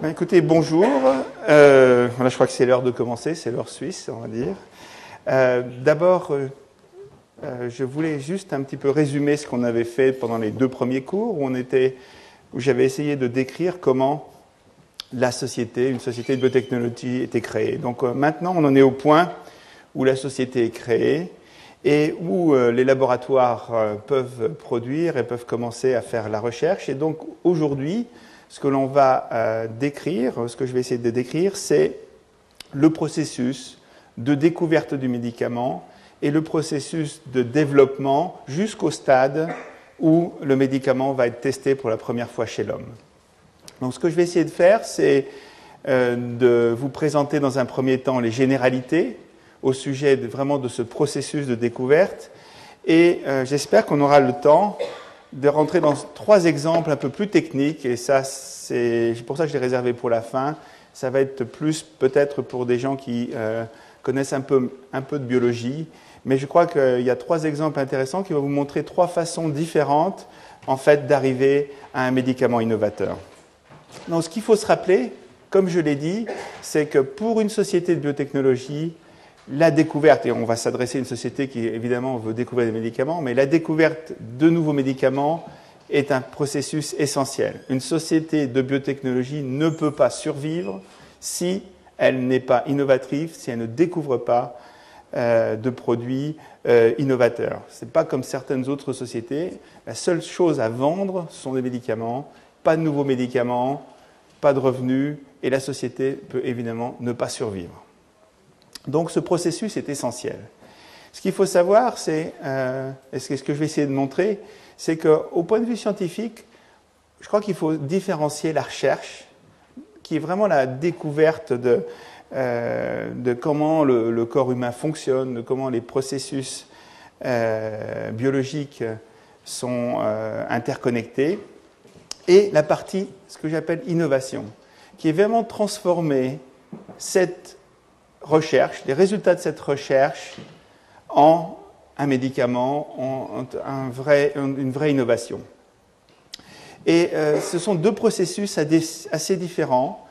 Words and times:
Ben, 0.00 0.10
écoutez, 0.10 0.42
bonjour. 0.42 0.86
Euh, 1.48 2.08
je 2.20 2.34
crois 2.34 2.46
que 2.46 2.52
c'est 2.52 2.66
l'heure 2.66 2.82
de 2.82 2.92
commencer, 2.92 3.34
c'est 3.34 3.50
l'heure 3.50 3.68
suisse, 3.68 4.08
on 4.08 4.20
va 4.20 4.28
dire. 4.28 4.54
Euh, 5.26 5.64
d'abord, 5.82 6.30
euh, 7.42 7.68
je 7.68 7.82
voulais 7.82 8.20
juste 8.20 8.52
un 8.52 8.62
petit 8.62 8.76
peu 8.76 8.90
résumer 8.90 9.36
ce 9.36 9.48
qu'on 9.48 9.64
avait 9.64 9.82
fait 9.82 10.12
pendant 10.12 10.38
les 10.38 10.52
deux 10.52 10.68
premiers 10.68 11.00
cours, 11.00 11.40
où, 11.40 11.50
où 11.50 12.60
j'avais 12.60 12.84
essayé 12.84 13.16
de 13.16 13.26
décrire 13.26 13.80
comment 13.80 14.30
la 15.12 15.32
société, 15.32 15.88
une 15.88 15.98
société 15.98 16.36
de 16.36 16.42
biotechnologie, 16.42 17.22
était 17.22 17.40
créée. 17.40 17.76
Donc 17.76 18.04
maintenant, 18.04 18.54
on 18.56 18.64
en 18.64 18.76
est 18.76 18.82
au 18.82 18.92
point 18.92 19.32
où 19.96 20.04
la 20.04 20.14
société 20.14 20.66
est 20.66 20.70
créée 20.70 21.32
et 21.84 22.14
où 22.20 22.54
les 22.54 22.84
laboratoires 22.84 23.72
peuvent 24.06 24.54
produire 24.54 25.16
et 25.16 25.24
peuvent 25.24 25.46
commencer 25.46 25.94
à 25.94 26.02
faire 26.02 26.28
la 26.28 26.38
recherche. 26.38 26.88
Et 26.88 26.94
donc 26.94 27.18
aujourd'hui, 27.42 28.06
ce 28.48 28.60
que 28.60 28.68
l'on 28.68 28.86
va 28.86 29.28
euh, 29.32 29.66
décrire, 29.68 30.48
ce 30.48 30.56
que 30.56 30.66
je 30.66 30.72
vais 30.72 30.80
essayer 30.80 30.98
de 30.98 31.10
décrire, 31.10 31.56
c'est 31.56 31.96
le 32.72 32.90
processus 32.90 33.78
de 34.16 34.34
découverte 34.34 34.94
du 34.94 35.08
médicament 35.08 35.86
et 36.22 36.30
le 36.30 36.42
processus 36.42 37.20
de 37.26 37.42
développement 37.42 38.40
jusqu'au 38.48 38.90
stade 38.90 39.48
où 40.00 40.32
le 40.42 40.56
médicament 40.56 41.12
va 41.12 41.26
être 41.26 41.40
testé 41.40 41.74
pour 41.74 41.90
la 41.90 41.96
première 41.96 42.30
fois 42.30 42.46
chez 42.46 42.64
l'homme. 42.64 42.86
Donc 43.80 43.94
ce 43.94 43.98
que 43.98 44.08
je 44.08 44.14
vais 44.14 44.24
essayer 44.24 44.44
de 44.44 44.50
faire, 44.50 44.84
c'est 44.84 45.26
euh, 45.86 46.16
de 46.16 46.74
vous 46.76 46.88
présenter 46.88 47.40
dans 47.40 47.58
un 47.58 47.64
premier 47.64 47.98
temps 47.98 48.18
les 48.18 48.30
généralités 48.30 49.16
au 49.62 49.72
sujet 49.72 50.16
vraiment 50.16 50.58
de 50.58 50.68
ce 50.68 50.82
processus 50.82 51.46
de 51.46 51.54
découverte 51.54 52.30
et 52.86 53.20
euh, 53.26 53.44
j'espère 53.44 53.86
qu'on 53.86 54.00
aura 54.00 54.18
le 54.18 54.32
temps 54.32 54.78
de 55.32 55.48
rentrer 55.48 55.80
dans 55.80 55.92
trois 55.92 56.44
exemples 56.44 56.90
un 56.90 56.96
peu 56.96 57.08
plus 57.08 57.28
techniques, 57.28 57.84
et 57.84 57.96
ça, 57.96 58.24
c'est 58.24 59.14
pour 59.26 59.36
ça 59.36 59.44
que 59.44 59.48
je 59.48 59.54
l'ai 59.54 59.62
réservé 59.62 59.92
pour 59.92 60.10
la 60.10 60.22
fin. 60.22 60.56
Ça 60.92 61.10
va 61.10 61.20
être 61.20 61.44
plus 61.44 61.82
peut-être 61.82 62.42
pour 62.42 62.66
des 62.66 62.78
gens 62.78 62.96
qui 62.96 63.30
euh, 63.34 63.64
connaissent 64.02 64.32
un 64.32 64.40
peu, 64.40 64.70
un 64.92 65.02
peu 65.02 65.18
de 65.18 65.24
biologie, 65.24 65.86
mais 66.24 66.38
je 66.38 66.46
crois 66.46 66.66
qu'il 66.66 67.02
y 67.02 67.10
a 67.10 67.16
trois 67.16 67.44
exemples 67.44 67.78
intéressants 67.78 68.22
qui 68.22 68.32
vont 68.32 68.40
vous 68.40 68.48
montrer 68.48 68.84
trois 68.84 69.06
façons 69.06 69.48
différentes, 69.48 70.26
en 70.66 70.76
fait, 70.76 71.06
d'arriver 71.06 71.70
à 71.94 72.04
un 72.06 72.10
médicament 72.10 72.60
innovateur. 72.60 73.16
Donc, 74.08 74.24
ce 74.24 74.28
qu'il 74.28 74.42
faut 74.42 74.56
se 74.56 74.66
rappeler, 74.66 75.12
comme 75.50 75.68
je 75.68 75.80
l'ai 75.80 75.94
dit, 75.94 76.26
c'est 76.60 76.86
que 76.86 76.98
pour 76.98 77.40
une 77.40 77.48
société 77.48 77.94
de 77.94 78.00
biotechnologie, 78.00 78.94
la 79.50 79.70
découverte, 79.70 80.26
et 80.26 80.32
on 80.32 80.44
va 80.44 80.56
s'adresser 80.56 80.98
à 80.98 81.00
une 81.00 81.04
société 81.04 81.48
qui 81.48 81.66
évidemment 81.66 82.16
veut 82.16 82.34
découvrir 82.34 82.66
des 82.66 82.78
médicaments, 82.78 83.22
mais 83.22 83.34
la 83.34 83.46
découverte 83.46 84.12
de 84.20 84.50
nouveaux 84.50 84.72
médicaments 84.72 85.46
est 85.90 86.12
un 86.12 86.20
processus 86.20 86.94
essentiel. 86.98 87.60
Une 87.70 87.80
société 87.80 88.46
de 88.46 88.62
biotechnologie 88.62 89.42
ne 89.42 89.68
peut 89.68 89.90
pas 89.90 90.10
survivre 90.10 90.82
si 91.20 91.62
elle 91.96 92.26
n'est 92.26 92.40
pas 92.40 92.62
innovative, 92.66 93.34
si 93.34 93.50
elle 93.50 93.58
ne 93.58 93.66
découvre 93.66 94.18
pas 94.18 94.58
euh, 95.16 95.56
de 95.56 95.70
produits 95.70 96.36
euh, 96.66 96.92
innovateurs. 96.98 97.62
Ce 97.70 97.84
n'est 97.84 97.90
pas 97.90 98.04
comme 98.04 98.22
certaines 98.22 98.68
autres 98.68 98.92
sociétés. 98.92 99.54
La 99.86 99.94
seule 99.94 100.22
chose 100.22 100.60
à 100.60 100.68
vendre 100.68 101.26
sont 101.30 101.54
des 101.54 101.62
médicaments, 101.62 102.30
pas 102.62 102.76
de 102.76 102.82
nouveaux 102.82 103.04
médicaments, 103.04 103.86
pas 104.40 104.52
de 104.52 104.58
revenus, 104.58 105.16
et 105.42 105.50
la 105.50 105.60
société 105.60 106.12
peut 106.12 106.42
évidemment 106.44 106.96
ne 107.00 107.12
pas 107.12 107.28
survivre. 107.28 107.87
Donc 108.88 109.10
ce 109.10 109.20
processus 109.20 109.76
est 109.76 109.88
essentiel. 109.88 110.38
Ce 111.12 111.20
qu'il 111.20 111.32
faut 111.32 111.46
savoir, 111.46 111.98
c'est, 111.98 112.32
euh, 112.44 112.90
et 113.12 113.18
ce 113.18 113.42
que 113.42 113.54
je 113.54 113.58
vais 113.58 113.66
essayer 113.66 113.86
de 113.86 113.92
montrer, 113.92 114.40
c'est 114.76 114.96
qu'au 114.96 115.42
point 115.42 115.60
de 115.60 115.66
vue 115.66 115.76
scientifique, 115.76 116.44
je 117.20 117.28
crois 117.28 117.40
qu'il 117.40 117.54
faut 117.54 117.74
différencier 117.74 118.52
la 118.52 118.62
recherche, 118.62 119.26
qui 120.02 120.16
est 120.16 120.20
vraiment 120.20 120.46
la 120.46 120.66
découverte 120.66 121.52
de, 121.52 121.84
euh, 122.34 123.34
comment 123.40 123.84
le, 123.84 124.24
corps 124.24 124.52
humain 124.52 124.72
fonctionne, 124.72 125.34
de 125.34 125.40
comment 125.42 125.68
les 125.68 125.80
processus 125.80 126.66
euh, 127.24 128.10
biologiques 128.12 128.84
sont 129.44 129.98
interconnectés, 130.48 131.38
et 132.28 132.50
la 132.52 132.62
partie, 132.62 133.08
ce 133.26 133.38
que 133.38 133.48
j'appelle 133.48 133.82
innovation, 133.86 134.44
qui 134.98 135.08
est 135.08 135.12
vraiment 135.12 135.42
transformer 135.42 136.38
cette 136.98 137.57
recherche, 138.22 138.82
les 138.86 138.92
résultats 138.92 139.34
de 139.34 139.40
cette 139.40 139.60
recherche 139.60 140.36
en 141.08 141.58
un 141.96 142.06
médicament, 142.06 142.94
en, 142.98 143.44
une 144.34 144.70
vraie 144.70 144.90
innovation. 144.90 145.40
Et 146.86 147.10
euh, 147.12 147.40
ce 147.40 147.58
sont 147.58 147.74
deux 147.74 147.92
processus 147.92 148.58
assez 148.58 149.36
différents. 149.36 150.06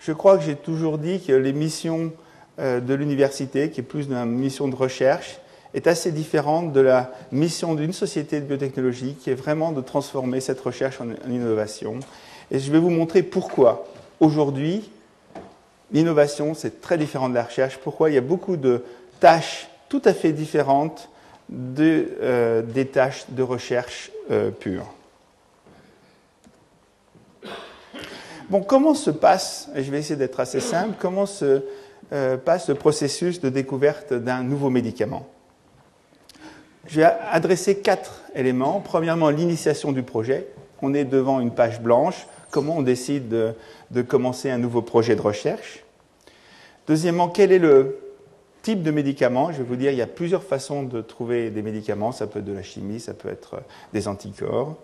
Je 0.00 0.12
crois 0.12 0.38
que 0.38 0.44
j'ai 0.44 0.54
toujours 0.54 0.98
dit 0.98 1.20
que 1.20 1.32
les 1.32 1.52
missions 1.52 2.12
euh, 2.58 2.80
de 2.80 2.94
l'université, 2.94 3.70
qui 3.70 3.80
est 3.80 3.84
plus 3.84 4.06
une 4.06 4.24
mission 4.24 4.68
de 4.68 4.76
recherche, 4.76 5.38
est 5.74 5.86
assez 5.86 6.12
différente 6.12 6.72
de 6.72 6.80
la 6.80 7.12
mission 7.32 7.74
d'une 7.74 7.92
société 7.92 8.40
de 8.40 8.46
biotechnologie, 8.46 9.14
qui 9.14 9.30
est 9.30 9.34
vraiment 9.34 9.72
de 9.72 9.80
transformer 9.80 10.40
cette 10.40 10.60
recherche 10.60 11.00
en, 11.00 11.08
en 11.10 11.30
innovation. 11.30 11.98
Et 12.50 12.58
je 12.58 12.70
vais 12.70 12.78
vous 12.78 12.90
montrer 12.90 13.22
pourquoi 13.22 13.86
aujourd'hui, 14.20 14.90
L'innovation, 15.92 16.54
c'est 16.54 16.80
très 16.80 16.98
différent 16.98 17.28
de 17.28 17.34
la 17.34 17.44
recherche. 17.44 17.78
Pourquoi? 17.78 18.10
Il 18.10 18.14
y 18.14 18.18
a 18.18 18.22
beaucoup 18.22 18.56
de 18.56 18.82
tâches 19.20 19.68
tout 19.88 20.02
à 20.04 20.14
fait 20.14 20.32
différentes 20.32 21.10
euh, 21.78 22.62
des 22.62 22.86
tâches 22.86 23.24
de 23.28 23.42
recherche 23.42 24.10
euh, 24.30 24.50
pure. 24.50 24.86
Bon, 28.48 28.62
comment 28.62 28.94
se 28.94 29.10
passe, 29.10 29.68
et 29.74 29.82
je 29.82 29.90
vais 29.90 29.98
essayer 29.98 30.16
d'être 30.16 30.40
assez 30.40 30.60
simple, 30.60 30.94
comment 30.98 31.26
se 31.26 31.62
euh, 32.12 32.36
passe 32.36 32.68
le 32.68 32.74
processus 32.74 33.40
de 33.40 33.48
découverte 33.48 34.12
d'un 34.14 34.42
nouveau 34.42 34.70
médicament? 34.70 35.26
Je 36.86 37.00
vais 37.00 37.08
adresser 37.30 37.78
quatre 37.78 38.22
éléments. 38.34 38.80
Premièrement, 38.80 39.30
l'initiation 39.30 39.92
du 39.92 40.02
projet. 40.02 40.48
On 40.82 40.94
est 40.94 41.04
devant 41.04 41.40
une 41.40 41.54
page 41.54 41.80
blanche. 41.80 42.26
Comment 42.50 42.78
on 42.78 42.82
décide 42.82 43.28
de, 43.28 43.54
de 43.90 44.02
commencer 44.02 44.50
un 44.50 44.58
nouveau 44.58 44.82
projet 44.82 45.14
de 45.14 45.20
recherche? 45.20 45.81
Deuxièmement, 46.88 47.28
quel 47.28 47.52
est 47.52 47.58
le 47.58 47.98
type 48.62 48.82
de 48.82 48.90
médicament? 48.90 49.52
Je 49.52 49.58
vais 49.58 49.64
vous 49.64 49.76
dire, 49.76 49.92
il 49.92 49.98
y 49.98 50.02
a 50.02 50.06
plusieurs 50.06 50.42
façons 50.42 50.82
de 50.82 51.00
trouver 51.00 51.50
des 51.50 51.62
médicaments. 51.62 52.12
Ça 52.12 52.26
peut 52.26 52.40
être 52.40 52.44
de 52.44 52.52
la 52.52 52.62
chimie, 52.62 52.98
ça 52.98 53.14
peut 53.14 53.28
être 53.28 53.62
des 53.92 54.08
anticorps. 54.08 54.76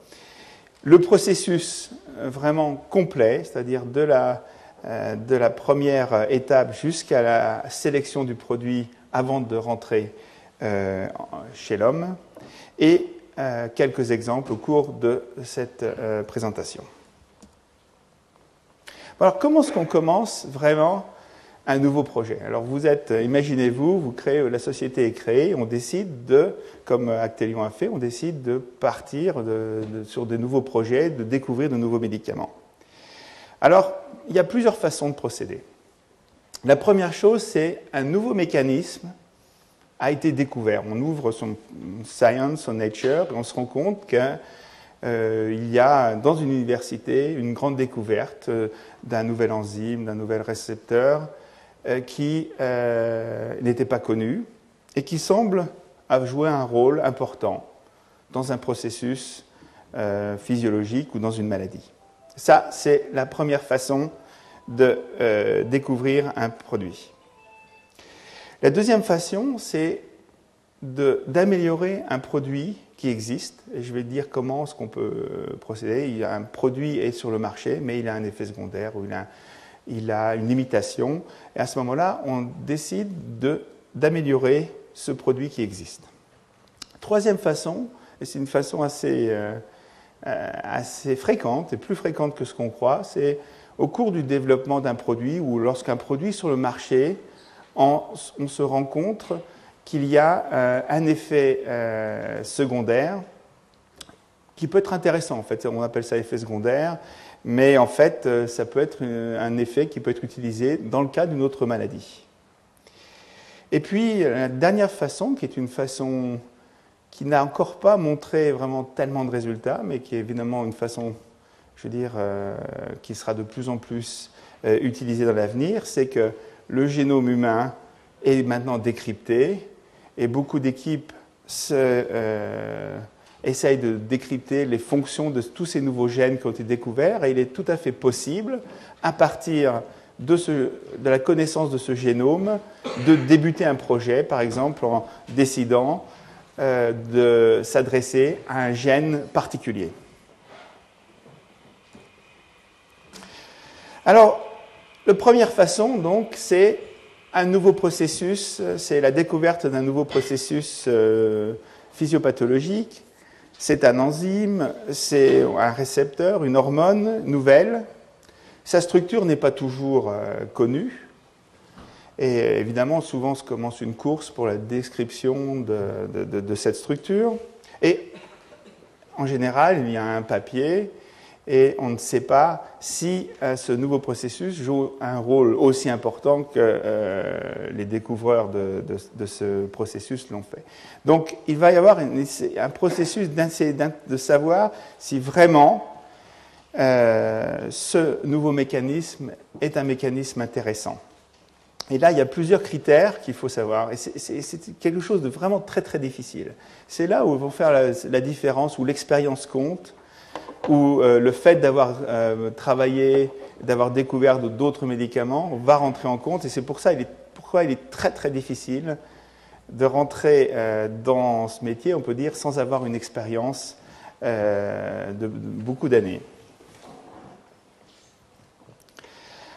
Le 0.84 1.00
processus 1.00 1.90
euh, 2.18 2.30
vraiment 2.30 2.76
complet, 2.76 3.42
c'est-à-dire 3.44 3.84
de 3.84 4.00
la, 4.00 4.44
euh, 4.84 5.50
première 5.50 6.30
étape 6.30 6.72
jusqu'à 6.72 7.20
la 7.20 7.68
sélection 7.68 8.22
du 8.22 8.36
produit 8.36 8.88
avant 9.12 9.40
de 9.40 9.56
rentrer 9.56 10.14
euh, 10.62 11.08
chez 11.54 11.76
l'homme. 11.76 12.14
Et 12.78 13.06
quelques 13.76 14.10
exemples 14.10 14.52
au 14.52 14.56
cours 14.56 14.94
de 14.94 15.22
cette 15.44 15.84
présentation. 16.26 16.82
Alors, 19.20 19.38
comment 19.38 19.62
est-ce 19.62 19.70
qu'on 19.70 19.84
commence 19.84 20.46
vraiment 20.46 21.06
un 21.68 21.78
nouveau 21.78 22.02
projet. 22.02 22.38
Alors 22.44 22.64
vous 22.64 22.86
êtes, 22.86 23.12
imaginez-vous, 23.22 24.00
vous 24.00 24.12
créez, 24.12 24.48
la 24.48 24.58
société 24.58 25.04
est 25.04 25.12
créée, 25.12 25.54
on 25.54 25.66
décide 25.66 26.24
de, 26.24 26.54
comme 26.86 27.10
Actelion 27.10 27.62
a 27.62 27.68
fait, 27.68 27.88
on 27.88 27.98
décide 27.98 28.42
de 28.42 28.56
partir 28.56 29.44
sur 30.04 30.24
de 30.24 30.36
nouveaux 30.38 30.62
projets, 30.62 31.10
de 31.10 31.22
découvrir 31.22 31.68
de 31.68 31.76
nouveaux 31.76 32.00
médicaments. 32.00 32.54
Alors, 33.60 33.92
il 34.30 34.34
y 34.34 34.38
a 34.38 34.44
plusieurs 34.44 34.76
façons 34.76 35.10
de 35.10 35.14
procéder. 35.14 35.62
La 36.64 36.74
première 36.74 37.12
chose, 37.12 37.42
c'est 37.42 37.82
un 37.92 38.02
nouveau 38.02 38.32
mécanisme 38.32 39.12
a 40.00 40.10
été 40.10 40.32
découvert. 40.32 40.84
On 40.88 40.98
ouvre 41.00 41.32
son 41.32 41.56
Science, 42.04 42.62
son 42.62 42.74
Nature, 42.74 43.26
et 43.30 43.34
on 43.34 43.42
se 43.42 43.54
rend 43.54 43.66
compte 43.66 44.06
qu'il 44.06 44.38
euh, 45.04 45.68
y 45.70 45.78
a 45.78 46.14
dans 46.14 46.36
une 46.36 46.50
université 46.50 47.32
une 47.32 47.52
grande 47.52 47.76
découverte 47.76 48.48
euh, 48.48 48.68
d'un 49.02 49.24
nouvel 49.24 49.52
enzyme, 49.52 50.06
d'un 50.06 50.14
nouvel 50.14 50.40
récepteur, 50.42 51.22
euh, 51.22 51.26
qui 52.06 52.50
euh, 52.60 53.54
n'était 53.60 53.84
pas 53.84 53.98
connu 53.98 54.44
et 54.96 55.02
qui 55.02 55.18
semble 55.18 55.66
avoir 56.08 56.28
joué 56.28 56.48
un 56.48 56.64
rôle 56.64 57.00
important 57.00 57.66
dans 58.30 58.52
un 58.52 58.58
processus 58.58 59.44
euh, 59.94 60.36
physiologique 60.36 61.14
ou 61.14 61.18
dans 61.18 61.30
une 61.30 61.48
maladie. 61.48 61.92
Ça, 62.36 62.68
c'est 62.70 63.08
la 63.12 63.26
première 63.26 63.62
façon 63.62 64.10
de 64.68 65.00
découvrir 65.64 66.30
un 66.36 66.50
produit. 66.50 67.10
La 68.60 68.70
deuxième 68.70 69.02
façon, 69.02 69.56
c'est 69.56 70.02
d'améliorer 70.82 72.02
un 72.10 72.18
produit 72.18 72.76
qui 72.96 73.08
existe. 73.08 73.62
Et 73.74 73.82
je 73.82 73.94
vais 73.94 74.02
dire 74.02 74.28
comment 74.28 74.64
est-ce 74.64 74.74
qu'on 74.74 74.88
peut 74.88 75.56
procéder. 75.60 76.22
Un 76.24 76.42
produit 76.42 76.98
est 76.98 77.12
sur 77.12 77.30
le 77.30 77.38
marché, 77.38 77.78
mais 77.80 78.00
il 78.00 78.08
a 78.08 78.14
un 78.14 78.24
effet 78.24 78.44
secondaire 78.44 78.96
ou 78.96 79.04
il 79.04 79.12
a 79.12 79.28
il 79.88 80.10
a 80.10 80.34
une 80.34 80.48
limitation, 80.48 81.22
et 81.56 81.60
à 81.60 81.66
ce 81.66 81.78
moment-là, 81.80 82.22
on 82.26 82.46
décide 82.66 83.10
d'améliorer 83.94 84.72
ce 84.94 85.12
produit 85.12 85.48
qui 85.48 85.62
existe. 85.62 86.02
Troisième 87.00 87.38
façon, 87.38 87.86
et 88.20 88.24
c'est 88.24 88.38
une 88.38 88.46
façon 88.46 88.82
assez, 88.82 89.28
euh, 89.30 89.58
assez 90.22 91.16
fréquente, 91.16 91.72
et 91.72 91.76
plus 91.76 91.94
fréquente 91.94 92.34
que 92.34 92.44
ce 92.44 92.54
qu'on 92.54 92.70
croit, 92.70 93.02
c'est 93.04 93.38
au 93.78 93.86
cours 93.86 94.12
du 94.12 94.22
développement 94.22 94.80
d'un 94.80 94.96
produit 94.96 95.38
ou 95.38 95.58
lorsqu'un 95.58 95.96
produit 95.96 96.32
sur 96.32 96.48
le 96.48 96.56
marché, 96.56 97.16
on, 97.76 98.02
se 98.14 98.62
rend 98.62 98.84
compte 98.84 99.32
qu'il 99.84 100.04
y 100.04 100.18
a 100.18 100.46
euh, 100.52 100.80
un 100.88 101.06
effet 101.06 101.62
euh, 101.66 102.42
secondaire 102.42 103.20
qui 104.58 104.66
peut 104.66 104.78
être 104.78 104.92
intéressant. 104.92 105.38
En 105.38 105.42
fait, 105.42 105.64
on 105.66 105.82
appelle 105.82 106.04
ça 106.04 106.16
effet 106.16 106.36
secondaire, 106.36 106.98
mais 107.44 107.78
en 107.78 107.86
fait, 107.86 108.26
euh, 108.26 108.46
ça 108.46 108.66
peut 108.66 108.80
être 108.80 109.02
un 109.02 109.56
effet 109.56 109.86
qui 109.86 110.00
peut 110.00 110.10
être 110.10 110.24
utilisé 110.24 110.76
dans 110.76 111.02
le 111.02 111.08
cas 111.08 111.26
d'une 111.26 111.42
autre 111.42 111.64
maladie. 111.64 112.26
Et 113.70 113.80
puis, 113.80 114.20
la 114.20 114.48
dernière 114.48 114.90
façon, 114.90 115.34
qui 115.34 115.44
est 115.44 115.56
une 115.56 115.68
façon 115.68 116.40
qui 117.10 117.24
n'a 117.24 117.44
encore 117.44 117.78
pas 117.78 117.96
montré 117.96 118.52
vraiment 118.52 118.82
tellement 118.82 119.24
de 119.24 119.30
résultats, 119.30 119.82
mais 119.84 120.00
qui 120.00 120.16
est 120.16 120.20
évidemment 120.20 120.64
une 120.64 120.72
façon, 120.72 121.14
je 121.76 121.82
veux 121.84 121.90
dire, 121.90 122.12
qui 123.02 123.14
sera 123.14 123.34
de 123.34 123.42
plus 123.42 123.68
en 123.68 123.76
plus 123.76 124.30
utilisée 124.64 125.26
dans 125.26 125.34
l'avenir, 125.34 125.86
c'est 125.86 126.06
que 126.06 126.32
le 126.68 126.86
génome 126.86 127.28
humain 127.28 127.74
est 128.24 128.42
maintenant 128.42 128.78
décrypté 128.78 129.68
et 130.16 130.28
beaucoup 130.28 130.60
d'équipes 130.60 131.12
euh, 131.70 132.98
essayent 133.44 133.78
de 133.78 133.96
décrypter 133.96 134.64
les 134.64 134.78
fonctions 134.78 135.30
de 135.30 135.40
tous 135.40 135.66
ces 135.66 135.80
nouveaux 135.80 136.08
gènes 136.08 136.38
qui 136.38 136.46
ont 136.46 136.50
été 136.50 136.64
découverts 136.64 137.24
et 137.24 137.30
il 137.30 137.38
est 137.38 137.52
tout 137.52 137.64
à 137.68 137.76
fait 137.76 137.92
possible, 137.92 138.60
à 139.02 139.12
partir 139.12 139.82
de, 140.18 140.36
de 140.98 141.10
la 141.10 141.18
connaissance 141.18 141.70
de 141.70 141.78
ce 141.78 141.94
génome, 141.94 142.58
de 143.06 143.14
débuter 143.14 143.64
un 143.64 143.76
projet, 143.76 144.22
par 144.22 144.40
exemple 144.40 144.84
en 144.84 145.06
décidant 145.28 146.04
euh, 146.58 146.92
de 146.92 147.62
s'adresser 147.62 148.38
à 148.48 148.64
un 148.64 148.72
gène 148.72 149.20
particulier. 149.32 149.90
Alors, 154.04 154.44
la 155.06 155.14
première 155.14 155.52
façon, 155.52 155.98
donc, 155.98 156.32
c'est 156.34 156.80
un 157.32 157.44
nouveau 157.44 157.72
processus, 157.72 158.60
c'est 158.76 159.00
la 159.00 159.10
découverte 159.10 159.66
d'un 159.66 159.82
nouveau 159.82 160.04
processus 160.04 160.86
euh, 160.88 161.52
physiopathologique. 161.92 163.04
C'est 163.60 163.84
un 163.84 163.98
enzyme, 163.98 164.72
c'est 164.92 165.42
un 165.42 165.72
récepteur, 165.72 166.44
une 166.44 166.56
hormone 166.56 167.24
nouvelle. 167.24 167.82
Sa 168.64 168.80
structure 168.80 169.24
n'est 169.24 169.36
pas 169.36 169.50
toujours 169.50 170.10
euh, 170.10 170.44
connue. 170.54 171.08
Et 172.20 172.38
évidemment, 172.60 173.00
souvent 173.00 173.34
se 173.34 173.42
commence 173.42 173.80
une 173.80 173.94
course 173.94 174.30
pour 174.30 174.46
la 174.46 174.56
description 174.56 175.56
de, 175.56 176.06
de 176.24 176.54
cette 176.54 176.76
structure. 176.76 177.34
Et 177.82 178.12
en 179.16 179.26
général, 179.26 179.84
il 179.84 179.90
y 179.92 179.96
a 179.96 180.04
un 180.04 180.22
papier 180.22 180.92
et 181.50 181.74
on 181.78 181.88
ne 181.88 181.96
sait 181.96 182.20
pas 182.20 182.66
si 182.78 183.30
euh, 183.42 183.56
ce 183.56 183.72
nouveau 183.72 183.98
processus 183.98 184.54
joue 184.54 184.92
un 185.00 185.18
rôle 185.18 185.54
aussi 185.54 185.88
important 185.88 186.42
que 186.42 186.50
euh, 186.58 187.70
les 187.72 187.86
découvreurs 187.86 188.50
de, 188.50 188.84
ce 189.24 189.64
processus 189.64 190.28
l'ont 190.30 190.42
fait. 190.42 190.62
Donc 191.06 191.36
il 191.48 191.56
va 191.56 191.72
y 191.72 191.76
avoir 191.76 191.98
un 191.98 192.68
processus 192.68 193.30
de 193.30 194.16
savoir 194.18 194.72
si 194.98 195.18
vraiment 195.18 195.86
euh, 196.78 197.68
ce 197.70 198.24
nouveau 198.26 198.52
mécanisme 198.52 199.32
est 199.62 199.78
un 199.78 199.84
mécanisme 199.84 200.42
intéressant. 200.42 201.00
Et 201.90 201.96
là, 201.96 202.12
il 202.12 202.18
y 202.18 202.20
a 202.20 202.26
plusieurs 202.26 202.62
critères 202.62 203.22
qu'il 203.22 203.32
faut 203.32 203.48
savoir. 203.48 203.90
Et 203.90 203.96
c'est 203.96 204.78
quelque 204.78 205.00
chose 205.00 205.22
de 205.22 205.30
vraiment 205.30 205.60
très 205.60 205.80
très 205.80 205.98
difficile. 205.98 206.52
C'est 206.86 207.06
là 207.06 207.24
où 207.24 207.38
vont 207.38 207.48
faire 207.48 207.72
la 207.72 208.20
différence, 208.20 208.76
où 208.76 208.84
l'expérience 208.84 209.46
compte 209.46 209.94
où 210.68 211.00
euh, 211.00 211.18
le 211.18 211.32
fait 211.32 211.56
d'avoir 211.56 211.96
euh, 212.06 212.50
travaillé, 212.50 213.30
d'avoir 213.62 213.90
découvert 213.90 214.38
d'autres 214.38 214.86
médicaments 214.86 215.58
va 215.64 215.76
rentrer 215.76 216.08
en 216.08 216.18
compte. 216.18 216.44
Et 216.44 216.48
c'est 216.48 216.62
pour 216.62 216.80
ça 216.80 216.92
il 216.92 217.00
est, 217.00 217.08
pourquoi 217.34 217.64
il 217.64 217.70
est 217.70 217.90
très 217.90 218.10
très 218.10 218.30
difficile 218.30 218.98
de 219.70 219.84
rentrer 219.84 220.50
euh, 220.52 220.88
dans 220.88 221.48
ce 221.48 221.64
métier, 221.64 221.94
on 221.94 222.00
peut 222.00 222.14
dire, 222.14 222.36
sans 222.36 222.58
avoir 222.58 222.86
une 222.86 222.94
expérience 222.94 223.76
de, 224.20 225.28
beaucoup 225.28 225.88
d'années. 225.88 226.20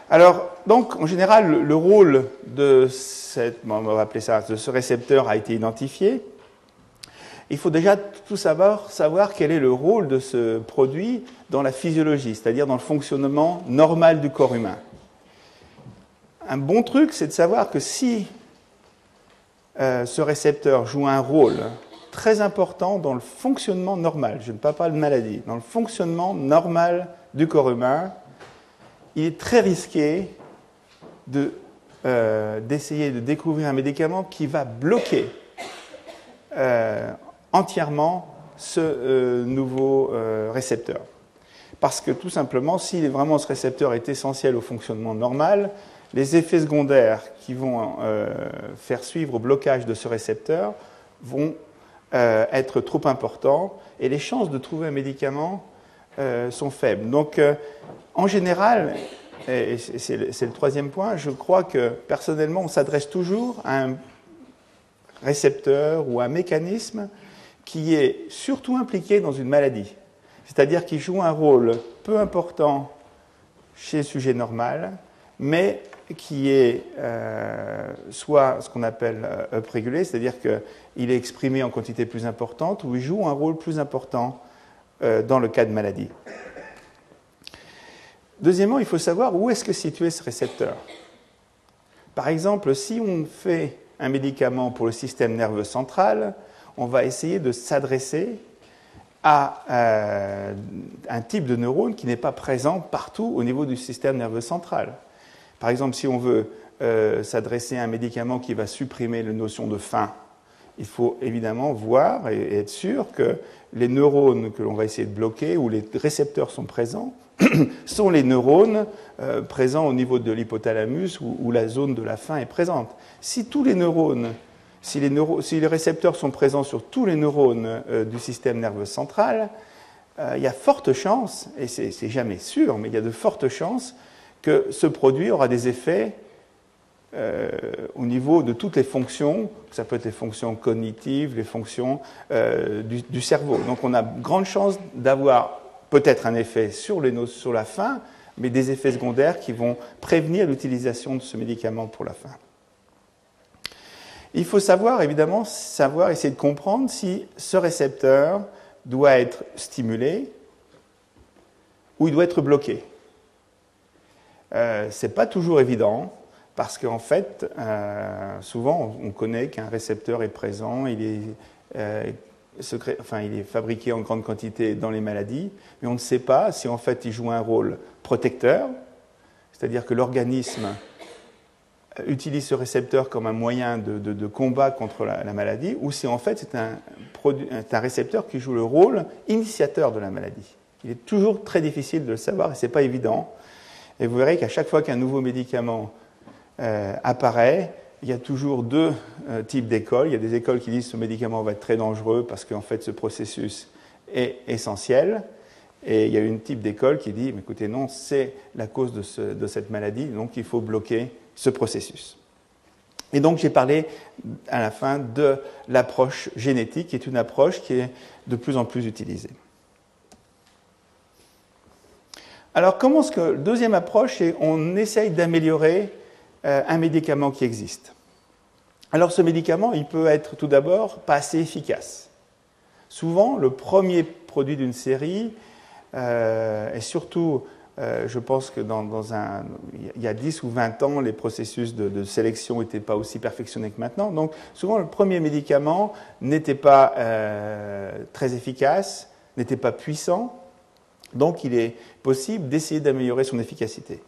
Alors, 0.08 0.50
donc, 0.68 0.94
en 1.00 1.06
général, 1.06 1.50
le, 1.50 1.62
le 1.62 1.74
rôle 1.74 2.26
de 2.46 2.86
ce 2.86 4.70
récepteur 4.70 5.28
a 5.28 5.34
été 5.34 5.54
identifié 5.54 6.22
il 7.52 7.58
faut 7.58 7.70
déjà 7.70 7.98
tout 7.98 8.38
savoir, 8.38 8.90
savoir 8.90 9.34
quel 9.34 9.52
est 9.52 9.60
le 9.60 9.70
rôle 9.70 10.08
de 10.08 10.18
ce 10.18 10.58
produit 10.58 11.22
dans 11.50 11.60
la 11.60 11.70
physiologie, 11.70 12.34
c'est-à-dire 12.34 12.66
dans 12.66 12.74
le 12.74 12.80
fonctionnement 12.80 13.62
normal 13.68 14.22
du 14.22 14.30
corps 14.30 14.54
humain. 14.54 14.78
Un 16.48 16.56
bon 16.56 16.82
truc, 16.82 17.12
c'est 17.12 17.26
de 17.26 17.32
savoir 17.32 17.68
que 17.68 17.78
si 17.78 18.26
euh, 19.78 20.06
ce 20.06 20.22
récepteur 20.22 20.86
joue 20.86 21.06
un 21.06 21.18
rôle 21.18 21.58
très 22.10 22.40
important 22.40 22.98
dans 22.98 23.12
le 23.12 23.20
fonctionnement 23.20 23.98
normal, 23.98 24.40
je 24.40 24.52
ne 24.52 24.56
parle 24.56 24.74
pas 24.74 24.88
de 24.88 24.96
maladie, 24.96 25.42
dans 25.46 25.54
le 25.54 25.60
fonctionnement 25.60 26.32
normal 26.32 27.08
du 27.34 27.48
corps 27.48 27.70
humain, 27.70 28.14
il 29.14 29.24
est 29.24 29.38
très 29.38 29.60
risqué 29.60 30.34
euh, 32.06 32.60
d'essayer 32.60 33.10
de, 33.10 33.20
découvrir 33.20 33.68
un 33.68 33.74
médicament 33.74 34.24
qui 34.24 34.46
va 34.46 34.64
bloquer 34.64 35.30
euh, 36.56 37.10
entièrement 37.52 38.34
ce 38.56 38.80
euh, 38.80 39.44
nouveau 39.44 40.10
euh, 40.12 40.50
récepteur. 40.52 41.00
Parce 41.80 42.00
que 42.00 42.10
tout 42.10 42.30
simplement, 42.30 42.78
si 42.78 43.06
vraiment 43.08 43.38
ce 43.38 43.46
récepteur 43.46 43.94
est 43.94 44.08
essentiel 44.08 44.56
au 44.56 44.60
fonctionnement 44.60 45.14
normal, 45.14 45.70
les 46.14 46.36
effets 46.36 46.60
secondaires 46.60 47.22
qui 47.40 47.54
vont 47.54 47.96
euh, 48.00 48.32
faire 48.76 49.02
suivre 49.02 49.34
au 49.34 49.38
blocage 49.38 49.86
de 49.86 49.94
ce 49.94 50.08
récepteur 50.08 50.74
vont 51.22 51.54
être 52.14 52.82
trop 52.82 53.00
importants 53.06 53.78
et 53.98 54.10
les 54.10 54.18
chances 54.18 54.50
de 54.50 54.58
trouver 54.58 54.88
un 54.88 54.90
médicament 54.90 55.64
sont 56.50 56.68
faibles. 56.68 57.08
Donc, 57.08 57.40
en 58.14 58.26
général, 58.26 58.96
et 59.48 59.78
c'est 59.78 60.18
le 60.18 60.52
troisième 60.52 60.90
point, 60.90 61.16
je 61.16 61.30
crois 61.30 61.64
que 61.64 61.88
personnellement, 61.88 62.60
on 62.60 62.68
s'adresse 62.68 63.08
toujours 63.08 63.62
à 63.64 63.84
un 63.84 63.96
récepteur 65.22 66.06
ou 66.06 66.20
un 66.20 66.28
mécanisme 66.28 67.08
qui 67.64 67.94
est 67.94 68.26
surtout 68.28 68.76
impliqué 68.76 69.20
dans 69.20 69.32
une 69.32 69.48
maladie, 69.48 69.94
c'est-à-dire 70.44 70.84
qui 70.84 70.98
joue 70.98 71.22
un 71.22 71.30
rôle 71.30 71.78
peu 72.02 72.18
important 72.18 72.92
chez 73.76 73.98
le 73.98 74.02
sujet 74.02 74.34
normal, 74.34 74.92
mais 75.38 75.82
qui 76.16 76.50
est 76.50 76.84
euh, 76.98 77.92
soit 78.10 78.60
ce 78.60 78.68
qu'on 78.68 78.82
appelle 78.82 79.22
euh, 79.24 79.58
uprégulé, 79.58 80.04
c'est-à-dire 80.04 80.34
qu'il 80.40 81.10
est 81.10 81.16
exprimé 81.16 81.62
en 81.62 81.70
quantité 81.70 82.06
plus 82.06 82.26
importante, 82.26 82.84
ou 82.84 82.96
il 82.96 83.00
joue 83.00 83.26
un 83.26 83.32
rôle 83.32 83.56
plus 83.56 83.78
important 83.78 84.42
euh, 85.02 85.22
dans 85.22 85.38
le 85.38 85.48
cas 85.48 85.64
de 85.64 85.70
maladie. 85.72 86.08
Deuxièmement, 88.40 88.78
il 88.78 88.86
faut 88.86 88.98
savoir 88.98 89.34
où 89.34 89.50
est-ce 89.50 89.64
que 89.64 89.72
situé 89.72 90.10
ce 90.10 90.22
récepteur. 90.22 90.76
Par 92.14 92.28
exemple, 92.28 92.74
si 92.74 93.00
on 93.00 93.24
fait 93.24 93.78
un 93.98 94.08
médicament 94.08 94.70
pour 94.70 94.86
le 94.86 94.92
système 94.92 95.36
nerveux 95.36 95.64
central, 95.64 96.34
on 96.76 96.86
va 96.86 97.04
essayer 97.04 97.38
de 97.38 97.52
s'adresser 97.52 98.38
à 99.22 99.64
euh, 99.70 100.54
un 101.08 101.20
type 101.20 101.46
de 101.46 101.56
neurone 101.56 101.94
qui 101.94 102.06
n'est 102.06 102.16
pas 102.16 102.32
présent 102.32 102.80
partout 102.80 103.32
au 103.36 103.44
niveau 103.44 103.66
du 103.66 103.76
système 103.76 104.16
nerveux 104.16 104.40
central. 104.40 104.94
Par 105.60 105.70
exemple, 105.70 105.94
si 105.94 106.08
on 106.08 106.18
veut 106.18 106.50
euh, 106.82 107.22
s'adresser 107.22 107.76
à 107.76 107.84
un 107.84 107.86
médicament 107.86 108.40
qui 108.40 108.54
va 108.54 108.66
supprimer 108.66 109.22
la 109.22 109.32
notion 109.32 109.68
de 109.68 109.78
faim, 109.78 110.12
il 110.78 110.86
faut 110.86 111.18
évidemment 111.20 111.72
voir 111.72 112.28
et, 112.30 112.58
être 112.58 112.70
sûr 112.70 113.12
que 113.12 113.36
les 113.72 113.88
neurones 113.88 114.50
que 114.52 114.62
l'on 114.62 114.74
va 114.74 114.84
essayer 114.84 115.06
de 115.06 115.14
bloquer, 115.14 115.56
où 115.56 115.68
les 115.68 115.84
récepteurs 115.94 116.50
sont 116.50 116.64
présents, 116.64 117.14
sont 117.86 118.10
les 118.10 118.22
neurones 118.22 118.86
euh, 119.20 119.42
présents 119.42 119.86
au 119.86 119.92
niveau 119.92 120.18
de 120.18 120.32
l'hypothalamus 120.32 121.20
où, 121.20 121.52
la 121.52 121.68
zone 121.68 121.94
de 121.94 122.02
la 122.02 122.16
faim 122.16 122.38
est 122.38 122.46
présente. 122.46 122.90
Si 123.20 123.44
tous 123.44 123.62
les 123.62 123.74
neurones 123.74 124.32
si 124.82 124.98
les, 124.98 125.66
récepteurs 125.66 126.16
sont 126.16 126.30
présents 126.30 126.64
sur 126.64 126.82
tous 126.82 127.06
les 127.06 127.14
neurones 127.14 127.82
euh, 127.88 128.04
du 128.04 128.18
système 128.18 128.58
nerveux 128.58 128.84
central, 128.84 129.48
euh, 130.18 130.34
il 130.36 130.42
y 130.42 130.46
a 130.48 130.52
forte 130.52 130.92
chance, 130.92 131.48
et 131.56 131.68
c'est 131.68 132.08
jamais 132.08 132.38
sûr, 132.38 132.78
mais 132.78 132.88
il 132.88 132.94
y 132.94 132.98
a 132.98 133.02
de 133.02 133.10
fortes 133.10 133.48
chances 133.48 133.94
que 134.42 134.66
ce 134.70 134.88
produit 134.88 135.30
aura 135.30 135.46
des 135.46 135.68
effets 135.68 136.14
euh, 137.14 137.48
au 137.94 138.06
niveau 138.06 138.42
de 138.42 138.52
toutes 138.52 138.74
les 138.74 138.82
fonctions, 138.82 139.50
ça 139.70 139.84
peut 139.84 139.96
être 139.96 140.04
les 140.04 140.10
fonctions 140.10 140.56
cognitives, 140.56 141.36
les 141.36 141.44
fonctions 141.44 142.00
du, 142.30 143.20
cerveau. 143.20 143.58
Donc 143.66 143.84
on 143.84 143.94
a 143.94 144.02
grande 144.02 144.46
chance 144.46 144.78
d'avoir 144.94 145.60
peut-être 145.90 146.26
un 146.26 146.34
effet 146.34 146.70
sur, 146.70 147.00
les, 147.00 147.14
sur 147.26 147.52
la 147.52 147.64
faim, 147.64 148.00
mais 148.36 148.50
des 148.50 148.70
effets 148.72 148.92
secondaires 148.92 149.38
qui 149.38 149.52
vont 149.52 149.76
prévenir 150.00 150.48
l'utilisation 150.48 151.14
de 151.14 151.20
ce 151.20 151.36
médicament 151.36 151.86
pour 151.86 152.04
la 152.04 152.14
faim. 152.14 152.30
Il 154.34 154.44
faut 154.44 154.60
savoir, 154.60 155.02
évidemment, 155.02 155.44
savoir, 155.44 156.10
essayer 156.10 156.32
de 156.32 156.38
comprendre 156.38 156.88
si 156.88 157.26
ce 157.36 157.56
récepteur 157.56 158.46
doit 158.86 159.18
être 159.18 159.44
stimulé 159.56 160.32
ou 161.98 162.08
il 162.08 162.14
doit 162.14 162.24
être 162.24 162.40
bloqué. 162.40 162.84
euh, 164.54 164.88
c'est 164.90 165.14
pas 165.14 165.26
toujours 165.26 165.60
évident 165.60 166.12
parce 166.56 166.78
qu'en 166.78 166.98
fait, 166.98 167.50
euh, 167.58 168.40
souvent, 168.40 168.96
on 169.02 169.10
connaît 169.10 169.48
qu'un 169.48 169.68
récepteur 169.68 170.22
est 170.22 170.28
présent, 170.28 170.84
euh, 171.76 172.12
il 172.54 173.38
est 173.38 173.44
fabriqué 173.44 173.92
en 173.92 174.00
grande 174.00 174.22
quantité 174.22 174.74
dans 174.74 174.90
les 174.90 175.00
maladies, 175.00 175.50
mais 175.80 175.88
on 175.88 175.94
ne 175.94 175.98
sait 175.98 176.18
pas 176.18 176.52
si 176.52 176.68
en 176.68 176.76
fait 176.76 177.04
il 177.04 177.12
joue 177.12 177.30
un 177.30 177.40
rôle 177.40 177.78
protecteur, 178.02 178.68
c'est-à-dire 179.52 179.86
que 179.86 179.94
l'organisme 179.94 180.68
utilise 182.06 182.46
ce 182.46 182.54
récepteur 182.54 183.08
comme 183.08 183.26
un 183.26 183.32
moyen 183.32 183.78
de, 183.78 184.26
combat 184.26 184.70
contre 184.70 185.04
la, 185.04 185.32
maladie, 185.32 185.76
ou 185.80 185.92
si 185.92 186.06
en 186.06 186.18
fait 186.18 186.38
c'est 186.38 186.54
un, 186.54 186.78
un, 187.24 187.80
récepteur 187.80 188.26
qui 188.26 188.38
joue 188.38 188.54
le 188.54 188.62
rôle 188.62 189.04
initiateur 189.28 189.92
de 189.92 190.00
la 190.00 190.10
maladie. 190.10 190.56
Il 190.84 190.90
est 190.90 191.06
toujours 191.06 191.44
très 191.44 191.60
difficile 191.60 192.04
de 192.04 192.12
le 192.12 192.16
savoir 192.16 192.52
et 192.52 192.54
ce 192.54 192.66
n'est 192.66 192.72
pas 192.72 192.82
évident. 192.82 193.32
Et 194.00 194.06
vous 194.06 194.16
verrez 194.16 194.36
qu'à 194.36 194.48
chaque 194.48 194.68
fois 194.68 194.82
qu'un 194.82 194.96
nouveau 194.96 195.20
médicament 195.20 195.92
euh, 196.60 196.94
apparaît, 197.04 197.74
il 198.02 198.08
y 198.08 198.12
a 198.12 198.18
toujours 198.18 198.64
deux 198.64 198.92
euh, 199.28 199.42
types 199.42 199.68
d'écoles. 199.68 200.08
Il 200.08 200.12
y 200.12 200.16
a 200.16 200.18
des 200.18 200.34
écoles 200.34 200.60
qui 200.60 200.70
disent 200.70 200.86
que 200.86 200.92
ce 200.92 200.96
médicament 200.96 201.42
va 201.42 201.52
être 201.52 201.60
très 201.60 201.76
dangereux 201.76 202.26
parce 202.28 202.44
qu'en 202.44 202.62
fait 202.62 202.82
ce 202.82 202.90
processus 202.90 203.68
est 204.12 204.38
essentiel. 204.48 205.22
Et 205.84 206.06
il 206.06 206.12
y 206.12 206.16
a 206.16 206.20
une 206.20 206.40
type 206.40 206.60
d'école 206.60 206.98
qui 206.98 207.12
dit, 207.12 207.28
écoutez, 207.28 207.68
non, 207.68 207.88
c'est 207.88 208.34
la 208.54 208.66
cause 208.66 208.92
de, 208.92 209.34
de, 209.34 209.46
cette 209.48 209.68
maladie, 209.70 210.06
donc 210.06 210.36
il 210.36 210.44
faut 210.44 210.60
bloquer 210.60 211.10
ce 211.34 211.50
processus. 211.50 212.16
Et 213.12 213.20
donc 213.20 213.38
j'ai 213.38 213.50
parlé 213.50 213.86
à 214.48 214.60
la 214.60 214.70
fin 214.70 214.98
de 214.98 215.38
l'approche 215.68 216.30
génétique, 216.36 216.88
qui 216.88 216.96
est 216.96 217.06
une 217.06 217.16
approche 217.16 217.60
qui 217.60 217.74
est 217.74 217.90
de 218.26 218.36
plus 218.36 218.56
en 218.56 218.64
plus 218.64 218.86
utilisée. 218.86 219.30
Alors 222.54 222.78
comment 222.78 223.00
est-ce 223.00 223.12
que, 223.12 223.34
deuxième 223.34 223.74
approche, 223.74 224.18
c'est 224.18 224.34
on 224.40 224.76
essaye 224.76 225.10
d'améliorer 225.10 225.92
euh, 226.44 226.62
un 226.66 226.78
médicament 226.78 227.30
qui 227.30 227.44
existe? 227.44 227.94
Alors 228.92 229.10
ce 229.10 229.22
médicament, 229.22 229.72
il 229.72 229.86
peut 229.86 230.06
être 230.06 230.36
tout 230.36 230.46
d'abord 230.46 231.00
pas 231.00 231.14
assez 231.14 231.38
efficace. 231.38 232.10
Souvent, 232.90 233.38
le 233.38 233.50
premier 233.50 234.02
produit 234.02 234.56
d'une 234.56 234.74
série, 234.74 235.32
euh, 235.94 236.74
et 236.74 236.80
surtout, 236.80 237.44
euh, 237.78 238.06
je 238.06 238.18
pense 238.18 238.50
que 238.50 238.60
dans, 238.60 239.14
un, 239.14 239.44
il 239.96 240.02
y 240.02 240.06
a 240.06 240.14
10 240.14 240.42
ou 240.42 240.50
20 240.50 240.82
ans, 240.82 241.00
les 241.00 241.12
processus 241.12 241.74
de, 241.74 242.04
sélection 242.04 242.60
n'étaient 242.60 242.80
pas 242.80 242.96
aussi 242.96 243.18
perfectionnés 243.18 243.70
que 243.70 243.80
maintenant. 243.80 244.10
Donc 244.10 244.32
souvent, 244.54 244.78
le 244.78 244.86
premier 244.86 245.20
médicament 245.20 245.92
n'était 246.20 246.54
pas 246.54 246.94
très 248.12 248.34
efficace, 248.34 249.10
n'était 249.36 249.56
pas 249.56 249.72
puissant. 249.72 250.38
Donc 251.14 251.44
il 251.44 251.54
est 251.54 251.76
possible 252.02 252.48
d'essayer 252.48 252.80
d'améliorer 252.80 253.24
son 253.24 253.38
efficacité 253.38 254.02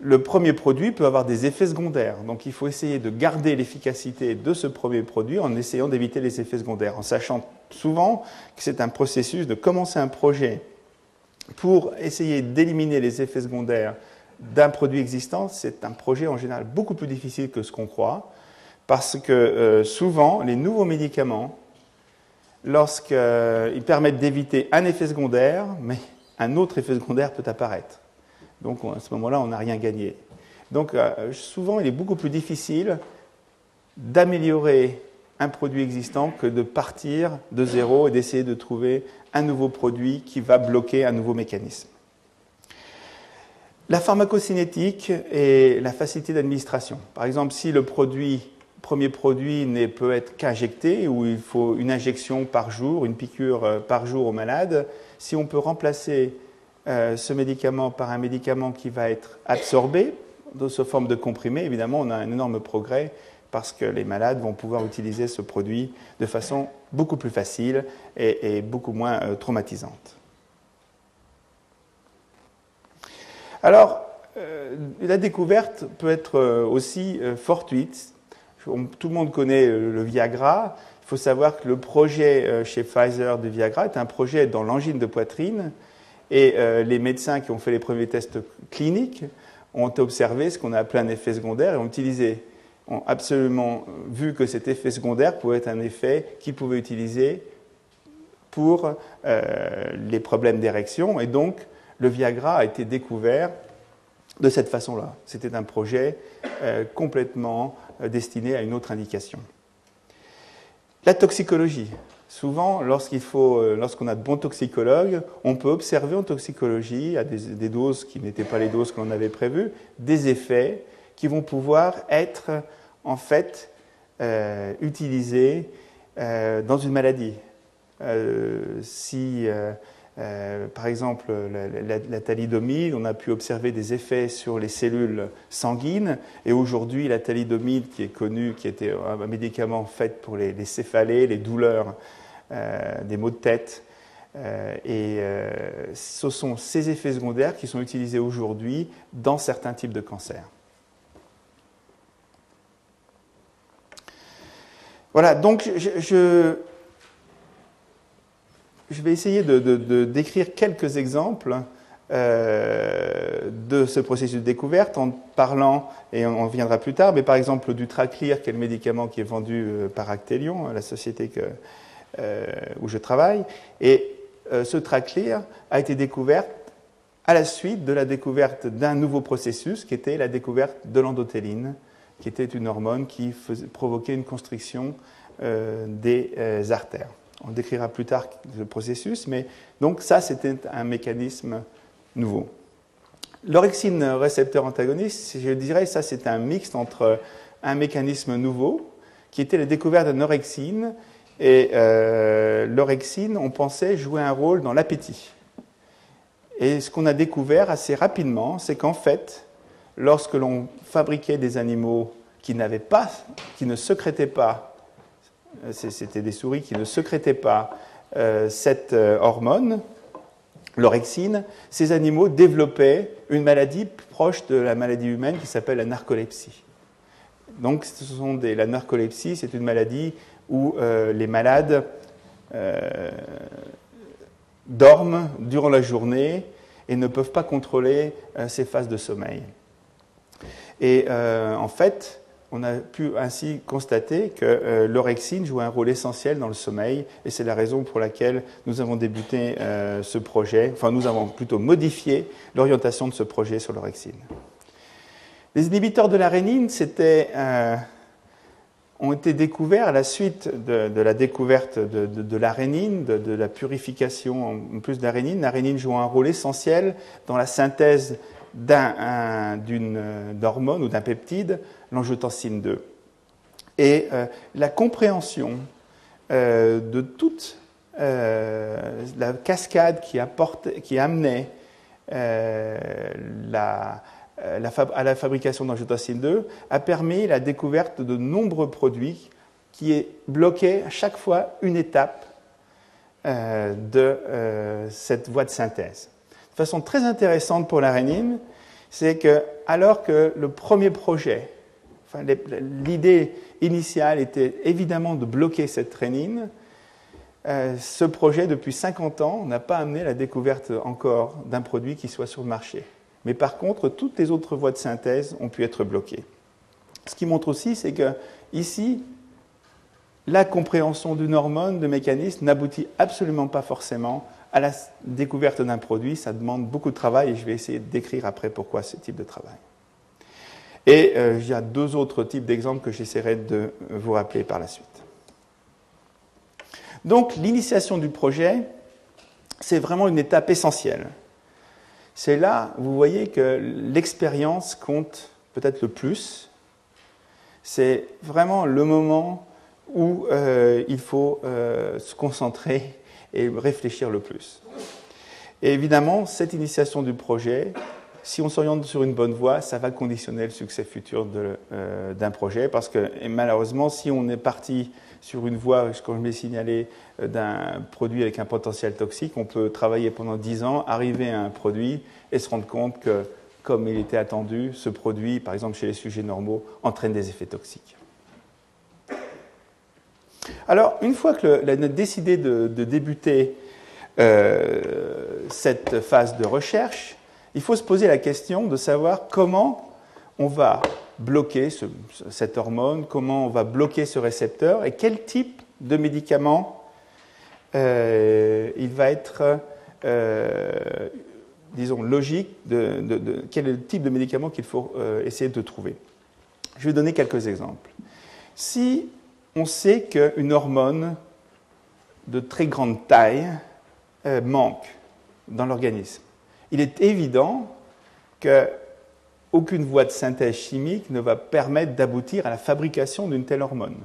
le 0.00 0.22
premier 0.22 0.52
produit 0.52 0.92
peut 0.92 1.04
avoir 1.04 1.24
des 1.24 1.46
effets 1.46 1.66
secondaires. 1.66 2.16
Donc 2.26 2.46
il 2.46 2.52
faut 2.52 2.66
essayer 2.66 2.98
de 2.98 3.10
garder 3.10 3.54
l'efficacité 3.54 4.34
de 4.34 4.54
ce 4.54 4.66
premier 4.66 5.02
produit 5.02 5.38
en 5.38 5.54
essayant 5.56 5.88
d'éviter 5.88 6.20
les 6.20 6.40
effets 6.40 6.58
secondaires, 6.58 6.98
en 6.98 7.02
sachant 7.02 7.46
souvent 7.70 8.24
que 8.56 8.62
c'est 8.62 8.80
un 8.80 8.88
processus 8.88 9.46
de 9.46 9.54
commencer 9.54 9.98
un 9.98 10.08
projet 10.08 10.62
pour 11.56 11.92
essayer 11.98 12.42
d'éliminer 12.42 13.00
les 13.00 13.22
effets 13.22 13.40
secondaires 13.40 13.94
d'un 14.38 14.70
produit 14.70 15.00
existant. 15.00 15.48
C'est 15.48 15.84
un 15.84 15.92
projet 15.92 16.26
en 16.26 16.36
général 16.36 16.64
beaucoup 16.64 16.94
plus 16.94 17.06
difficile 17.06 17.50
que 17.50 17.62
ce 17.62 17.72
qu'on 17.72 17.86
croit, 17.86 18.32
parce 18.86 19.18
que 19.18 19.32
euh, 19.32 19.84
souvent 19.84 20.42
les 20.42 20.56
nouveaux 20.56 20.84
médicaments, 20.84 21.58
lorsqu'ils 22.64 23.82
permettent 23.86 24.18
d'éviter 24.18 24.68
un 24.72 24.84
effet 24.84 25.06
secondaire, 25.06 25.66
mais 25.80 25.98
un 26.38 26.56
autre 26.56 26.78
effet 26.78 26.94
secondaire 26.94 27.32
peut 27.32 27.42
apparaître. 27.46 28.00
Donc 28.60 28.80
à 28.84 29.00
ce 29.00 29.12
moment-là, 29.14 29.40
on 29.40 29.48
n'a 29.48 29.58
rien 29.58 29.76
gagné. 29.76 30.16
Donc 30.70 30.94
euh, 30.94 31.32
souvent, 31.32 31.80
il 31.80 31.86
est 31.86 31.92
beaucoup 31.92 32.16
plus 32.16 32.30
difficile 32.30 32.98
d'améliorer 33.96 35.00
un 35.40 35.48
produit 35.48 35.82
existant 35.82 36.30
que 36.30 36.46
de 36.46 36.62
partir 36.62 37.38
de 37.50 37.64
zéro 37.64 38.06
et 38.06 38.10
d'essayer 38.10 38.44
de 38.44 38.54
trouver 38.54 39.04
un 39.32 39.42
nouveau 39.42 39.70
produit 39.70 40.20
qui 40.20 40.40
va 40.40 40.58
bloquer 40.58 41.04
un 41.04 41.12
nouveau 41.12 41.34
mécanisme. 41.34 41.88
La 43.88 43.98
pharmacocinétique 43.98 45.10
et 45.32 45.80
la 45.80 45.92
facilité 45.92 46.32
d'administration. 46.32 46.98
Par 47.14 47.24
exemple, 47.24 47.52
si 47.52 47.72
le 47.72 47.82
premier 47.82 49.08
produit 49.08 49.66
ne 49.66 49.86
peut 49.86 50.12
être 50.12 50.36
qu'injecté, 50.36 51.08
ou 51.08 51.26
il 51.26 51.38
faut 51.38 51.74
une 51.76 51.90
injection 51.90 52.44
par 52.44 52.70
jour, 52.70 53.04
une 53.04 53.16
piqûre 53.16 53.64
euh, 53.64 53.80
par 53.80 54.06
jour 54.06 54.26
au 54.26 54.32
malade, 54.32 54.86
si 55.18 55.34
on 55.34 55.46
peut 55.46 55.58
remplacer 55.58 56.34
euh, 56.86 57.16
ce 57.16 57.32
médicament 57.32 57.90
par 57.90 58.10
un 58.10 58.18
médicament 58.18 58.72
qui 58.72 58.90
va 58.90 59.10
être 59.10 59.38
absorbé 59.46 60.14
sous 60.68 60.84
forme 60.84 61.08
de 61.08 61.14
comprimé, 61.14 61.64
évidemment, 61.64 62.00
on 62.00 62.10
a 62.10 62.16
un 62.16 62.30
énorme 62.30 62.60
progrès 62.60 63.12
parce 63.50 63.72
que 63.72 63.84
les 63.84 64.04
malades 64.04 64.40
vont 64.40 64.52
pouvoir 64.52 64.84
utiliser 64.84 65.28
ce 65.28 65.42
produit 65.42 65.92
de 66.20 66.26
façon 66.26 66.68
beaucoup 66.92 67.16
plus 67.16 67.30
facile 67.30 67.84
et, 68.16 68.62
beaucoup 68.62 68.92
moins 68.92 69.20
euh, 69.22 69.34
traumatisante. 69.34 70.16
Alors, 73.62 74.02
euh, 74.36 74.76
la 75.00 75.18
découverte 75.18 75.84
peut 75.98 76.10
être 76.10 76.40
aussi 76.64 77.20
fortuite. 77.36 78.14
Tout 78.64 79.08
le 79.08 79.14
monde 79.14 79.32
connaît 79.32 79.66
le 79.66 80.02
Viagra. 80.02 80.76
Il 81.02 81.08
faut 81.08 81.16
savoir 81.16 81.58
que 81.58 81.66
le 81.66 81.76
projet 81.76 82.64
chez 82.64 82.84
Pfizer 82.84 83.38
de 83.38 83.48
Viagra 83.48 83.86
est 83.86 83.96
un 83.96 84.06
projet 84.06 84.46
dans 84.46 84.62
l'angine 84.62 84.98
de 84.98 85.06
poitrine 85.06 85.72
et 86.30 86.54
euh, 86.56 86.82
les 86.82 86.98
médecins 86.98 87.40
qui 87.40 87.50
ont 87.50 87.58
fait 87.58 87.70
les 87.70 87.78
premiers 87.78 88.06
tests 88.06 88.38
cliniques 88.70 89.24
ont 89.74 89.92
observé 89.98 90.50
ce 90.50 90.58
qu'on 90.58 90.72
a 90.72 90.78
appelé 90.78 91.00
un 91.00 91.08
effet 91.08 91.34
secondaire 91.34 91.74
et 91.74 91.76
ont 91.76 91.86
utilisé, 91.86 92.42
ont 92.90 93.02
absolument 93.06 93.86
vu 94.08 94.34
que 94.34 94.46
cet 94.46 94.68
effet 94.68 94.90
secondaire 94.90 95.38
pouvait 95.38 95.58
être 95.58 95.68
un 95.68 95.80
effet 95.80 96.36
qu'ils 96.40 96.54
pouvaient 96.54 96.78
utiliser 96.78 97.42
pour 98.50 98.92
euh, 99.24 99.82
les 100.08 100.20
problèmes 100.20 100.60
d'érection. 100.60 101.20
Et 101.20 101.26
donc, 101.26 101.66
le 101.98 102.08
Viagra 102.08 102.56
a 102.56 102.64
été 102.64 102.84
découvert 102.84 103.50
de 104.40 104.48
cette 104.48 104.68
façon-là. 104.68 105.14
C'était 105.24 105.54
un 105.54 105.62
projet 105.62 106.18
euh, 106.62 106.84
complètement 106.94 107.76
destiné 108.00 108.56
à 108.56 108.62
une 108.62 108.74
autre 108.74 108.90
indication. 108.90 109.38
La 111.06 111.14
toxicologie. 111.14 111.90
Souvent, 112.28 112.82
euh, 112.82 113.74
lorsqu'on 113.74 114.06
a 114.06 114.14
de 114.14 114.22
bons 114.22 114.36
toxicologues, 114.36 115.22
on 115.42 115.56
peut 115.56 115.68
observer 115.68 116.14
en 116.14 116.22
toxicologie, 116.22 117.16
à 117.16 117.24
des, 117.24 117.68
doses 117.68 118.04
qui 118.04 118.20
n'étaient 118.20 118.44
pas 118.44 118.58
les 118.58 118.68
doses 118.68 118.92
que 118.92 119.00
l'on 119.00 119.10
avait 119.10 119.30
prévues, 119.30 119.72
des 119.98 120.28
effets 120.28 120.84
qui 121.16 121.26
vont 121.26 121.42
pouvoir 121.42 121.94
être 122.08 122.62
en 123.04 123.16
fait 123.16 123.70
euh, 124.20 124.74
utilisés 124.80 125.70
euh, 126.18 126.62
dans 126.62 126.78
une 126.78 126.92
maladie. 126.92 127.34
si 128.82 129.48
euh, 130.20 130.66
par 130.66 130.86
exemple, 130.86 131.32
la, 131.86 132.20
thalidomide, 132.20 132.94
on 132.94 133.04
a 133.04 133.14
pu 133.14 133.30
observer 133.30 133.72
des 133.72 133.94
effets 133.94 134.28
sur 134.28 134.58
les 134.58 134.68
cellules 134.68 135.28
sanguines. 135.48 136.18
Et 136.44 136.52
aujourd'hui, 136.52 137.08
la 137.08 137.18
thalidomide, 137.18 137.88
qui 137.90 138.02
est 138.02 138.08
connue, 138.08 138.54
qui 138.54 138.68
était 138.68 138.92
un 138.92 139.26
médicament 139.26 139.84
fait 139.84 140.20
pour 140.20 140.36
les, 140.36 140.64
céphalées, 140.64 141.26
les 141.26 141.38
douleurs, 141.38 141.94
euh, 142.52 143.02
des 143.04 143.16
maux 143.16 143.30
de 143.30 143.36
tête. 143.36 143.82
Euh, 144.36 144.76
et 144.84 145.94
ce 145.94 146.30
sont 146.30 146.56
ces 146.56 146.90
effets 146.90 147.14
secondaires 147.14 147.56
qui 147.56 147.66
sont 147.66 147.80
utilisés 147.80 148.18
aujourd'hui 148.18 148.88
dans 149.12 149.38
certains 149.38 149.72
types 149.72 149.92
de 149.92 150.00
cancers. 150.00 150.48
Voilà, 155.12 155.34
donc 155.34 155.68
je 155.76 156.56
vais 159.02 159.12
essayer 159.12 159.42
de, 159.42 160.04
décrire 160.04 160.54
quelques 160.54 160.96
exemples 160.96 161.56
euh, 162.12 163.50
de 163.68 163.86
ce 163.86 164.00
processus 164.00 164.36
de 164.36 164.44
découverte 164.44 164.98
en 164.98 165.10
parlant, 165.10 165.88
et 166.12 166.26
on 166.26 166.46
reviendra 166.46 166.78
plus 166.78 166.94
tard, 166.94 167.12
mais 167.12 167.22
par 167.22 167.36
exemple 167.36 167.74
du 167.74 167.86
Traclear, 167.86 168.42
qui 168.42 168.50
est 168.50 168.52
le 168.52 168.58
médicament 168.58 169.08
qui 169.08 169.20
est 169.20 169.24
vendu 169.24 169.64
euh, 169.66 169.88
par 169.88 170.10
Actelion, 170.10 170.72
la 170.72 170.82
société 170.82 171.30
euh, 172.18 172.46
où 172.80 172.88
je 172.88 172.98
travaille. 172.98 173.44
Et 173.80 174.16
ce 174.64 174.76
Traclear 174.76 175.42
a 175.70 175.78
été 175.78 175.94
découvert 175.94 176.42
à 177.24 177.34
la 177.34 177.44
suite 177.44 177.84
de 177.84 177.92
la 177.92 178.04
découverte 178.04 178.66
d'un 178.66 178.96
nouveau 178.96 179.20
processus 179.20 179.84
qui 179.84 179.94
était 179.94 180.16
la 180.16 180.26
découverte 180.26 180.74
de 180.86 180.98
l'endothéline, 180.98 181.74
qui 182.20 182.28
était 182.28 182.44
une 182.44 182.68
hormone 182.68 183.06
qui 183.06 183.34
provoquait 183.72 184.14
une 184.14 184.24
constriction 184.24 184.94
des 185.40 186.32
artères. 186.70 187.08
On 187.42 187.50
décrira 187.50 187.88
plus 187.88 188.04
tard 188.04 188.26
le 188.58 188.66
processus, 188.66 189.26
mais 189.26 189.46
donc 189.80 190.02
ça, 190.02 190.20
c'était 190.20 190.56
un 190.70 190.84
mécanisme 190.84 191.62
nouveau. 192.14 192.48
L'orexine 193.46 194.04
récepteur 194.04 194.66
antagoniste, 194.66 195.38
je 195.40 195.50
dirais, 195.50 195.86
ça, 195.86 196.02
c'est 196.02 196.26
un 196.26 196.38
mixte 196.38 196.74
entre 196.74 197.18
un 197.62 197.74
mécanisme 197.74 198.36
nouveau, 198.36 198.90
qui 199.30 199.40
était 199.40 199.56
la 199.56 199.64
découverte 199.64 200.06
de 200.08 200.12
l'orexine, 200.12 200.94
et 201.38 201.70
euh, 201.72 202.66
l'orexine, 202.66 203.38
on 203.38 203.48
pensait 203.48 203.96
jouer 203.96 204.20
un 204.20 204.32
rôle 204.32 204.60
dans 204.60 204.74
l'appétit. 204.74 205.30
Et 206.58 206.80
ce 206.80 206.90
qu'on 206.90 207.06
a 207.06 207.14
découvert 207.14 207.70
assez 207.70 207.94
rapidement, 207.94 208.58
c'est 208.58 208.76
qu'en 208.76 208.92
fait, 208.92 209.46
lorsque 210.00 210.34
l'on 210.34 210.66
fabriquait 210.84 211.38
des 211.38 211.58
animaux 211.58 212.12
qui 212.42 212.54
n'avaient 212.54 212.78
pas, 212.78 213.10
qui 213.56 213.66
ne 213.66 213.76
sécrétaient 213.76 214.26
pas, 214.26 214.74
euh, 215.64 215.72
c'était 215.72 216.22
des 216.22 216.32
souris 216.32 216.62
qui 216.62 216.74
ne 216.74 216.84
sécrétaient 216.84 217.34
pas 217.34 217.78
euh, 218.16 218.48
cette 218.48 218.94
euh, 218.94 219.18
hormone, 219.20 219.80
l'orexine, 220.76 221.44
ces 221.68 221.92
animaux 221.92 222.28
développaient 222.28 223.10
une 223.28 223.42
maladie 223.42 223.86
proche 224.10 224.46
de 224.46 224.56
la 224.56 224.74
maladie 224.74 225.08
humaine 225.08 225.36
qui 225.38 225.46
s'appelle 225.46 225.78
la 225.78 225.84
narcolepsie. 225.84 226.64
Donc, 227.58 227.84
ce 227.84 228.04
sont 228.04 228.34
des, 228.34 228.54
la 228.54 228.66
narcolepsie, 228.66 229.36
c'est 229.36 229.52
une 229.52 229.62
maladie 229.62 230.14
où 230.48 230.76
les 231.12 231.26
malades 231.26 231.84
dorment 234.66 235.28
durant 235.38 235.68
la 235.68 235.82
journée 235.82 236.44
et 236.88 236.96
ne 236.96 237.06
peuvent 237.06 237.30
pas 237.30 237.42
contrôler 237.42 238.14
ces 238.48 238.64
phases 238.64 238.88
de 238.88 238.96
sommeil. 238.96 239.42
Et 240.80 241.06
en 241.08 241.68
fait, 241.68 242.20
on 242.52 242.62
a 242.62 242.74
pu 242.74 243.16
ainsi 243.16 243.60
constater 243.66 244.30
que 244.30 244.44
euh, 244.44 244.88
l'orexine 244.88 245.46
joue 245.46 245.60
un 245.60 245.68
rôle 245.68 245.88
essentiel 245.88 246.38
dans 246.38 246.48
le 246.48 246.54
sommeil, 246.54 247.06
et 247.24 247.30
c'est 247.30 247.44
la 247.44 247.54
raison 247.54 247.84
pour 247.84 248.00
laquelle 248.00 248.42
nous 248.66 248.80
avons 248.80 248.96
débuté 248.96 249.56
euh, 249.60 250.02
ce 250.02 250.18
projet, 250.18 250.70
enfin 250.72 250.90
nous 250.90 251.06
avons 251.06 251.26
plutôt 251.26 251.58
modifié 251.58 252.28
l'orientation 252.54 253.06
de 253.08 253.14
ce 253.14 253.22
projet 253.22 253.58
sur 253.58 253.72
l'orexine. 253.72 254.16
Les 255.54 255.66
inhibiteurs 255.66 256.08
de 256.08 256.16
la 256.16 256.28
rénine 256.28 256.68
euh, 257.00 257.76
ont 258.98 259.12
été 259.12 259.32
découverts 259.32 259.88
à 259.88 259.92
la 259.92 260.04
suite 260.04 260.48
de, 260.64 261.00
la 261.00 261.14
découverte 261.14 261.78
de, 261.78 262.06
de, 262.06 262.36
l'arénine, 262.36 263.04
de, 263.04 263.32
la 263.32 263.48
purification 263.48 264.60
en 264.76 264.80
plus 264.80 264.98
de 264.98 265.02
la 265.02 265.10
rénine. 265.10 265.40
La 265.40 265.50
rénine 265.50 265.76
joue 265.76 265.96
un 265.96 266.04
rôle 266.04 266.28
essentiel 266.28 266.94
dans 267.26 267.36
la 267.36 267.46
synthèse 267.46 268.18
d'une 268.54 270.02
hormone 270.42 270.82
ou 270.82 270.88
d'un 270.88 271.00
peptide 271.00 271.60
l'angiotensine 271.92 272.60
2. 272.60 272.84
Et 273.78 274.08
euh, 274.12 274.26
la 274.54 274.68
compréhension 274.68 275.58
euh, 276.30 276.80
de 276.80 277.00
toute 277.00 277.56
euh, 277.98 279.04
la 279.16 279.32
cascade 279.32 280.00
qui, 280.00 280.18
apporte, 280.18 280.80
qui 280.82 280.98
amenait 280.98 281.48
la, 282.12 284.02
à 284.42 285.04
la 285.04 285.14
fabrication 285.14 285.64
d'angiotensine 285.64 286.20
2 286.20 286.48
a 286.68 286.80
permis 286.80 287.28
la 287.28 287.38
découverte 287.38 288.00
de 288.00 288.16
nombreux 288.16 288.68
produits 288.70 289.30
qui 289.70 290.06
bloquaient 290.26 290.82
à 290.84 290.90
chaque 290.90 291.16
fois 291.16 291.56
une 291.62 291.76
étape 291.76 292.26
de 293.24 294.18
cette 294.90 295.28
voie 295.28 295.44
de 295.44 295.50
synthèse. 295.50 296.10
Façon 296.60 296.82
très 296.82 297.04
intéressante 297.04 297.70
pour 297.70 297.80
la 297.80 297.90
rénine, 297.90 298.38
c'est 298.90 299.16
que 299.16 299.42
alors 299.66 300.02
que 300.02 300.34
le 300.36 300.50
premier 300.50 300.90
projet 300.90 301.48
L'idée 302.84 303.32
initiale 303.62 304.20
était 304.20 304.56
évidemment 304.64 305.14
de 305.14 305.24
bloquer 305.24 305.66
cette 305.66 305.94
rénine. 305.94 306.50
Euh, 307.46 307.78
ce 307.78 308.04
projet, 308.04 308.46
depuis 308.46 308.74
50 308.74 309.22
ans, 309.22 309.46
n'a 309.46 309.58
pas 309.58 309.78
amené 309.78 310.04
la 310.04 310.12
découverte 310.12 310.70
encore 310.84 311.36
d'un 311.46 311.62
produit 311.62 311.96
qui 311.96 312.08
soit 312.08 312.26
sur 312.26 312.42
le 312.42 312.48
marché. 312.48 312.84
Mais 313.24 313.32
par 313.32 313.56
contre, 313.56 313.88
toutes 313.88 314.18
les 314.18 314.30
autres 314.30 314.54
voies 314.54 314.72
de 314.72 314.76
synthèse 314.76 315.38
ont 315.40 315.48
pu 315.48 315.64
être 315.64 315.82
bloquées. 315.82 316.24
Ce 317.06 317.14
qui 317.14 317.24
montre 317.24 317.48
aussi, 317.48 317.74
c'est 317.74 317.94
que 317.94 318.12
ici, 318.52 319.02
la 320.26 320.44
compréhension 320.44 321.14
d'une 321.14 321.34
hormone, 321.34 321.80
de 321.80 321.86
mécanisme, 321.86 322.44
n'aboutit 322.44 322.86
absolument 322.98 323.48
pas 323.48 323.62
forcément 323.62 324.28
à 324.52 324.60
la 324.60 324.72
découverte 325.04 325.62
d'un 325.62 325.78
produit. 325.78 326.16
Ça 326.16 326.32
demande 326.32 326.66
beaucoup 326.66 326.90
de 326.90 326.94
travail 326.94 327.30
et 327.30 327.36
je 327.36 327.44
vais 327.44 327.52
essayer 327.52 327.78
de 327.78 327.90
décrire 327.90 328.26
après 328.26 328.50
pourquoi 328.50 328.82
ce 328.82 328.96
type 328.96 329.16
de 329.16 329.24
travail. 329.24 329.56
Et 330.86 331.12
euh, 331.16 331.38
il 331.38 331.46
y 331.46 331.54
a 331.54 331.60
deux 331.60 331.94
autres 331.94 332.24
types 332.24 332.44
d'exemples 332.44 332.82
que 332.82 332.90
j'essaierai 332.90 333.36
de 333.36 333.72
vous 333.90 334.12
rappeler 334.12 334.44
par 334.44 334.58
la 334.58 334.66
suite. 334.66 334.86
Donc 337.04 337.36
l'initiation 337.36 337.98
du 337.98 338.08
projet, 338.08 338.62
c'est 339.60 339.78
vraiment 339.78 340.08
une 340.08 340.18
étape 340.18 340.50
essentielle. 340.50 341.08
C'est 342.14 342.36
là, 342.36 342.74
vous 342.76 342.94
voyez 342.94 343.28
que 343.28 343.58
l'expérience 343.92 344.74
compte 344.74 345.30
peut-être 345.54 345.80
le 345.82 345.88
plus. 345.88 346.50
C'est 347.62 348.06
vraiment 348.22 348.66
le 348.66 348.84
moment 348.84 349.46
où 349.94 350.26
euh, 350.30 350.84
il 350.88 350.98
faut 350.98 351.40
euh, 351.44 351.98
se 351.98 352.14
concentrer 352.14 352.99
et 353.34 353.48
réfléchir 353.48 354.10
le 354.10 354.20
plus. 354.20 354.62
Et 355.62 355.74
évidemment, 355.74 356.26
cette 356.26 356.52
initiation 356.52 357.02
du 357.02 357.12
projet, 357.12 357.72
si 358.22 358.42
on 358.42 358.48
s'oriente 358.48 358.84
sur 358.84 359.02
une 359.02 359.14
bonne 359.14 359.32
voie, 359.32 359.60
ça 359.60 359.78
va 359.78 359.90
conditionner 359.90 360.44
le 360.44 360.50
succès 360.50 360.84
futur 360.84 361.26
euh, 361.72 362.14
d'un 362.14 362.30
projet. 362.30 362.68
Parce 362.68 362.88
que 362.88 363.10
malheureusement, 363.28 363.88
si 363.88 364.10
on 364.10 364.28
est 364.28 364.36
parti 364.36 364.90
sur 365.20 365.46
une 365.46 365.56
voie, 365.56 365.90
comme 366.04 366.16
je 366.16 366.20
m'ai 366.22 366.32
signalé, 366.32 366.88
euh, 367.20 367.28
d'un 367.28 367.82
produit 367.92 368.22
avec 368.22 368.38
un 368.38 368.44
potentiel 368.44 368.94
toxique, 368.94 369.34
on 369.36 369.44
peut 369.44 369.70
travailler 369.70 370.10
pendant 370.10 370.36
10 370.36 370.64
ans, 370.64 370.84
arriver 370.86 371.30
à 371.30 371.40
un 371.40 371.50
produit 371.50 372.02
et 372.32 372.38
se 372.38 372.48
rendre 372.48 372.66
compte 372.66 373.00
que, 373.00 373.24
comme 373.62 373.86
il 373.88 373.98
était 373.98 374.16
attendu, 374.16 374.72
ce 374.74 374.88
produit, 374.88 375.40
par 375.40 375.54
exemple 375.54 375.76
chez 375.76 375.86
les 375.86 375.92
sujets 375.92 376.22
normaux, 376.22 376.64
entraîne 376.82 377.12
des 377.12 377.28
effets 377.28 377.46
toxiques. 377.46 377.96
Alors, 380.70 380.98
une 381.02 381.14
fois 381.14 381.34
que 381.34 381.62
l'on 381.66 381.82
a 381.82 381.88
décidé 381.88 382.36
de, 382.36 382.68
débuter 382.68 383.56
euh, 384.20 384.80
cette 385.48 385.98
phase 385.98 386.36
de 386.36 386.46
recherche, 386.46 387.16
il 387.56 387.60
faut 387.60 387.74
se 387.74 387.82
poser 387.82 388.06
la 388.06 388.18
question 388.18 388.68
de 388.68 388.76
savoir 388.76 389.26
comment 389.32 389.92
on 390.38 390.46
va 390.46 390.80
bloquer 391.18 391.70
cette 392.30 392.56
hormone, 392.56 393.04
comment 393.04 393.46
on 393.46 393.48
va 393.48 393.64
bloquer 393.64 394.06
ce 394.06 394.20
récepteur 394.20 394.84
et 394.84 394.92
quel 394.92 395.24
type 395.24 395.60
de 395.80 395.96
médicament 395.96 396.84
euh, 397.74 398.70
il 398.76 398.90
va 398.90 399.10
être, 399.10 399.58
euh, 400.04 400.70
disons, 401.74 402.00
logique, 402.00 402.50
quel 402.68 403.66
est 403.66 403.72
le 403.72 403.82
type 403.82 404.04
de 404.04 404.10
médicament 404.10 404.50
qu'il 404.50 404.62
faut 404.62 404.94
essayer 405.24 405.50
de 405.50 405.62
trouver. 405.62 405.96
Je 406.78 406.86
vais 406.86 406.92
donner 406.92 407.12
quelques 407.12 407.48
exemples. 407.48 407.90
On 409.56 409.64
sait 409.64 410.02
qu'une 410.02 410.52
hormone 410.52 411.16
de 412.26 412.40
très 412.40 412.66
grande 412.66 413.06
taille 413.08 413.48
manque 414.42 414.86
dans 415.48 415.66
l'organisme, 415.66 416.22
il 416.70 416.80
est 416.80 417.00
évident 417.00 417.66
qu'aucune 418.40 419.84
voie 419.84 420.04
de 420.04 420.10
synthèse 420.10 420.54
chimique 420.54 421.10
ne 421.10 421.20
va 421.20 421.36
permettre 421.36 421.94
d'aboutir 421.94 422.46
à 422.46 422.50
la 422.50 422.58
fabrication 422.58 423.28
d'une 423.28 423.44
telle 423.44 423.62
hormone. 423.62 423.96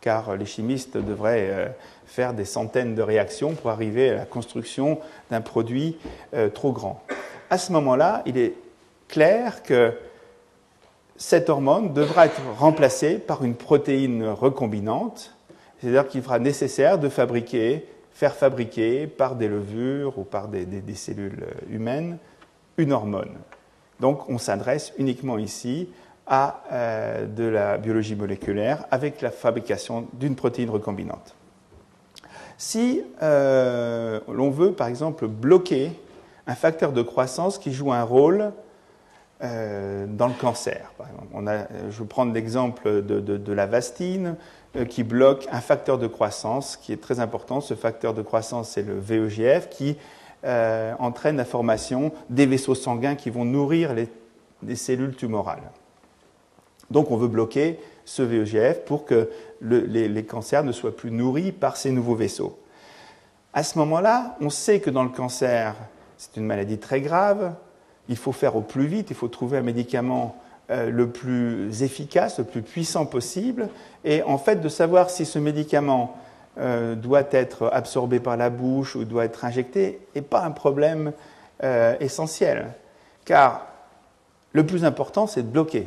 Car 0.00 0.36
les 0.36 0.46
chimistes 0.46 0.96
devraient 0.96 1.48
euh, 1.50 1.68
faire 2.06 2.32
des 2.32 2.46
centaines 2.46 2.94
de 2.94 3.02
réactions 3.02 3.54
pour 3.54 3.70
arriver 3.70 4.10
à 4.10 4.14
la 4.14 4.24
construction 4.24 4.98
d'un 5.30 5.42
produit 5.42 5.98
euh, 6.34 6.48
trop 6.48 6.72
grand. 6.72 7.04
À 7.50 7.58
ce 7.58 7.70
moment-là, 7.72 8.22
il 8.24 8.38
est 8.38 8.54
clair 9.08 9.62
que 9.62 9.92
cette 11.20 11.50
hormone 11.50 11.92
devra 11.92 12.26
être 12.26 12.40
remplacée 12.58 13.18
par 13.18 13.44
une 13.44 13.54
protéine 13.54 14.26
recombinante, 14.26 15.36
c'est-à-dire 15.78 16.08
qu'il 16.08 16.24
sera 16.24 16.38
nécessaire 16.38 16.98
de 16.98 17.08
fabriquer 17.08 17.86
faire 18.12 18.34
fabriquer 18.34 19.06
par 19.06 19.34
des 19.34 19.48
levures 19.48 20.18
ou 20.18 20.24
par 20.24 20.48
des, 20.48 20.66
cellules 20.94 21.46
humaines 21.70 22.18
une 22.76 22.92
hormone. 22.92 23.32
Donc 24.00 24.28
on 24.28 24.36
s'adresse 24.36 24.92
uniquement 24.98 25.38
ici 25.38 25.88
à 26.26 26.62
euh, 26.72 27.26
de 27.26 27.44
la 27.44 27.78
biologie 27.78 28.16
moléculaire 28.16 28.84
avec 28.90 29.22
la 29.22 29.30
fabrication 29.30 30.06
d'une 30.12 30.36
protéine 30.36 30.68
recombinante. 30.68 31.34
Si 32.58 33.02
euh, 33.22 34.20
l'on 34.28 34.50
veut 34.50 34.72
par 34.72 34.88
exemple 34.88 35.26
bloquer 35.26 35.92
un 36.46 36.54
facteur 36.54 36.92
de 36.92 37.00
croissance 37.00 37.58
qui 37.58 37.72
joue 37.72 37.92
un 37.92 38.02
rôle 38.02 38.52
euh, 39.42 40.04
dans 40.06 40.28
le 40.28 40.34
cancer. 40.34 40.92
Par 40.98 41.06
exemple. 41.08 41.48
A, 41.48 41.66
je 41.88 41.98
vais 41.98 42.04
prendre 42.06 42.34
l'exemple 42.34 43.00
de, 43.02 43.52
la 43.54 43.64
vastine 43.64 44.36
euh, 44.76 44.84
qui 44.84 45.02
bloque 45.02 45.48
un 45.50 45.62
facteur 45.62 45.96
de 45.96 46.06
croissance 46.06 46.76
qui 46.76 46.92
est 46.92 47.00
très 47.00 47.20
important. 47.20 47.62
Ce 47.62 47.72
facteur 47.72 48.12
de 48.12 48.20
croissance, 48.20 48.68
c'est 48.68 48.82
le 48.82 48.98
VEGF 48.98 49.70
qui 49.70 49.96
euh, 50.44 50.92
entraîne 50.98 51.38
la 51.38 51.46
formation 51.46 52.12
des 52.28 52.44
vaisseaux 52.44 52.74
sanguins 52.74 53.14
qui 53.14 53.30
vont 53.30 53.46
nourrir 53.46 53.94
les, 53.94 54.76
cellules 54.76 55.16
tumorales. 55.16 55.70
Donc 56.90 57.10
on 57.10 57.16
veut 57.16 57.28
bloquer 57.28 57.80
ce 58.04 58.20
VEGF 58.20 58.84
pour 58.84 59.06
que 59.06 59.30
les, 59.62 60.06
les, 60.06 60.24
cancers 60.26 60.64
ne 60.64 60.72
soient 60.72 60.94
plus 60.94 61.10
nourris 61.10 61.52
par 61.52 61.78
ces 61.78 61.92
nouveaux 61.92 62.14
vaisseaux. 62.14 62.58
À 63.54 63.62
ce 63.62 63.78
moment-là, 63.78 64.36
on 64.42 64.50
sait 64.50 64.80
que 64.80 64.90
dans 64.90 65.02
le 65.02 65.08
cancer, 65.08 65.76
c'est 66.18 66.36
une 66.36 66.44
maladie 66.44 66.76
très 66.76 67.00
grave, 67.00 67.54
il 68.10 68.16
faut 68.16 68.32
faire 68.32 68.56
au 68.56 68.60
plus 68.60 68.86
vite, 68.86 69.08
il 69.10 69.16
faut 69.16 69.28
trouver 69.28 69.56
un 69.56 69.62
médicament 69.62 70.36
euh, 70.70 70.90
le 70.90 71.08
plus 71.08 71.82
efficace, 71.82 72.38
le 72.38 72.44
plus 72.44 72.60
puissant 72.60 73.06
possible, 73.06 73.68
et 74.04 74.22
en 74.24 74.36
fait 74.36 74.56
de 74.56 74.68
savoir 74.68 75.08
si 75.10 75.24
ce 75.24 75.38
médicament 75.38 76.18
euh, 76.58 76.96
doit 76.96 77.22
être 77.30 77.70
absorbé 77.72 78.18
par 78.18 78.36
la 78.36 78.50
bouche 78.50 78.96
ou 78.96 79.04
doit 79.04 79.24
être 79.24 79.44
injecté 79.44 80.00
n'est 80.14 80.22
pas 80.22 80.42
un 80.42 80.50
problème 80.50 81.12
euh, 81.62 81.94
essentiel, 82.00 82.72
car 83.24 83.66
le 84.52 84.66
plus 84.66 84.84
important, 84.84 85.26
c'est 85.26 85.42
de 85.42 85.48
bloquer 85.48 85.86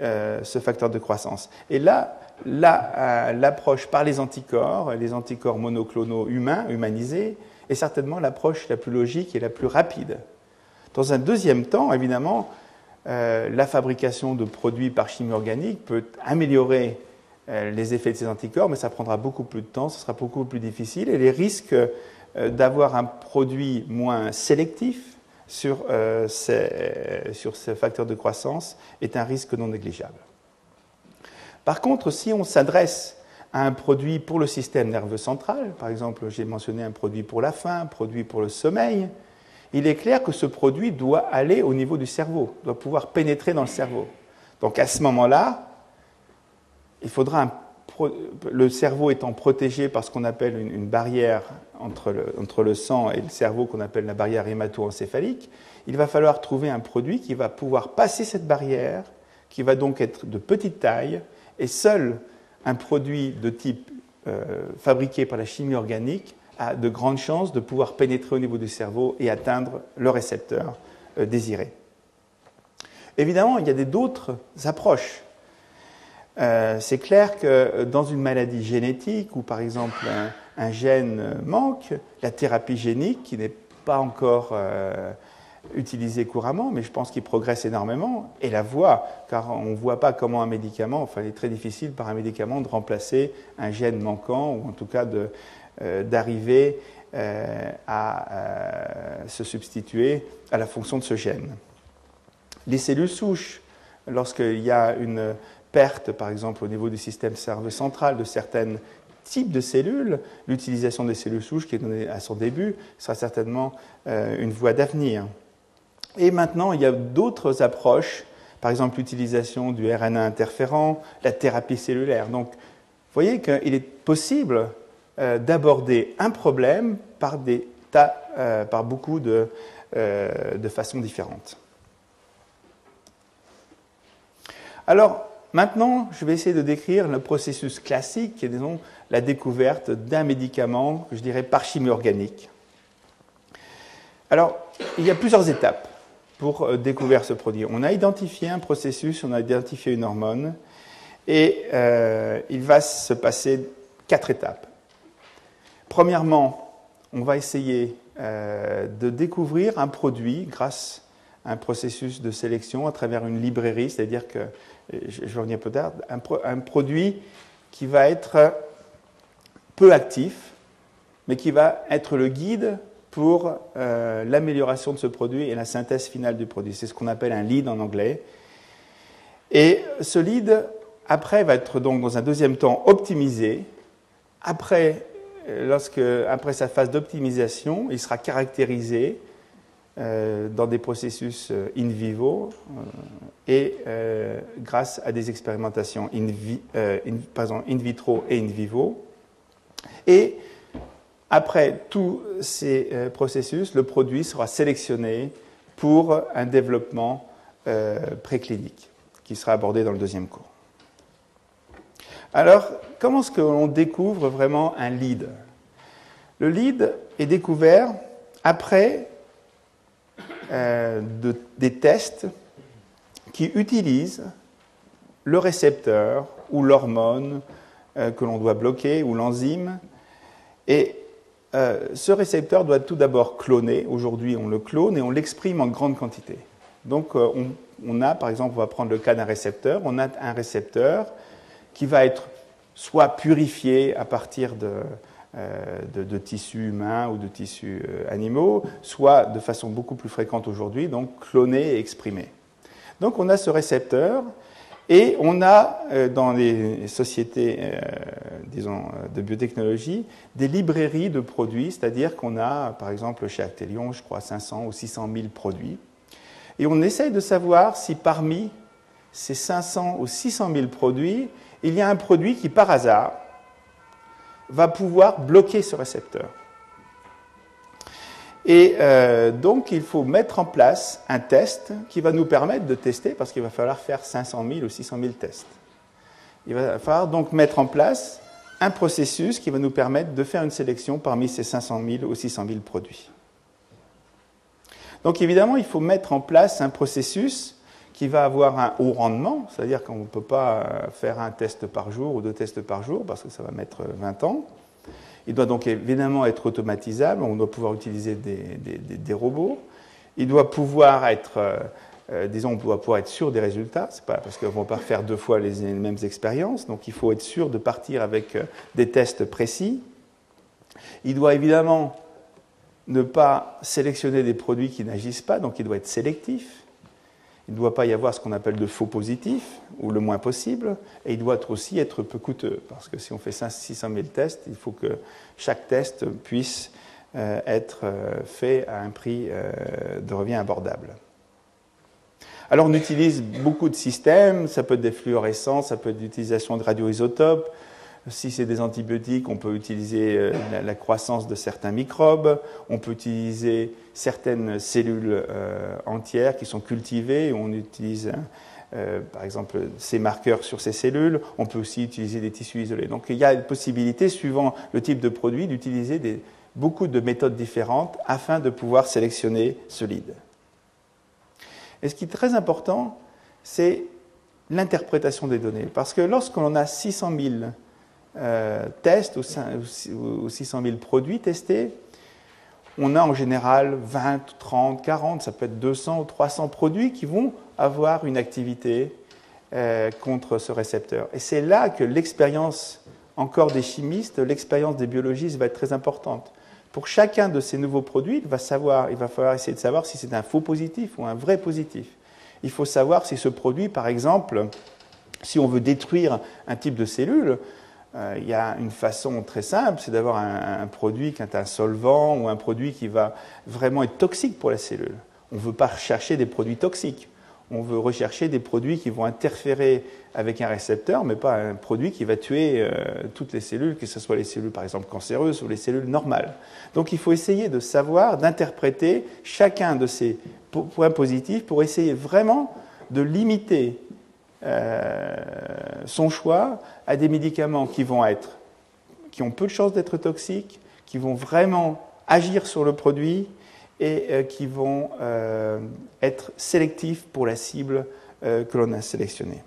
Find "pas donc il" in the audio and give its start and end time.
325.20-325.66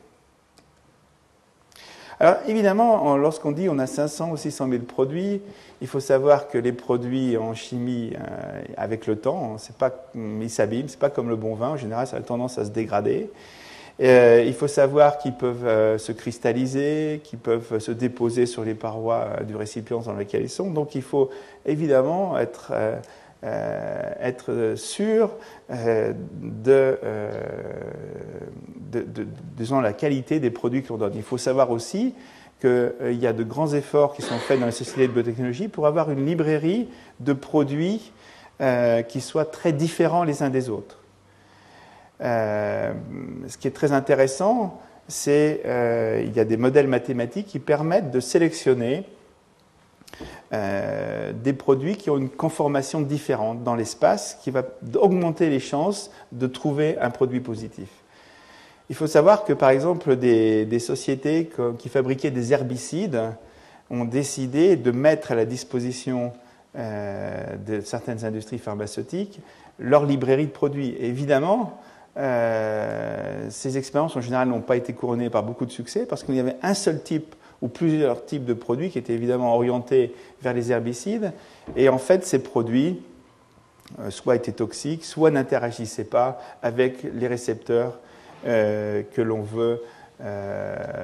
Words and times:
Alors 2.19 2.37
évidemment, 2.47 3.17
lorsqu'on 3.17 3.51
dit 3.51 3.69
on 3.69 3.77
a 3.77 3.85
500 3.85 4.31
ou 4.31 4.37
600 4.37 4.67
000 4.67 4.81
produits, 4.81 5.41
il 5.81 5.87
faut 5.87 5.99
savoir 5.99 6.47
que 6.47 6.57
les 6.57 6.71
produits 6.71 7.37
en 7.37 7.53
chimie, 7.53 8.13
avec 8.75 9.05
le 9.05 9.15
temps, 9.15 9.59
c'est 9.59 9.75
pas, 9.75 9.91
ils 10.15 10.49
s'abîment, 10.49 10.87
c'est 10.87 10.97
pas 10.97 11.11
comme 11.11 11.29
le 11.29 11.35
bon 11.35 11.53
vin. 11.53 11.69
En 11.69 11.77
général, 11.77 12.07
ça 12.07 12.17
a 12.17 12.21
tendance 12.21 12.57
à 12.57 12.65
se 12.65 12.71
dégrader. 12.71 13.29
Euh, 14.01 14.43
il 14.45 14.53
faut 14.53 14.67
savoir 14.67 15.17
qu'ils 15.19 15.33
peuvent 15.33 15.67
euh, 15.67 15.97
se 15.97 16.11
cristalliser, 16.11 17.21
qu'ils 17.23 17.39
peuvent 17.39 17.77
se 17.79 17.91
déposer 17.91 18.45
sur 18.45 18.63
les 18.63 18.73
parois 18.73 19.27
euh, 19.39 19.43
du 19.43 19.55
récipient 19.55 19.99
dans 19.99 20.13
lequel 20.13 20.43
ils 20.43 20.49
sont. 20.49 20.71
Donc 20.71 20.95
il 20.95 21.03
faut 21.03 21.29
évidemment 21.65 22.37
être, 22.39 22.73
sûr 24.75 25.29
de, 25.69 26.15
de, 28.91 29.81
la 29.81 29.93
qualité 29.93 30.39
des 30.39 30.49
produits 30.49 30.81
que 30.81 30.89
l'on 30.89 30.97
donne. 30.97 31.13
Il 31.15 31.23
faut 31.23 31.37
savoir 31.37 31.69
aussi 31.69 32.15
qu'il 32.59 33.19
y 33.19 33.27
a 33.27 33.33
de 33.33 33.43
grands 33.43 33.73
efforts 33.73 34.15
qui 34.15 34.21
sont 34.21 34.37
faits 34.37 34.59
dans 34.59 34.65
la 34.65 34.71
société 34.71 35.07
de 35.07 35.11
biotechnologie 35.11 35.67
pour 35.67 35.85
avoir 35.85 36.09
une 36.09 36.25
librairie 36.25 36.87
de 37.19 37.33
produits 37.33 38.11
qui 39.09 39.21
soient 39.21 39.45
très 39.45 39.73
différents 39.73 40.23
les 40.23 40.41
uns 40.41 40.49
des 40.49 40.69
autres. 40.69 41.02
Euh, 42.23 42.93
ce 43.47 43.57
qui 43.57 43.67
est 43.67 43.71
très 43.71 43.91
intéressant, 43.91 44.81
c'est 45.07 45.61
euh, 45.65 46.25
y 46.33 46.39
a 46.39 46.45
des 46.45 46.57
modèles 46.57 46.87
mathématiques 46.87 47.47
qui 47.47 47.59
permettent 47.59 48.11
de 48.11 48.19
sélectionner 48.21 49.03
euh, 50.53 51.33
des 51.33 51.53
produits 51.53 51.97
qui 51.97 52.09
ont 52.09 52.17
une 52.17 52.29
conformation 52.29 53.01
différente 53.01 53.63
dans 53.63 53.75
l'espace, 53.75 54.37
qui 54.41 54.51
va 54.51 54.63
augmenter 54.95 55.49
les 55.49 55.59
chances 55.59 56.11
de 56.31 56.47
trouver 56.47 56.97
un 56.99 57.09
produit 57.09 57.41
positif. 57.41 57.89
Il 58.89 58.95
faut 58.95 59.07
savoir 59.07 59.43
que, 59.43 59.53
par 59.53 59.71
exemple, 59.71 60.15
des, 60.15 60.79
sociétés 60.79 61.49
qui 61.79 61.89
fabriquaient 61.89 62.31
des 62.31 62.53
herbicides 62.53 63.19
ont 63.89 64.05
décidé 64.05 64.75
de 64.75 64.91
mettre 64.91 65.31
à 65.31 65.35
la 65.35 65.45
disposition 65.45 66.33
de 66.75 67.81
certaines 67.81 68.25
industries 68.25 68.59
pharmaceutiques 68.59 69.39
leur 69.79 70.05
librairie 70.05 70.47
de 70.47 70.51
produits. 70.51 70.95
évidemment, 70.99 71.79
euh, 72.15 73.47
ces 73.49 73.77
expériences 73.77 74.15
en 74.15 74.21
général 74.21 74.47
n'ont 74.47 74.61
pas 74.61 74.75
été 74.75 74.93
couronnées 74.93 75.31
par 75.31 75.41
beaucoup 75.41 75.65
de 75.65 75.71
succès 75.71 76.05
parce 76.05 76.23
qu'il 76.23 76.35
y 76.35 76.39
avait 76.39 76.57
un 76.61 76.75
seul 76.75 77.01
type 77.01 77.35
ou 77.61 77.67
plusieurs 77.67 78.25
types 78.25 78.45
de 78.45 78.53
produits 78.53 78.89
qui 78.89 78.99
étaient 78.99 79.13
évidemment 79.13 79.55
orientés 79.55 80.13
vers 80.41 80.53
les 80.53 80.71
herbicides. 80.71 81.31
Et 81.75 81.89
en 81.89 81.97
fait, 81.97 82.25
ces 82.25 82.39
produits 82.39 83.01
euh, 83.99 84.11
soit 84.11 84.35
étaient 84.35 84.51
toxiques, 84.51 85.05
soit 85.05 85.31
n'interagissaient 85.31 86.03
pas 86.03 86.39
avec 86.61 87.03
les 87.03 87.27
récepteurs 87.27 87.99
euh, 88.45 89.01
que 89.13 89.21
l'on 89.21 89.41
veut 89.41 89.81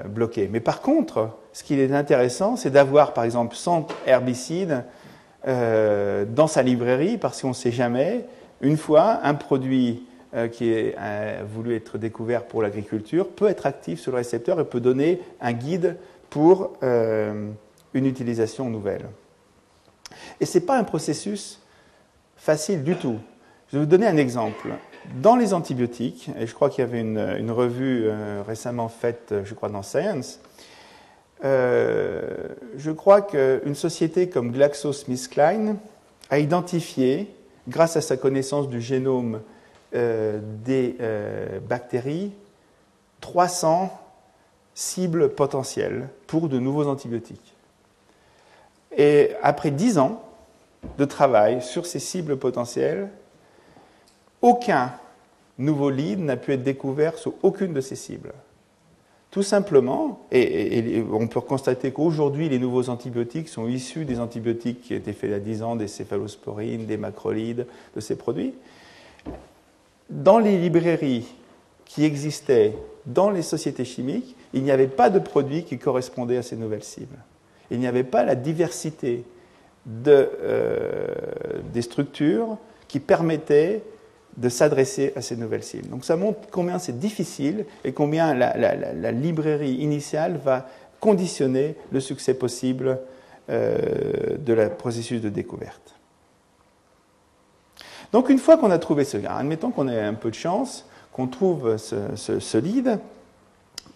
bloquer. 0.06 0.48
Mais 0.50 0.62
par 0.62 0.80
contre, 0.80 1.32
ce 1.52 1.66
qui 1.66 1.78
est 1.78 1.92
intéressant, 1.92 2.56
c'est 2.56 2.70
d'avoir 2.70 3.14
par 3.14 3.26
exemple 3.26 3.54
100 3.54 3.88
herbicides 4.06 4.86
dans 5.46 6.48
sa 6.48 6.62
librairie 6.62 7.18
parce 7.18 7.42
qu'on 7.42 7.50
ne 7.50 7.54
sait 7.54 7.72
jamais, 7.72 8.24
une 8.62 8.78
fois, 8.78 9.20
un 9.24 9.34
produit 9.34 10.04
euh, 10.04 10.09
qui 10.52 10.94
a 10.96 11.44
voulu 11.44 11.76
être 11.76 11.98
découvert 11.98 12.46
pour 12.46 12.62
l'agriculture 12.62 13.28
peut 13.28 13.48
être 13.48 13.66
actif 13.66 14.00
sur 14.00 14.12
le 14.12 14.18
récepteur 14.18 14.60
et 14.60 14.66
peut 14.66 14.80
donner 14.80 15.22
un 15.42 15.54
guide 15.54 15.98
pour 16.30 16.74
euh, 16.84 17.50
une 17.94 18.06
utilisation 18.06 18.70
nouvelle. 18.70 19.06
Et 20.40 20.46
ce 20.46 20.58
n'est 20.58 20.66
pas 20.66 20.78
un 20.78 20.84
processus 20.84 21.60
facile 22.38 22.84
du 22.84 22.96
tout. 22.96 23.18
Je 23.72 23.78
vais 23.78 23.84
vous 23.84 23.90
donner 23.90 24.08
un 24.08 24.18
exemple. 24.18 24.70
Dans 25.22 25.36
les 25.36 25.54
antibiotiques, 25.54 26.30
et 26.40 26.46
je 26.46 26.54
crois 26.54 26.70
qu'il 26.70 26.84
y 26.84 26.88
avait 26.88 27.02
une, 27.02 27.52
revue 27.52 28.04
euh, 28.06 28.44
récemment 28.46 28.90
faite, 28.90 29.34
je 29.44 29.54
crois, 29.54 29.70
dans 29.70 29.84
Science, 29.84 30.40
je 31.42 32.92
crois 32.92 33.22
qu'une 33.22 33.76
société 33.76 34.28
comme 34.30 34.52
GlaxoSmithKline 34.52 35.78
a 36.30 36.40
identifié, 36.40 37.34
grâce 37.68 37.96
à 37.96 38.02
sa 38.02 38.18
connaissance 38.18 38.68
du 38.68 38.82
génome 38.82 39.40
euh, 39.96 40.40
des 40.64 40.98
euh, 41.02 41.60
bactéries 41.60 42.32
300 43.22 43.92
cibles 44.74 45.30
potentielles 45.30 46.10
pour 46.28 46.48
de 46.48 46.60
nouveaux 46.60 46.88
antibiotiques. 46.88 47.56
Et 48.96 49.32
après 49.42 49.72
10 49.72 49.98
ans 49.98 50.24
de 50.98 51.06
travail 51.06 51.62
sur 51.62 51.86
ces 51.86 52.00
cibles 52.00 52.38
potentielles, 52.38 53.10
aucun 54.42 54.94
nouveau 55.58 55.90
lead 55.90 56.20
n'a 56.20 56.38
pu 56.38 56.54
être 56.54 56.64
découvert 56.64 57.18
sous 57.18 57.36
aucune 57.44 57.74
de 57.74 57.82
ces 57.82 57.96
cibles. 57.96 58.34
Tout 59.32 59.44
simplement, 59.44 60.26
et, 60.32 61.04
on 61.12 61.28
peut 61.28 61.42
constater 61.42 61.92
qu'aujourd'hui, 61.92 62.50
les 62.50 62.58
nouveaux 62.58 62.90
antibiotiques 62.90 63.48
sont 63.48 63.68
issus 63.68 64.04
des 64.04 64.20
antibiotiques 64.20 64.82
qui 64.82 64.96
étaient 64.96 65.14
faits 65.14 65.30
il 65.30 65.34
y 65.34 65.36
a 65.36 65.40
10 65.40 65.64
ans, 65.64 65.76
des 65.76 65.88
céphalosporines, 65.88 66.88
des 66.88 66.98
macrolides, 66.98 67.68
de 67.96 68.00
ces 68.00 68.16
produits. 68.16 68.56
Dans 70.10 70.40
les 70.40 70.58
librairies 70.58 71.28
qui 71.86 72.04
existaient 72.04 72.74
dans 73.06 73.30
les 73.30 73.42
sociétés 73.42 73.86
chimiques, 73.86 74.36
il 74.54 74.64
n'y 74.64 74.72
avait 74.72 74.88
pas 74.88 75.10
de 75.10 75.20
produits 75.20 75.64
qui 75.64 75.78
correspondaient 75.78 76.38
à 76.38 76.44
ces 76.44 76.56
nouvelles 76.56 76.84
cibles. 76.84 77.18
Il 77.72 77.80
n'y 77.80 77.88
avait 77.88 78.04
pas 78.04 78.24
la 78.24 78.36
diversité 78.36 79.24
euh, 80.08 80.28
des 81.74 81.82
structures 81.82 82.58
qui 82.88 83.00
permettaient 83.00 83.84
de 84.38 84.50
s'adresser 84.50 85.14
à 85.16 85.22
ces 85.22 85.36
nouvelles 85.36 85.64
cibles. 85.64 85.90
Donc 85.90 86.06
ça 86.06 86.16
montre 86.16 86.40
combien 86.52 86.80
c'est 86.80 86.98
difficile 86.98 87.66
et 87.84 87.92
combien 87.92 88.34
la, 88.34 89.12
librairie 89.12 89.76
initiale 89.76 90.40
va 90.44 90.68
conditionner 91.00 91.76
le 91.92 92.00
succès 92.00 92.34
possible 92.34 93.00
euh, 93.50 94.38
de 94.38 94.54
la 94.54 94.70
processus 94.70 95.22
de 95.22 95.30
découverte. 95.30 95.89
Donc 98.12 98.30
une 98.30 98.40
fois 98.40 98.58
qu'on 98.58 98.72
a 98.72 98.80
trouvé 98.80 99.04
ce 99.04 99.18
gars, 99.18 99.36
admettons 99.36 99.72
qu'on 99.72 99.88
ait 99.88 100.02
un 100.02 100.14
peu 100.14 100.30
de 100.30 100.36
chance, 100.36 100.86
qu'on 101.14 101.28
trouve 101.28 101.78
ce, 101.78 102.58
lead, 102.58 103.00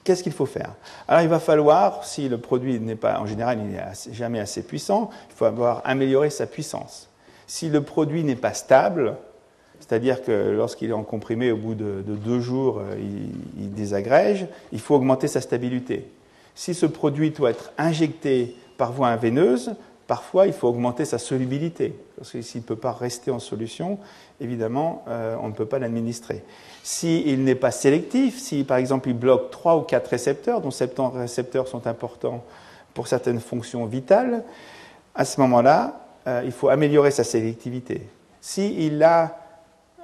qu'est-ce 0.03 0.23
qu'il 0.23 0.33
faut 0.33 0.45
faire? 0.45 0.73
Alors 1.07 1.21
il 1.21 1.29
va 1.29 1.39
falloir, 1.39 2.03
si 2.03 2.29
le 2.29 2.37
produit 2.37 2.79
n'est 2.79 2.95
pas, 2.95 3.19
en 3.19 3.25
général, 3.25 3.59
il 3.59 3.71
n'est 3.71 4.13
jamais 4.13 4.39
assez 4.39 4.63
puissant, 4.63 5.09
il 5.29 5.35
faut 5.35 5.45
avoir 5.45 5.81
amélioré 5.85 6.29
sa 6.29 6.45
puissance. 6.45 7.09
Si 7.47 7.69
le 7.69 7.81
produit 7.81 8.23
n'est 8.23 8.35
pas 8.35 8.53
stable, 8.53 9.15
c'est-à-dire 9.79 10.23
que 10.23 10.51
lorsqu'il 10.51 10.91
est 10.91 10.93
en 10.93 11.03
comprimé, 11.03 11.51
au 11.51 11.57
bout 11.57 11.75
de, 11.75 12.01
deux 12.07 12.39
jours, 12.39 12.79
euh, 12.79 12.95
il, 13.57 13.73
désagrège, 13.73 14.47
il 14.71 14.79
faut 14.79 14.95
augmenter 14.95 15.27
sa 15.27 15.41
stabilité. 15.41 16.09
Si 16.55 16.73
ce 16.73 16.85
produit 16.85 17.31
doit 17.31 17.49
être 17.49 17.73
injecté 17.77 18.55
par 18.77 18.93
voie 18.93 19.13
veineuse, 19.17 19.75
parfois 20.13 20.45
il 20.45 20.53
faut 20.53 20.67
augmenter 20.67 21.05
sa 21.05 21.17
solubilité. 21.17 21.95
Parce 22.17 22.29
que 22.29 22.43
s'il 22.43 22.61
ne 22.61 22.65
peut 22.67 22.75
pas 22.75 22.91
rester 22.91 23.31
en 23.31 23.39
solution, 23.39 23.97
évidemment, 24.39 25.03
euh, 25.07 25.35
on 25.41 25.47
ne 25.47 25.53
peut 25.53 25.65
pas 25.65 25.79
l'administrer. 25.79 26.43
S'il 26.83 27.43
n'est 27.43 27.55
pas 27.55 27.71
sélectif, 27.71 28.37
si 28.37 28.63
par 28.63 28.77
exemple 28.77 29.09
il 29.09 29.17
bloque 29.17 29.49
trois 29.49 29.75
ou 29.75 29.81
quatre 29.81 30.09
récepteurs, 30.09 30.61
dont 30.61 30.69
70 30.69 31.17
récepteurs 31.17 31.67
sont 31.67 31.87
importants 31.87 32.43
pour 32.93 33.07
certaines 33.07 33.39
fonctions 33.39 33.85
vitales, 33.85 34.43
à 35.15 35.25
ce 35.25 35.41
moment-là, 35.41 36.05
euh, 36.27 36.43
il 36.45 36.51
faut 36.51 36.69
améliorer 36.69 37.09
sa 37.09 37.23
sélectivité. 37.23 38.07
S'il 38.39 39.01
a 39.01 39.39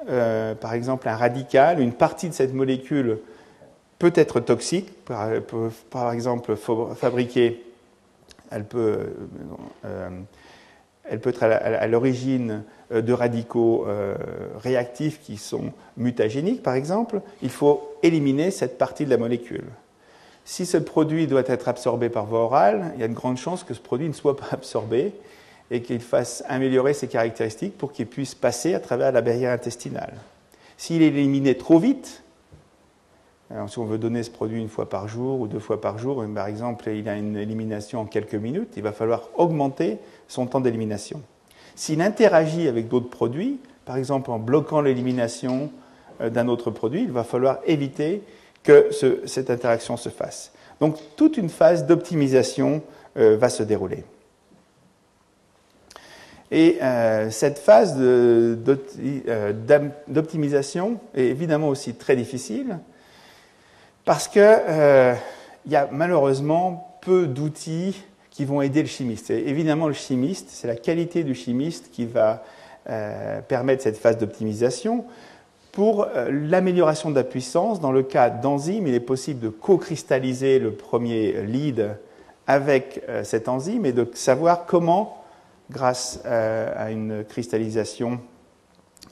euh, 0.10 0.56
par 0.56 0.74
exemple 0.74 1.08
un 1.08 1.18
radical, 1.18 1.80
une 1.80 1.94
partie 1.94 2.30
de 2.30 2.34
cette 2.34 2.56
molécule 2.56 3.20
peut 4.00 4.14
être 4.16 4.40
toxique, 4.40 4.92
par, 5.06 6.14
exemple 6.14 6.56
fabriquée, 6.56 7.64
elle 8.52 8.66
peut, 8.66 9.08
euh, 9.86 10.10
elle 11.04 11.20
peut 11.20 11.30
être 11.30 11.44
à 11.44 11.88
l'origine 11.88 12.64
euh, 12.92 13.02
de 13.02 13.14
radicaux 13.14 13.88
réactifs 14.62 15.20
qui 15.22 15.38
sont 15.38 15.72
mutagéniques, 15.98 16.64
par 16.64 16.76
exemple, 16.76 17.22
il 17.42 17.50
faut 17.50 17.96
éliminer 18.04 18.52
cette 18.52 18.78
partie 18.78 19.06
de 19.06 19.10
la 19.10 19.18
molécule. 19.18 19.66
Si 20.46 20.66
ce 20.66 20.78
produit 20.78 21.28
doit 21.28 21.44
être 21.46 21.68
absorbé 21.68 22.10
par 22.10 22.26
voie 22.26 22.40
orale, 22.40 22.92
il 22.96 23.02
y 23.02 23.04
a 23.04 23.06
une 23.06 23.14
grande 23.14 23.38
chance 23.38 23.64
que 23.64 23.76
ce 23.76 23.80
produit 23.80 24.08
ne 24.08 24.14
soit 24.14 24.36
pas 24.36 24.48
absorbé 24.52 25.14
et 25.72 25.82
qu'il 25.82 26.00
fasse 26.00 26.44
améliorer 26.48 26.94
ses 26.94 27.08
caractéristiques 27.08 27.78
pour 27.78 27.92
qu'il 27.92 28.08
puisse 28.08 28.34
passer 28.34 28.74
à 28.74 28.80
travers 28.80 29.12
la 29.12 29.22
barrière 29.22 29.52
intestinale. 29.52 30.16
S'il 30.78 31.04
est 31.04 31.08
éliminé 31.08 31.56
trop 31.56 31.78
vite, 31.78 32.24
si 33.68 33.80
on 33.80 33.86
veut 33.86 33.98
donner 33.98 34.24
ce 34.24 34.30
produit 34.30 34.62
une 34.62 34.70
fois 34.70 34.90
par 34.90 35.08
jour 35.08 35.40
ou 35.40 35.48
deux 35.48 35.60
fois 35.60 35.82
par 35.82 35.98
jour, 35.98 36.24
par 36.36 36.48
exemple, 36.48 36.90
il 36.90 37.10
a 37.10 37.16
une 37.16 37.36
élimination 37.36 38.02
en 38.02 38.06
quelques 38.06 38.36
minutes, 38.36 38.74
il 38.78 38.84
va 38.84 38.92
falloir 38.92 39.30
augmenter 39.36 39.98
son 40.28 40.46
temps 40.46 40.62
d'élimination. 40.62 41.22
S'il 41.76 42.02
interagit 42.02 42.68
avec 42.68 42.88
d'autres 42.90 43.10
produits, 43.10 43.60
par 43.86 43.98
exemple 43.98 44.30
en 44.32 44.38
bloquant 44.38 44.82
l'élimination 44.82 45.72
euh, 46.22 46.30
d'un 46.30 46.48
autre 46.48 46.70
produit, 46.72 47.04
il 47.04 47.12
va 47.12 47.24
falloir 47.24 47.60
éviter 47.66 48.22
que 48.64 48.90
cette 49.26 49.50
interaction 49.50 49.98
se 49.98 50.10
fasse. 50.10 50.52
Donc 50.80 50.98
toute 51.16 51.38
une 51.38 51.50
phase 51.50 51.88
d'optimisation 51.88 52.84
euh, 53.18 53.38
va 53.38 53.50
se 53.50 53.64
dérouler. 53.64 54.04
Et 56.52 56.78
euh, 56.82 57.30
cette 57.30 57.60
phase 57.60 57.96
d'optimisation 60.08 61.00
est 61.16 61.26
évidemment 61.26 61.70
aussi 61.70 61.94
très 61.94 62.16
difficile 62.16 62.80
parce 64.10 64.28
qu'il 64.28 64.42
euh, 64.42 65.14
y 65.68 65.76
a 65.76 65.88
malheureusement 65.92 66.98
peu 67.00 67.28
d'outils 67.28 68.04
qui 68.32 68.44
vont 68.44 68.60
aider 68.60 68.82
le 68.82 68.88
chimiste. 68.88 69.30
Et 69.30 69.50
évidemment, 69.50 69.86
le 69.86 69.94
chimiste, 69.94 70.48
c'est 70.50 70.66
la 70.66 70.76
qualité 70.76 71.24
du 71.24 71.36
chimiste 71.36 71.92
qui 71.92 72.08
va 72.08 72.44
permettre 73.48 73.84
cette 73.84 73.98
phase 73.98 74.18
d'optimisation. 74.18 75.06
Pour 75.72 76.08
l'amélioration 76.28 77.12
de 77.12 77.16
la 77.18 77.24
puissance, 77.24 77.80
dans 77.80 77.92
le 77.92 78.02
cas 78.02 78.32
d'enzymes, 78.32 78.88
il 78.88 78.96
est 78.96 79.00
possible 79.00 79.42
de 79.42 79.50
co-cristalliser 79.50 80.58
le 80.58 80.72
premier 80.72 81.44
lead 81.44 81.96
avec 82.48 83.04
cette 83.22 83.48
enzyme 83.48 83.86
et 83.86 83.92
de 83.92 84.10
savoir 84.16 84.66
comment 84.66 85.24
grâce 85.70 86.20
euh, 86.26 86.72
à 86.76 86.90
une 86.90 87.24
cristallisation 87.26 88.20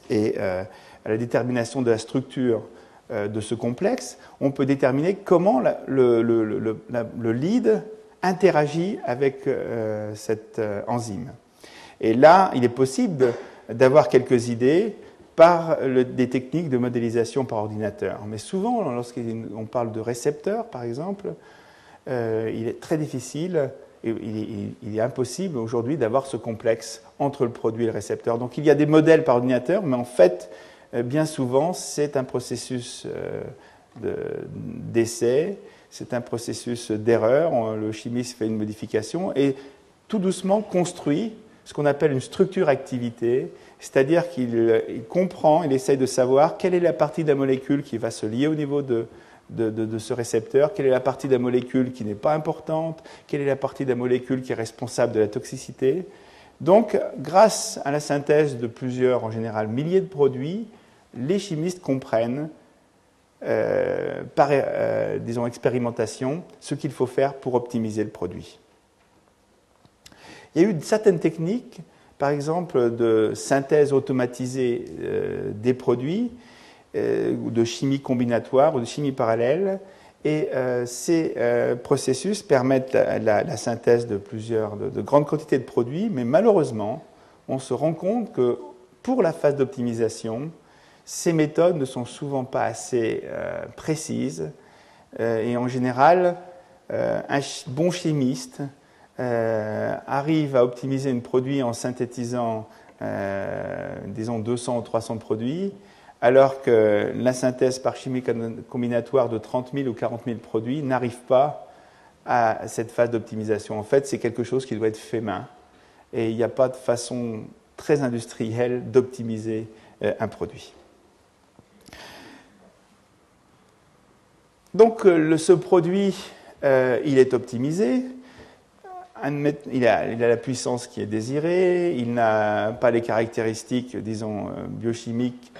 et 0.09 0.35
euh, 0.39 0.63
à 1.05 1.09
la 1.09 1.17
détermination 1.17 1.83
de 1.83 1.91
la 1.91 1.99
structure 1.99 2.61
euh, 2.61 2.76
de 3.09 3.39
ce 3.39 3.55
complexe, 3.55 4.17
on 4.41 4.51
peut 4.51 4.65
déterminer 4.65 5.15
comment 5.15 5.61
le, 5.87 7.31
lead 7.31 7.83
interagit 8.21 8.99
avec 9.05 9.47
cette 10.13 10.61
enzyme. 10.87 11.31
Et 12.01 12.13
là, 12.13 12.51
il 12.53 12.63
est 12.65 12.69
possible 12.69 13.33
d'avoir 13.69 14.09
quelques 14.09 14.49
idées 14.49 14.95
par 15.37 15.77
des 15.81 16.29
techniques 16.29 16.69
de 16.69 16.77
modélisation 16.77 17.45
par 17.45 17.59
ordinateur. 17.59 18.19
Mais 18.27 18.37
souvent, 18.37 18.89
lorsqu'on 18.91 19.65
parle 19.65 19.93
de 19.93 20.01
récepteurs, 20.01 20.65
par 20.65 20.83
exemple, 20.83 21.33
il 22.07 22.67
est 22.67 22.81
très 22.81 22.97
difficile 22.97 23.71
il, 24.03 24.97
est 24.97 25.01
impossible 25.01 25.57
aujourd'hui 25.57 25.97
d'avoir 25.97 26.25
ce 26.25 26.37
complexe 26.37 27.03
entre 27.19 27.45
le 27.45 27.51
produit 27.51 27.83
et 27.83 27.87
le 27.87 27.93
récepteur. 27.93 28.37
Donc 28.37 28.57
il 28.57 28.65
y 28.65 28.69
a 28.69 28.75
des 28.75 28.85
modèles 28.85 29.23
par 29.23 29.35
ordinateur, 29.35 29.83
mais 29.83 29.95
en 29.95 30.03
fait, 30.03 30.49
euh, 30.49 30.76
bien 31.03 31.25
souvent, 31.25 31.73
c'est 31.73 32.17
un 32.17 32.23
processus 32.23 33.05
euh, 33.05 33.43
d'essai, 34.55 35.57
c'est 35.89 36.13
un 36.13 36.21
processus 36.21 36.91
d'erreur. 36.91 37.75
Le 37.75 37.91
chimiste 37.91 38.37
fait 38.37 38.47
une 38.47 38.57
modification 38.57 39.33
et 39.35 39.55
tout 40.07 40.19
doucement 40.19 40.61
construit 40.61 41.33
ce 41.65 41.73
qu'on 41.73 41.85
appelle 41.85 42.13
une 42.13 42.21
structure-activité, 42.21 43.51
c'est-à-dire 43.79 44.29
qu'il 44.29 44.81
comprend, 45.09 45.63
il 45.63 45.73
essaye 45.73 45.97
de 45.97 46.05
savoir 46.05 46.57
quelle 46.57 46.73
est 46.73 46.79
la 46.79 46.93
partie 46.93 47.23
de 47.23 47.27
la 47.27 47.35
molécule 47.35 47.83
qui 47.83 47.97
va 47.97 48.09
se 48.09 48.25
lier 48.25 48.47
au 48.47 48.55
niveau 48.55 48.81
de, 48.81 49.07
de, 49.49 49.97
ce 49.97 50.13
récepteur, 50.13 50.73
quelle 50.73 50.85
est 50.85 50.91
la 50.91 51.01
partie 51.01 51.27
de 51.27 51.33
la 51.33 51.39
molécule 51.39 51.91
qui 51.91 52.05
n'est 52.05 52.15
pas 52.15 52.33
importante, 52.33 53.03
quelle 53.27 53.41
est 53.41 53.45
la 53.45 53.57
partie 53.57 53.83
de 53.83 53.89
la 53.89 53.95
molécule 53.95 54.41
qui 54.41 54.53
est 54.53 54.55
responsable 54.55 55.13
de 55.13 55.19
la 55.19 55.27
toxicité. 55.27 56.05
Donc, 56.61 56.97
grâce 57.19 57.79
à 57.85 57.91
la 57.91 57.99
synthèse 57.99 58.57
de 58.57 58.67
plusieurs, 58.67 59.23
en 59.23 59.31
général 59.31 59.67
milliers 59.67 60.01
de 60.01 60.07
produits, 60.07 60.67
les 61.17 61.39
chimistes 61.39 61.81
comprennent, 61.81 62.49
euh, 63.43 64.23
par 64.33 64.49
euh, 64.51 65.19
disons, 65.19 65.45
expérimentation, 65.45 66.43
ce 66.59 66.73
qu'il 66.73 66.91
faut 66.91 67.05
faire 67.05 67.35
pour 67.35 67.53
optimiser 67.53 68.03
le 68.03 68.09
produit. 68.09 68.59
Il 70.55 70.61
y 70.61 70.65
a 70.65 70.69
eu 70.69 70.75
certaines 70.81 71.19
techniques, 71.19 71.81
par 72.17 72.29
exemple 72.29 72.95
de 72.95 73.33
synthèse 73.35 73.93
automatisée 73.93 74.85
euh, 75.01 75.51
des 75.53 75.73
produits, 75.73 76.31
ou 76.95 77.51
de 77.51 77.63
chimie 77.63 77.99
combinatoire 77.99 78.73
ou 78.73 78.79
de 78.79 78.85
chimie 78.85 79.11
parallèle. 79.11 79.79
Et 80.25 80.49
ces 80.87 81.35
processus 81.83 82.41
permettent 82.41 82.95
la, 82.95 83.55
synthèse 83.55 84.07
de 84.07 84.17
plusieurs, 84.17 84.77
de, 84.77 85.01
grandes 85.03 85.27
quantités 85.27 85.59
de 85.59 85.63
produits, 85.63 86.09
mais 86.11 86.25
malheureusement, 86.25 87.03
on 87.49 87.59
se 87.59 87.75
rend 87.75 87.93
compte 87.93 88.33
que 88.33 88.57
pour 89.03 89.21
la 89.21 89.31
phase 89.31 89.55
d'optimisation, 89.55 90.49
ces 91.09 91.31
méthodes 91.31 91.77
ne 91.77 91.85
sont 91.85 92.03
souvent 92.03 92.43
pas 92.43 92.65
assez 92.65 93.23
précises. 93.77 94.51
et 95.17 95.55
en 95.55 95.69
général, 95.69 96.35
un 96.89 97.39
bon 97.67 97.91
chimiste 97.91 98.61
arrive 99.17 100.57
à 100.57 100.65
optimiser 100.65 101.09
un 101.09 101.19
produit 101.19 101.63
en 101.63 101.71
synthétisant, 101.71 102.67
disons, 104.07 104.39
200 104.39 104.79
ou 104.79 104.81
300 104.81 105.17
produits, 105.17 105.71
alors 106.21 106.61
que 106.61 107.13
la 107.15 107.31
synthèse 107.31 107.79
par 107.79 107.95
chimie 107.95 108.21
combinatoire 108.69 109.29
de 109.29 109.37
30 109.37 109.71
000 109.73 109.87
ou 109.87 109.93
40 109.93 110.23
000 110.25 110.39
produits 110.39 110.83
n'arrive 110.83 111.19
pas 111.19 111.67
à 112.25 112.67
cette 112.67 112.91
phase 112.91 113.09
d'optimisation. 113.09 113.79
En 113.79 113.83
fait, 113.83 114.05
c'est 114.05 114.19
quelque 114.19 114.43
chose 114.43 114.65
qui 114.65 114.75
doit 114.75 114.89
être 114.89 114.97
fait 114.97 115.21
main 115.21 115.47
et 116.13 116.29
il 116.29 116.35
n'y 116.35 116.43
a 116.43 116.49
pas 116.49 116.69
de 116.69 116.75
façon 116.75 117.43
très 117.77 118.01
industrielle 118.01 118.91
d'optimiser 118.91 119.67
euh, 120.03 120.13
un 120.19 120.27
produit. 120.27 120.73
Donc 124.73 125.03
ce 125.03 125.53
produit, 125.53 126.15
il 126.63 127.17
est 127.17 127.33
optimisé, 127.33 128.03
il 129.25 129.87
a, 129.87 130.15
la 130.15 130.37
puissance 130.37 130.87
qui 130.87 131.01
est 131.01 131.05
désirée, 131.05 131.95
il 131.95 132.13
n'a 132.13 132.73
pas 132.73 132.91
les 132.91 133.01
caractéristiques, 133.01 133.97
disons, 133.97 134.49
biochimiques 134.67 135.51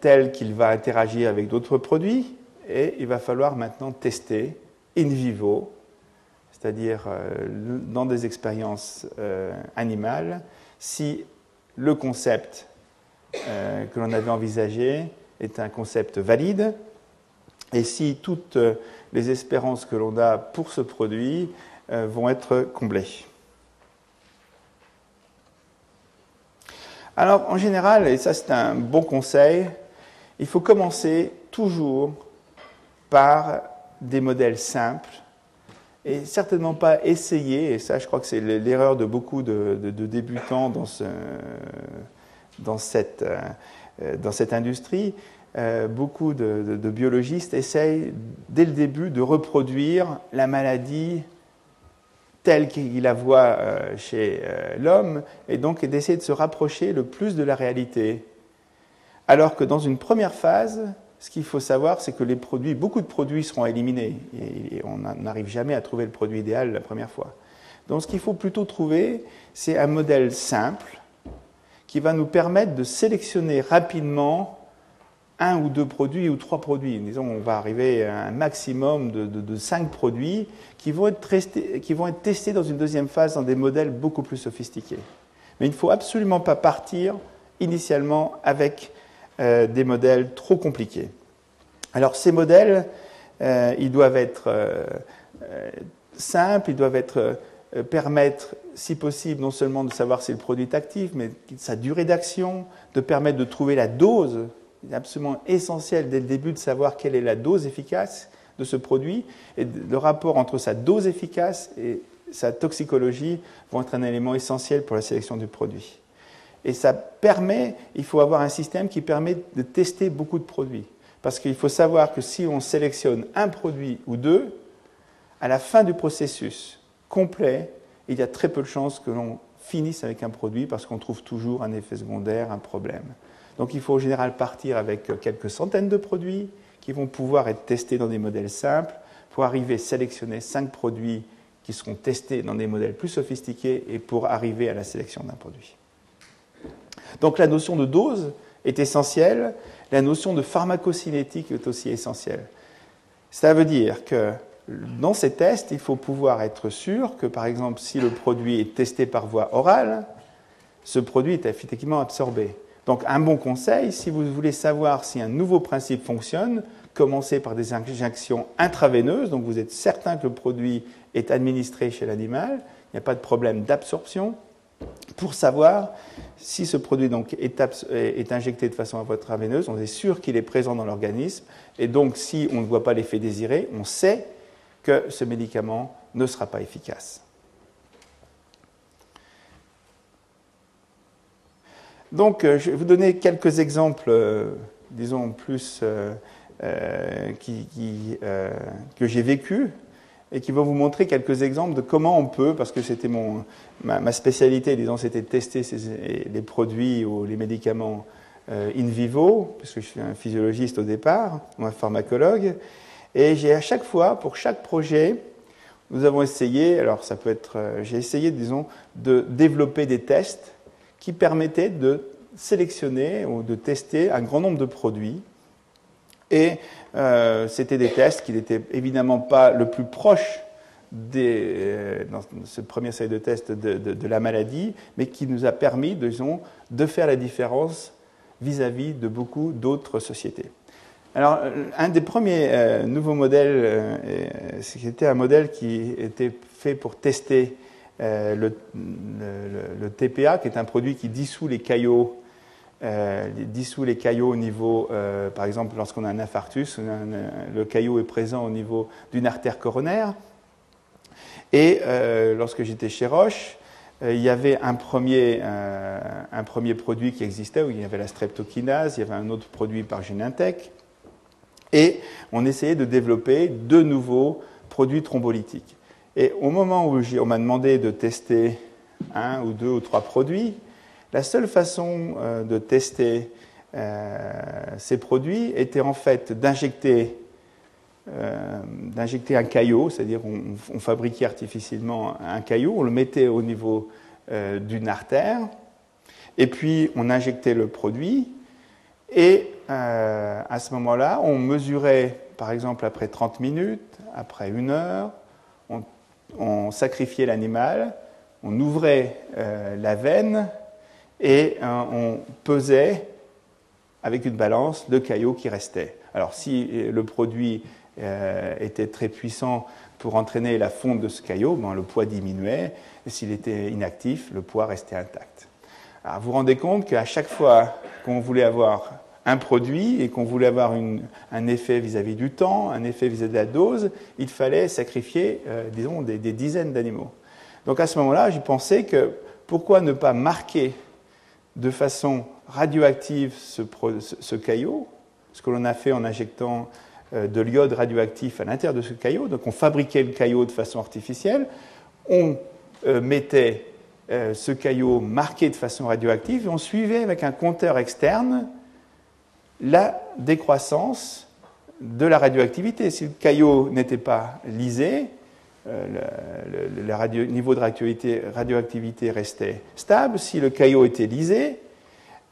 telles 0.00 0.32
qu'il 0.32 0.54
va 0.54 0.70
interagir 0.70 1.28
avec 1.28 1.48
d'autres 1.48 1.78
produits, 1.78 2.34
et 2.68 2.94
il 2.98 3.06
va 3.06 3.18
falloir 3.18 3.54
maintenant 3.54 3.92
tester 3.92 4.56
in 4.96 5.08
vivo, 5.08 5.72
c'est-à-dire 6.50 7.06
dans 7.48 8.06
des 8.06 8.26
expériences 8.26 9.06
animales, 9.76 10.42
si 10.78 11.24
le 11.76 11.94
concept 11.94 12.66
euh, 13.48 13.84
que 13.86 14.00
l'on 14.00 14.12
avait 14.12 14.30
envisagé 14.30 15.04
est 15.40 15.58
un 15.60 15.68
concept 15.68 16.18
valide 16.18 16.74
et 17.72 17.84
si 17.84 18.16
toutes 18.22 18.58
les 19.12 19.30
espérances 19.30 19.84
que 19.84 19.96
l'on 19.96 20.16
a 20.18 20.38
pour 20.38 20.70
ce 20.70 20.80
produit 20.80 21.50
euh, 21.90 22.06
vont 22.06 22.28
être 22.28 22.62
comblées. 22.62 23.24
Alors 27.16 27.48
en 27.48 27.56
général, 27.56 28.06
et 28.08 28.18
ça 28.18 28.34
c'est 28.34 28.50
un 28.50 28.74
bon 28.74 29.02
conseil, 29.02 29.70
il 30.38 30.46
faut 30.46 30.60
commencer 30.60 31.32
toujours 31.50 32.12
par 33.08 33.62
des 34.02 34.20
modèles 34.20 34.58
simples 34.58 35.22
et 36.04 36.24
certainement 36.26 36.74
pas 36.74 37.02
essayer, 37.04 37.72
et 37.72 37.78
ça 37.78 37.98
je 37.98 38.06
crois 38.06 38.20
que 38.20 38.26
c'est 38.26 38.40
l'erreur 38.40 38.96
de 38.96 39.06
beaucoup 39.06 39.42
de, 39.42 39.76
débutants 39.90 40.72
euh, 41.00 41.76
dans 42.58 42.76
cette 42.76 43.22
industrie, 44.52 45.14
euh, 45.56 45.88
beaucoup 45.88 46.34
de, 46.34 46.78
biologistes 46.90 47.54
essayent 47.54 48.12
dès 48.48 48.64
le 48.64 48.72
début 48.72 49.10
de 49.10 49.20
reproduire 49.20 50.20
la 50.32 50.46
maladie 50.46 51.22
telle 52.42 52.68
qu'ils 52.68 53.02
la 53.02 53.14
voient 53.14 53.56
euh, 53.58 53.96
chez 53.96 54.40
l'homme, 54.78 55.22
et 55.48 55.58
donc 55.58 55.84
d'essayer 55.84 56.16
de 56.16 56.22
se 56.22 56.32
rapprocher 56.32 56.92
le 56.92 57.04
plus 57.04 57.34
de 57.34 57.42
la 57.42 57.54
réalité. 57.54 58.24
Alors 59.28 59.56
que 59.56 59.64
dans 59.64 59.80
une 59.80 59.98
première 59.98 60.34
phase, 60.34 60.94
ce 61.18 61.30
qu'il 61.30 61.44
faut 61.44 61.60
savoir, 61.60 62.00
c'est 62.00 62.12
que 62.12 62.22
les 62.22 62.36
produits, 62.36 62.74
beaucoup 62.74 63.00
de 63.00 63.06
produits 63.06 63.42
seront 63.42 63.66
éliminés 63.66 64.16
et 64.40 64.82
on 64.84 64.98
n'arrive 64.98 65.48
jamais 65.48 65.74
à 65.74 65.80
trouver 65.80 66.04
le 66.04 66.10
produit 66.10 66.40
idéal 66.40 66.72
la 66.72 66.80
première 66.80 67.10
fois. 67.10 67.34
Donc 67.88 68.02
ce 68.02 68.06
qu'il 68.06 68.20
faut 68.20 68.34
plutôt 68.34 68.64
trouver, 68.64 69.24
c'est 69.54 69.78
un 69.78 69.86
modèle 69.86 70.32
simple 70.32 71.00
qui 71.86 72.00
va 72.00 72.12
nous 72.12 72.26
permettre 72.26 72.74
de 72.74 72.84
sélectionner 72.84 73.60
rapidement 73.60 74.55
un 75.38 75.58
ou 75.58 75.68
deux 75.68 75.86
produits 75.86 76.28
ou 76.28 76.36
trois 76.36 76.60
produits. 76.60 76.98
Disons, 76.98 77.26
on 77.26 77.40
va 77.40 77.58
arriver 77.58 78.04
à 78.04 78.24
un 78.26 78.30
maximum 78.30 79.10
de, 79.10 79.56
cinq 79.56 79.90
produits 79.90 80.48
qui 80.78 80.92
vont, 80.92 81.08
être 81.08 81.20
testés, 82.22 82.52
dans 82.52 82.62
une 82.62 82.78
deuxième 82.78 83.08
phase 83.08 83.34
dans 83.34 83.42
des 83.42 83.54
modèles 83.54 83.90
beaucoup 83.90 84.22
plus 84.22 84.38
sophistiqués. 84.38 84.98
Mais 85.60 85.66
il 85.66 85.70
ne 85.70 85.74
faut 85.74 85.90
absolument 85.90 86.40
pas 86.40 86.56
partir 86.56 87.16
initialement 87.60 88.34
avec 88.44 88.92
euh, 89.40 89.66
des 89.66 89.84
modèles 89.84 90.34
trop 90.34 90.56
compliqués. 90.56 91.10
Alors 91.92 92.16
ces 92.16 92.32
modèles, 92.32 92.86
euh, 93.42 93.74
ils 93.78 93.90
doivent 93.90 94.16
être 94.16 94.44
euh, 94.46 94.84
simples, 96.16 96.70
ils 96.70 96.76
doivent 96.76 96.96
être, 96.96 97.38
permettre, 97.90 98.54
si 98.74 98.94
possible, 98.94 99.42
non 99.42 99.50
seulement 99.50 99.84
de 99.84 99.92
savoir 99.92 100.22
si 100.22 100.32
le 100.32 100.38
produit 100.38 100.64
est 100.64 100.74
actif, 100.74 101.10
mais 101.14 101.30
sa 101.58 101.76
durée 101.76 102.06
d'action, 102.06 102.64
de 102.94 103.00
permettre 103.00 103.36
de 103.36 103.44
trouver 103.44 103.74
la 103.74 103.88
dose. 103.88 104.46
Il 104.86 104.92
est 104.92 104.96
absolument 104.96 105.42
essentiel 105.46 106.08
dès 106.08 106.20
le 106.20 106.26
début 106.26 106.52
de 106.52 106.58
savoir 106.58 106.96
quelle 106.96 107.14
est 107.14 107.20
la 107.20 107.36
dose 107.36 107.66
efficace 107.66 108.30
de 108.58 108.64
ce 108.64 108.76
produit 108.76 109.24
et 109.58 109.64
le 109.64 109.98
rapport 109.98 110.38
entre 110.38 110.58
sa 110.58 110.74
dose 110.74 111.06
efficace 111.06 111.70
et 111.78 112.00
sa 112.30 112.52
toxicologie 112.52 113.40
vont 113.70 113.82
être 113.82 113.94
un 113.94 114.02
élément 114.02 114.34
essentiel 114.34 114.84
pour 114.84 114.96
la 114.96 115.02
sélection 115.02 115.36
du 115.36 115.46
produit. 115.46 115.98
Et 116.64 116.72
ça 116.72 116.92
permet, 116.92 117.76
il 117.94 118.04
faut 118.04 118.20
avoir 118.20 118.40
un 118.40 118.48
système 118.48 118.88
qui 118.88 119.00
permet 119.00 119.36
de 119.54 119.62
tester 119.62 120.10
beaucoup 120.10 120.38
de 120.38 120.44
produits. 120.44 120.86
Parce 121.22 121.38
qu'il 121.38 121.54
faut 121.54 121.68
savoir 121.68 122.12
que 122.12 122.20
si 122.20 122.46
on 122.46 122.60
sélectionne 122.60 123.26
un 123.34 123.48
produit 123.48 123.98
ou 124.06 124.16
deux, 124.16 124.54
à 125.40 125.48
la 125.48 125.58
fin 125.58 125.84
du 125.84 125.94
processus 125.94 126.80
complet, 127.08 127.70
il 128.08 128.18
y 128.18 128.22
a 128.22 128.26
très 128.26 128.48
peu 128.48 128.62
de 128.62 128.66
chances 128.66 129.00
que 129.00 129.10
l'on 129.10 129.38
finisse 129.60 130.04
avec 130.04 130.22
un 130.22 130.30
produit 130.30 130.66
parce 130.66 130.86
qu'on 130.86 130.98
trouve 130.98 131.22
toujours 131.22 131.62
un 131.62 131.72
effet 131.72 131.96
secondaire, 131.96 132.52
un 132.52 132.58
problème. 132.58 133.02
Donc 133.58 133.74
il 133.74 133.80
faut 133.80 133.94
en 133.94 133.98
général 133.98 134.36
partir 134.36 134.76
avec 134.76 135.20
quelques 135.20 135.50
centaines 135.50 135.88
de 135.88 135.96
produits 135.96 136.50
qui 136.80 136.92
vont 136.92 137.06
pouvoir 137.06 137.48
être 137.48 137.64
testés 137.66 137.98
dans 137.98 138.06
des 138.06 138.18
modèles 138.18 138.50
simples 138.50 138.94
pour 139.30 139.44
arriver 139.44 139.74
à 139.74 139.78
sélectionner 139.78 140.40
cinq 140.40 140.70
produits 140.70 141.24
qui 141.62 141.72
seront 141.72 141.94
testés 141.94 142.42
dans 142.42 142.54
des 142.54 142.66
modèles 142.66 142.94
plus 142.94 143.08
sophistiqués 143.08 143.84
et 143.88 143.98
pour 143.98 144.26
arriver 144.26 144.68
à 144.68 144.74
la 144.74 144.84
sélection 144.84 145.24
d'un 145.24 145.34
produit. 145.34 145.76
Donc 147.20 147.38
la 147.38 147.46
notion 147.46 147.76
de 147.76 147.86
dose 147.86 148.32
est 148.64 148.78
essentielle, 148.78 149.54
la 149.90 150.02
notion 150.02 150.34
de 150.34 150.42
pharmacocinétique 150.42 151.50
est 151.50 151.66
aussi 151.66 151.88
essentielle. 151.90 152.46
Ça 153.30 153.52
veut 153.52 153.64
dire 153.64 154.04
que 154.04 154.32
dans 154.68 155.14
ces 155.14 155.32
tests, 155.32 155.70
il 155.70 155.78
faut 155.78 155.96
pouvoir 155.96 156.42
être 156.42 156.70
sûr 156.70 157.16
que, 157.16 157.26
par 157.26 157.46
exemple, 157.46 157.80
si 157.80 158.00
le 158.00 158.10
produit 158.10 158.60
est 158.60 158.74
testé 158.74 159.06
par 159.06 159.26
voie 159.26 159.54
orale, 159.54 160.06
ce 160.84 160.98
produit 160.98 161.34
est 161.34 161.46
effectivement 161.46 162.00
absorbé. 162.00 162.54
Donc 162.86 163.02
un 163.06 163.18
bon 163.18 163.36
conseil, 163.36 163.92
si 163.92 164.10
vous 164.10 164.24
voulez 164.32 164.52
savoir 164.52 165.04
si 165.04 165.20
un 165.20 165.28
nouveau 165.28 165.58
principe 165.58 166.04
fonctionne, 166.04 166.62
commencez 166.94 167.40
par 167.40 167.56
des 167.56 167.72
injections 167.72 168.46
intraveineuses, 168.58 169.28
donc 169.28 169.44
vous 169.44 169.58
êtes 169.58 169.72
certain 169.72 170.16
que 170.16 170.28
le 170.28 170.32
produit 170.32 170.84
est 171.14 171.32
administré 171.32 171.90
chez 171.90 172.06
l'animal, 172.06 172.60
il 172.60 172.96
n'y 172.96 172.98
a 172.98 173.02
pas 173.02 173.16
de 173.16 173.20
problème 173.20 173.64
d'absorption, 173.64 174.34
pour 175.16 175.34
savoir 175.34 175.92
si 176.36 176.64
ce 176.64 176.76
produit 176.76 177.08
donc 177.08 177.34
est, 177.34 178.32
injecté 178.32 178.68
de 178.68 178.74
façon 178.74 179.04
intraveineuse, 179.10 179.68
on 179.68 179.78
est 179.78 179.86
sûr 179.86 180.20
qu'il 180.20 180.36
est 180.36 180.42
présent 180.42 180.76
dans 180.76 180.84
l'organisme, 180.84 181.44
et 181.78 181.88
donc 181.88 182.16
si 182.16 182.48
on 182.52 182.60
ne 182.60 182.66
voit 182.66 182.84
pas 182.84 182.94
l'effet 182.94 183.18
désiré, 183.18 183.68
on 183.76 183.84
sait 183.84 184.26
que 184.84 185.06
ce 185.08 185.24
médicament 185.24 185.96
ne 186.14 186.26
sera 186.26 186.46
pas 186.46 186.60
efficace. 186.60 187.25
Donc, 192.12 192.44
euh, 192.44 192.58
je 192.58 192.70
vais 192.70 192.76
vous 192.76 192.84
donner 192.84 193.16
quelques 193.16 193.58
exemples, 193.58 194.08
euh, 194.08 194.52
disons, 194.90 195.30
plus 195.30 195.80
euh, 195.82 196.12
que 198.96 199.06
j'ai 199.06 199.22
vécu 199.22 199.70
et 200.32 200.40
qui 200.40 200.52
vont 200.52 200.64
vous 200.64 200.74
montrer 200.74 201.06
quelques 201.06 201.42
exemples 201.42 201.74
de 201.74 201.80
comment 201.80 202.18
on 202.18 202.26
peut, 202.26 202.54
parce 202.54 202.72
que 202.72 202.82
c'était 202.82 203.08
ma, 203.84 204.12
spécialité, 204.12 204.74
disons, 204.76 204.96
c'était 204.96 205.22
de 205.22 205.26
tester 205.26 205.62
les 206.32 206.42
produits 206.42 207.04
ou 207.04 207.24
les 207.24 207.36
médicaments 207.36 208.06
in 208.48 208.86
vivo, 208.86 209.56
parce 209.58 209.72
que 209.72 209.80
je 209.80 209.86
suis 209.86 210.00
un 210.00 210.14
physiologiste 210.14 210.78
au 210.78 210.82
départ, 210.82 211.40
un 211.60 211.70
pharmacologue, 211.70 212.56
et 213.14 213.36
j'ai 213.36 213.52
à 213.52 213.60
chaque 213.60 213.84
fois, 213.84 214.18
pour 214.18 214.36
chaque 214.36 214.64
projet, 214.64 215.16
nous 215.92 216.04
avons 216.04 216.22
essayé, 216.22 216.80
alors 216.80 217.04
ça 217.04 217.14
peut 217.14 217.30
être, 217.30 217.56
j'ai 217.82 217.98
essayé, 217.98 218.32
disons, 218.32 218.66
de 218.96 219.24
développer 219.28 219.86
des 219.86 220.00
tests 220.00 220.55
qui 221.00 221.12
permettaient 221.12 221.68
de 221.68 222.08
sélectionner 222.36 223.24
ou 223.24 223.42
de 223.42 223.54
tester 223.54 224.10
un 224.10 224.22
grand 224.22 224.40
nombre 224.40 224.58
de 224.58 224.66
produits 224.66 225.22
et 226.30 226.54
euh, 226.94 227.48
c'était 227.48 227.78
des 227.78 227.90
tests 227.90 228.24
qui 228.24 228.32
n'étaient 228.32 228.62
évidemment 228.72 229.18
pas 229.18 229.50
le 229.50 229.70
plus 229.70 229.84
proche 229.84 230.40
des, 230.90 231.42
euh, 231.56 232.04
dans 232.10 232.20
ce 232.44 232.60
premier 232.60 232.92
série 232.92 233.08
de 233.08 233.18
tests 233.18 233.52
de, 233.52 234.08
la 234.08 234.20
maladie, 234.20 234.74
mais 234.96 235.06
qui 235.06 235.26
nous 235.26 235.44
a 235.44 235.52
permis, 235.52 235.94
disons, 235.94 236.40
de 236.70 236.86
faire 236.86 237.06
la 237.06 237.16
différence 237.16 237.92
vis-à-vis 238.40 238.92
de 238.92 239.08
beaucoup 239.08 239.52
d'autres 239.52 240.00
sociétés. 240.00 240.50
Alors, 241.14 241.38
euh, 241.42 241.66
un 241.78 241.88
des 241.88 242.00
premiers 242.00 242.84
nouveaux 242.86 243.14
modèles, 243.14 244.00
c'était 244.60 245.06
un 245.06 245.14
modèle 245.14 245.50
qui 245.50 245.94
était 245.96 246.32
fait 246.58 246.74
pour 246.74 246.96
tester 246.96 247.56
le, 247.98 248.56
le, 248.74 249.90
TPA, 249.90 250.38
qui 250.38 250.48
est 250.48 250.56
un 250.56 250.64
produit 250.64 250.96
qui 250.96 251.08
dissout 251.08 251.48
les 251.48 251.58
caillots 251.58 252.20
euh, 252.82 253.30
dissout 253.30 253.84
les 253.84 253.96
caillots 253.96 254.28
au 254.28 254.36
niveau, 254.36 254.88
euh, 254.90 255.30
par 255.30 255.46
exemple, 255.46 255.76
lorsqu'on 255.76 256.04
a 256.04 256.10
un 256.10 256.18
infarctus, 256.18 256.78
le 256.78 257.64
caillot 257.64 257.98
est 257.98 258.04
présent 258.04 258.44
au 258.44 258.50
niveau 258.50 258.90
d'une 259.12 259.26
artère 259.26 259.58
coronaire. 259.58 260.12
Et 261.54 261.80
euh, 261.82 262.34
lorsque 262.34 262.64
j'étais 262.64 262.90
chez 262.90 263.06
Roche, 263.06 263.56
il 264.02 264.18
y 264.18 264.28
avait 264.28 264.58
un 264.60 264.74
premier, 264.74 265.40
un 265.40 266.44
premier 266.44 266.74
produit 266.74 267.12
qui 267.12 267.24
existait, 267.24 267.62
où 267.62 267.70
il 267.70 267.80
y 267.80 267.84
avait 267.84 267.96
la 267.96 268.08
streptokinase, 268.08 268.98
il 268.98 269.00
y 269.00 269.02
avait 269.04 269.14
un 269.14 269.30
autre 269.30 269.48
produit 269.48 269.84
par 269.84 270.02
Genentech, 270.02 270.70
et 271.72 272.00
on 272.30 272.44
essayait 272.44 272.74
de 272.74 272.84
développer 272.84 273.48
de 273.48 273.80
nouveaux 273.80 274.42
produits 274.68 275.02
thrombolytiques. 275.02 275.76
Et 276.16 276.32
au 276.40 276.50
moment 276.50 276.88
où 276.88 276.98
on 277.20 277.26
m'a 277.26 277.38
demandé 277.38 277.78
de 277.78 277.90
tester 277.90 278.58
un 279.14 279.42
ou 279.42 279.52
deux 279.52 279.68
ou 279.68 279.80
trois 279.80 280.00
produits, 280.00 280.54
la 281.12 281.22
seule 281.22 281.46
façon 281.46 282.14
euh, 282.18 282.42
de 282.42 282.56
tester 282.56 283.30
euh, 283.74 284.32
ces 284.78 284.98
produits 284.98 285.52
était 285.54 285.80
en 285.80 285.92
fait 285.92 286.32
d'injecter 286.32 287.18
d'injecter 288.94 289.36
un 289.36 289.42
caillot, 289.42 289.90
c'est-à-dire 289.90 290.20
on, 290.24 290.78
fabriquait 290.78 291.24
artificiellement 291.24 292.16
un 292.20 292.40
caillot, 292.40 292.72
on 292.76 292.84
le 292.84 292.92
mettait 292.92 293.26
au 293.26 293.42
niveau 293.42 293.88
d'une 294.30 294.86
artère, 294.86 295.40
et 296.38 296.46
puis 296.46 296.88
on 296.94 297.10
injectait 297.10 297.52
le 297.52 297.66
produit, 297.66 298.28
et 299.12 299.50
à 299.68 300.58
ce 300.60 300.72
moment-là, 300.74 301.20
on 301.24 301.36
mesurait, 301.36 302.20
par 302.36 302.52
exemple, 302.52 302.84
après 302.84 303.08
30 303.08 303.40
minutes, 303.40 303.98
après 304.14 304.50
une 304.50 304.70
heure, 304.70 305.10
on, 306.38 306.70
sacrifiait 306.70 307.26
l'animal, 307.26 307.94
on 308.42 308.58
ouvrait 308.60 309.16
la 309.36 309.94
veine 309.94 310.48
et 311.20 311.56
on 311.62 312.20
pesait 312.44 313.06
avec 314.06 314.24
une 314.24 314.36
balance 314.36 314.86
le 314.88 315.00
caillot 315.00 315.34
qui 315.34 315.48
restait. 315.48 315.96
Alors 316.14 316.32
si 316.32 316.70
euh, 316.72 316.92
le 316.92 317.04
produit 317.04 317.64
euh, 317.98 318.54
était 318.60 318.86
très 318.86 319.08
puissant 319.08 319.66
pour 319.98 320.14
entraîner 320.14 320.58
la 320.58 320.70
fonte 320.70 321.00
de 321.00 321.08
ce 321.08 321.22
caillot, 321.22 321.56
ben, 321.56 321.74
le 321.74 321.82
poids 321.82 322.06
diminuait, 322.06 322.72
s'il 323.06 323.32
était 323.32 323.70
inactif, 323.70 324.30
le 324.32 324.42
poids 324.42 324.66
restait 324.66 324.96
intact. 324.96 325.48
Vous 326.04 326.20
vous 326.20 326.32
rendez 326.32 326.56
compte 326.56 326.86
qu'à 326.86 327.04
chaque 327.04 327.26
fois 327.26 327.74
qu'on 328.04 328.20
voulait 328.20 328.44
avoir 328.44 328.92
un 329.26 329.36
produit 329.36 330.00
et 330.00 330.08
qu'on 330.08 330.22
voulait 330.22 330.46
avoir 330.46 330.72
un 331.32 331.46
effet 331.48 331.80
vis-à-vis 331.80 332.14
du 332.14 332.30
temps, 332.30 332.70
un 332.70 332.84
effet 332.84 333.08
vis-à-vis 333.08 333.32
de 333.32 333.36
la 333.36 333.44
dose, 333.44 333.90
il 334.18 334.28
fallait 334.28 334.68
sacrifier, 334.68 335.42
euh, 335.48 335.68
disons, 335.68 336.00
des, 336.00 336.18
dizaines 336.18 336.72
d'animaux. 336.72 337.10
Donc 337.66 337.80
à 337.80 337.88
ce 337.88 337.98
moment-là, 337.98 338.30
j'ai 338.30 338.40
pensé 338.40 338.84
que 338.84 339.10
pourquoi 339.48 339.80
ne 339.80 339.92
pas 339.92 340.12
marquer 340.12 340.74
de 341.56 341.70
façon 341.72 342.24
radioactive 342.46 343.34
ce, 343.36 344.36
caillot, 344.36 344.86
ce 345.32 345.42
que 345.42 345.50
l'on 345.50 345.64
a 345.64 345.74
fait 345.74 345.90
en 345.90 346.04
injectant 346.04 346.70
euh, 347.12 347.26
de 347.26 347.40
l'iode 347.40 347.72
radioactif 347.72 348.40
à 348.40 348.44
l'intérieur 348.44 348.74
de 348.74 348.82
ce 348.82 348.94
caillot. 348.94 349.26
Donc 349.26 349.44
on 349.48 349.52
fabriquait 349.52 350.04
le 350.04 350.12
caillot 350.12 350.44
de 350.44 350.52
façon 350.52 350.78
artificielle, 350.78 351.48
on 352.08 352.36
euh, 352.86 353.00
mettait 353.00 353.66
ce 354.08 354.52
caillot 354.52 355.00
marqué 355.00 355.50
de 355.50 355.56
façon 355.56 355.88
radioactive 355.88 356.46
et 356.46 356.48
on 356.48 356.58
suivait 356.58 357.02
avec 357.02 357.24
un 357.24 357.32
compteur 357.32 357.76
externe 357.76 358.46
la 359.60 360.00
décroissance 360.18 361.28
de 361.80 362.06
la 362.06 362.18
radioactivité. 362.18 362.90
Si 362.90 363.04
le 363.04 363.10
caillot 363.10 363.70
n'était 363.70 363.98
pas 363.98 364.40
lisé, 364.46 365.06
le, 365.66 367.24
niveau 367.26 367.54
de 367.54 367.60
radioactivité, 367.60 369.10
restait 369.10 369.62
stable. 369.74 370.18
Si 370.18 370.40
le 370.40 370.50
caillot 370.50 370.84
était 370.84 371.06
lisé, 371.06 371.58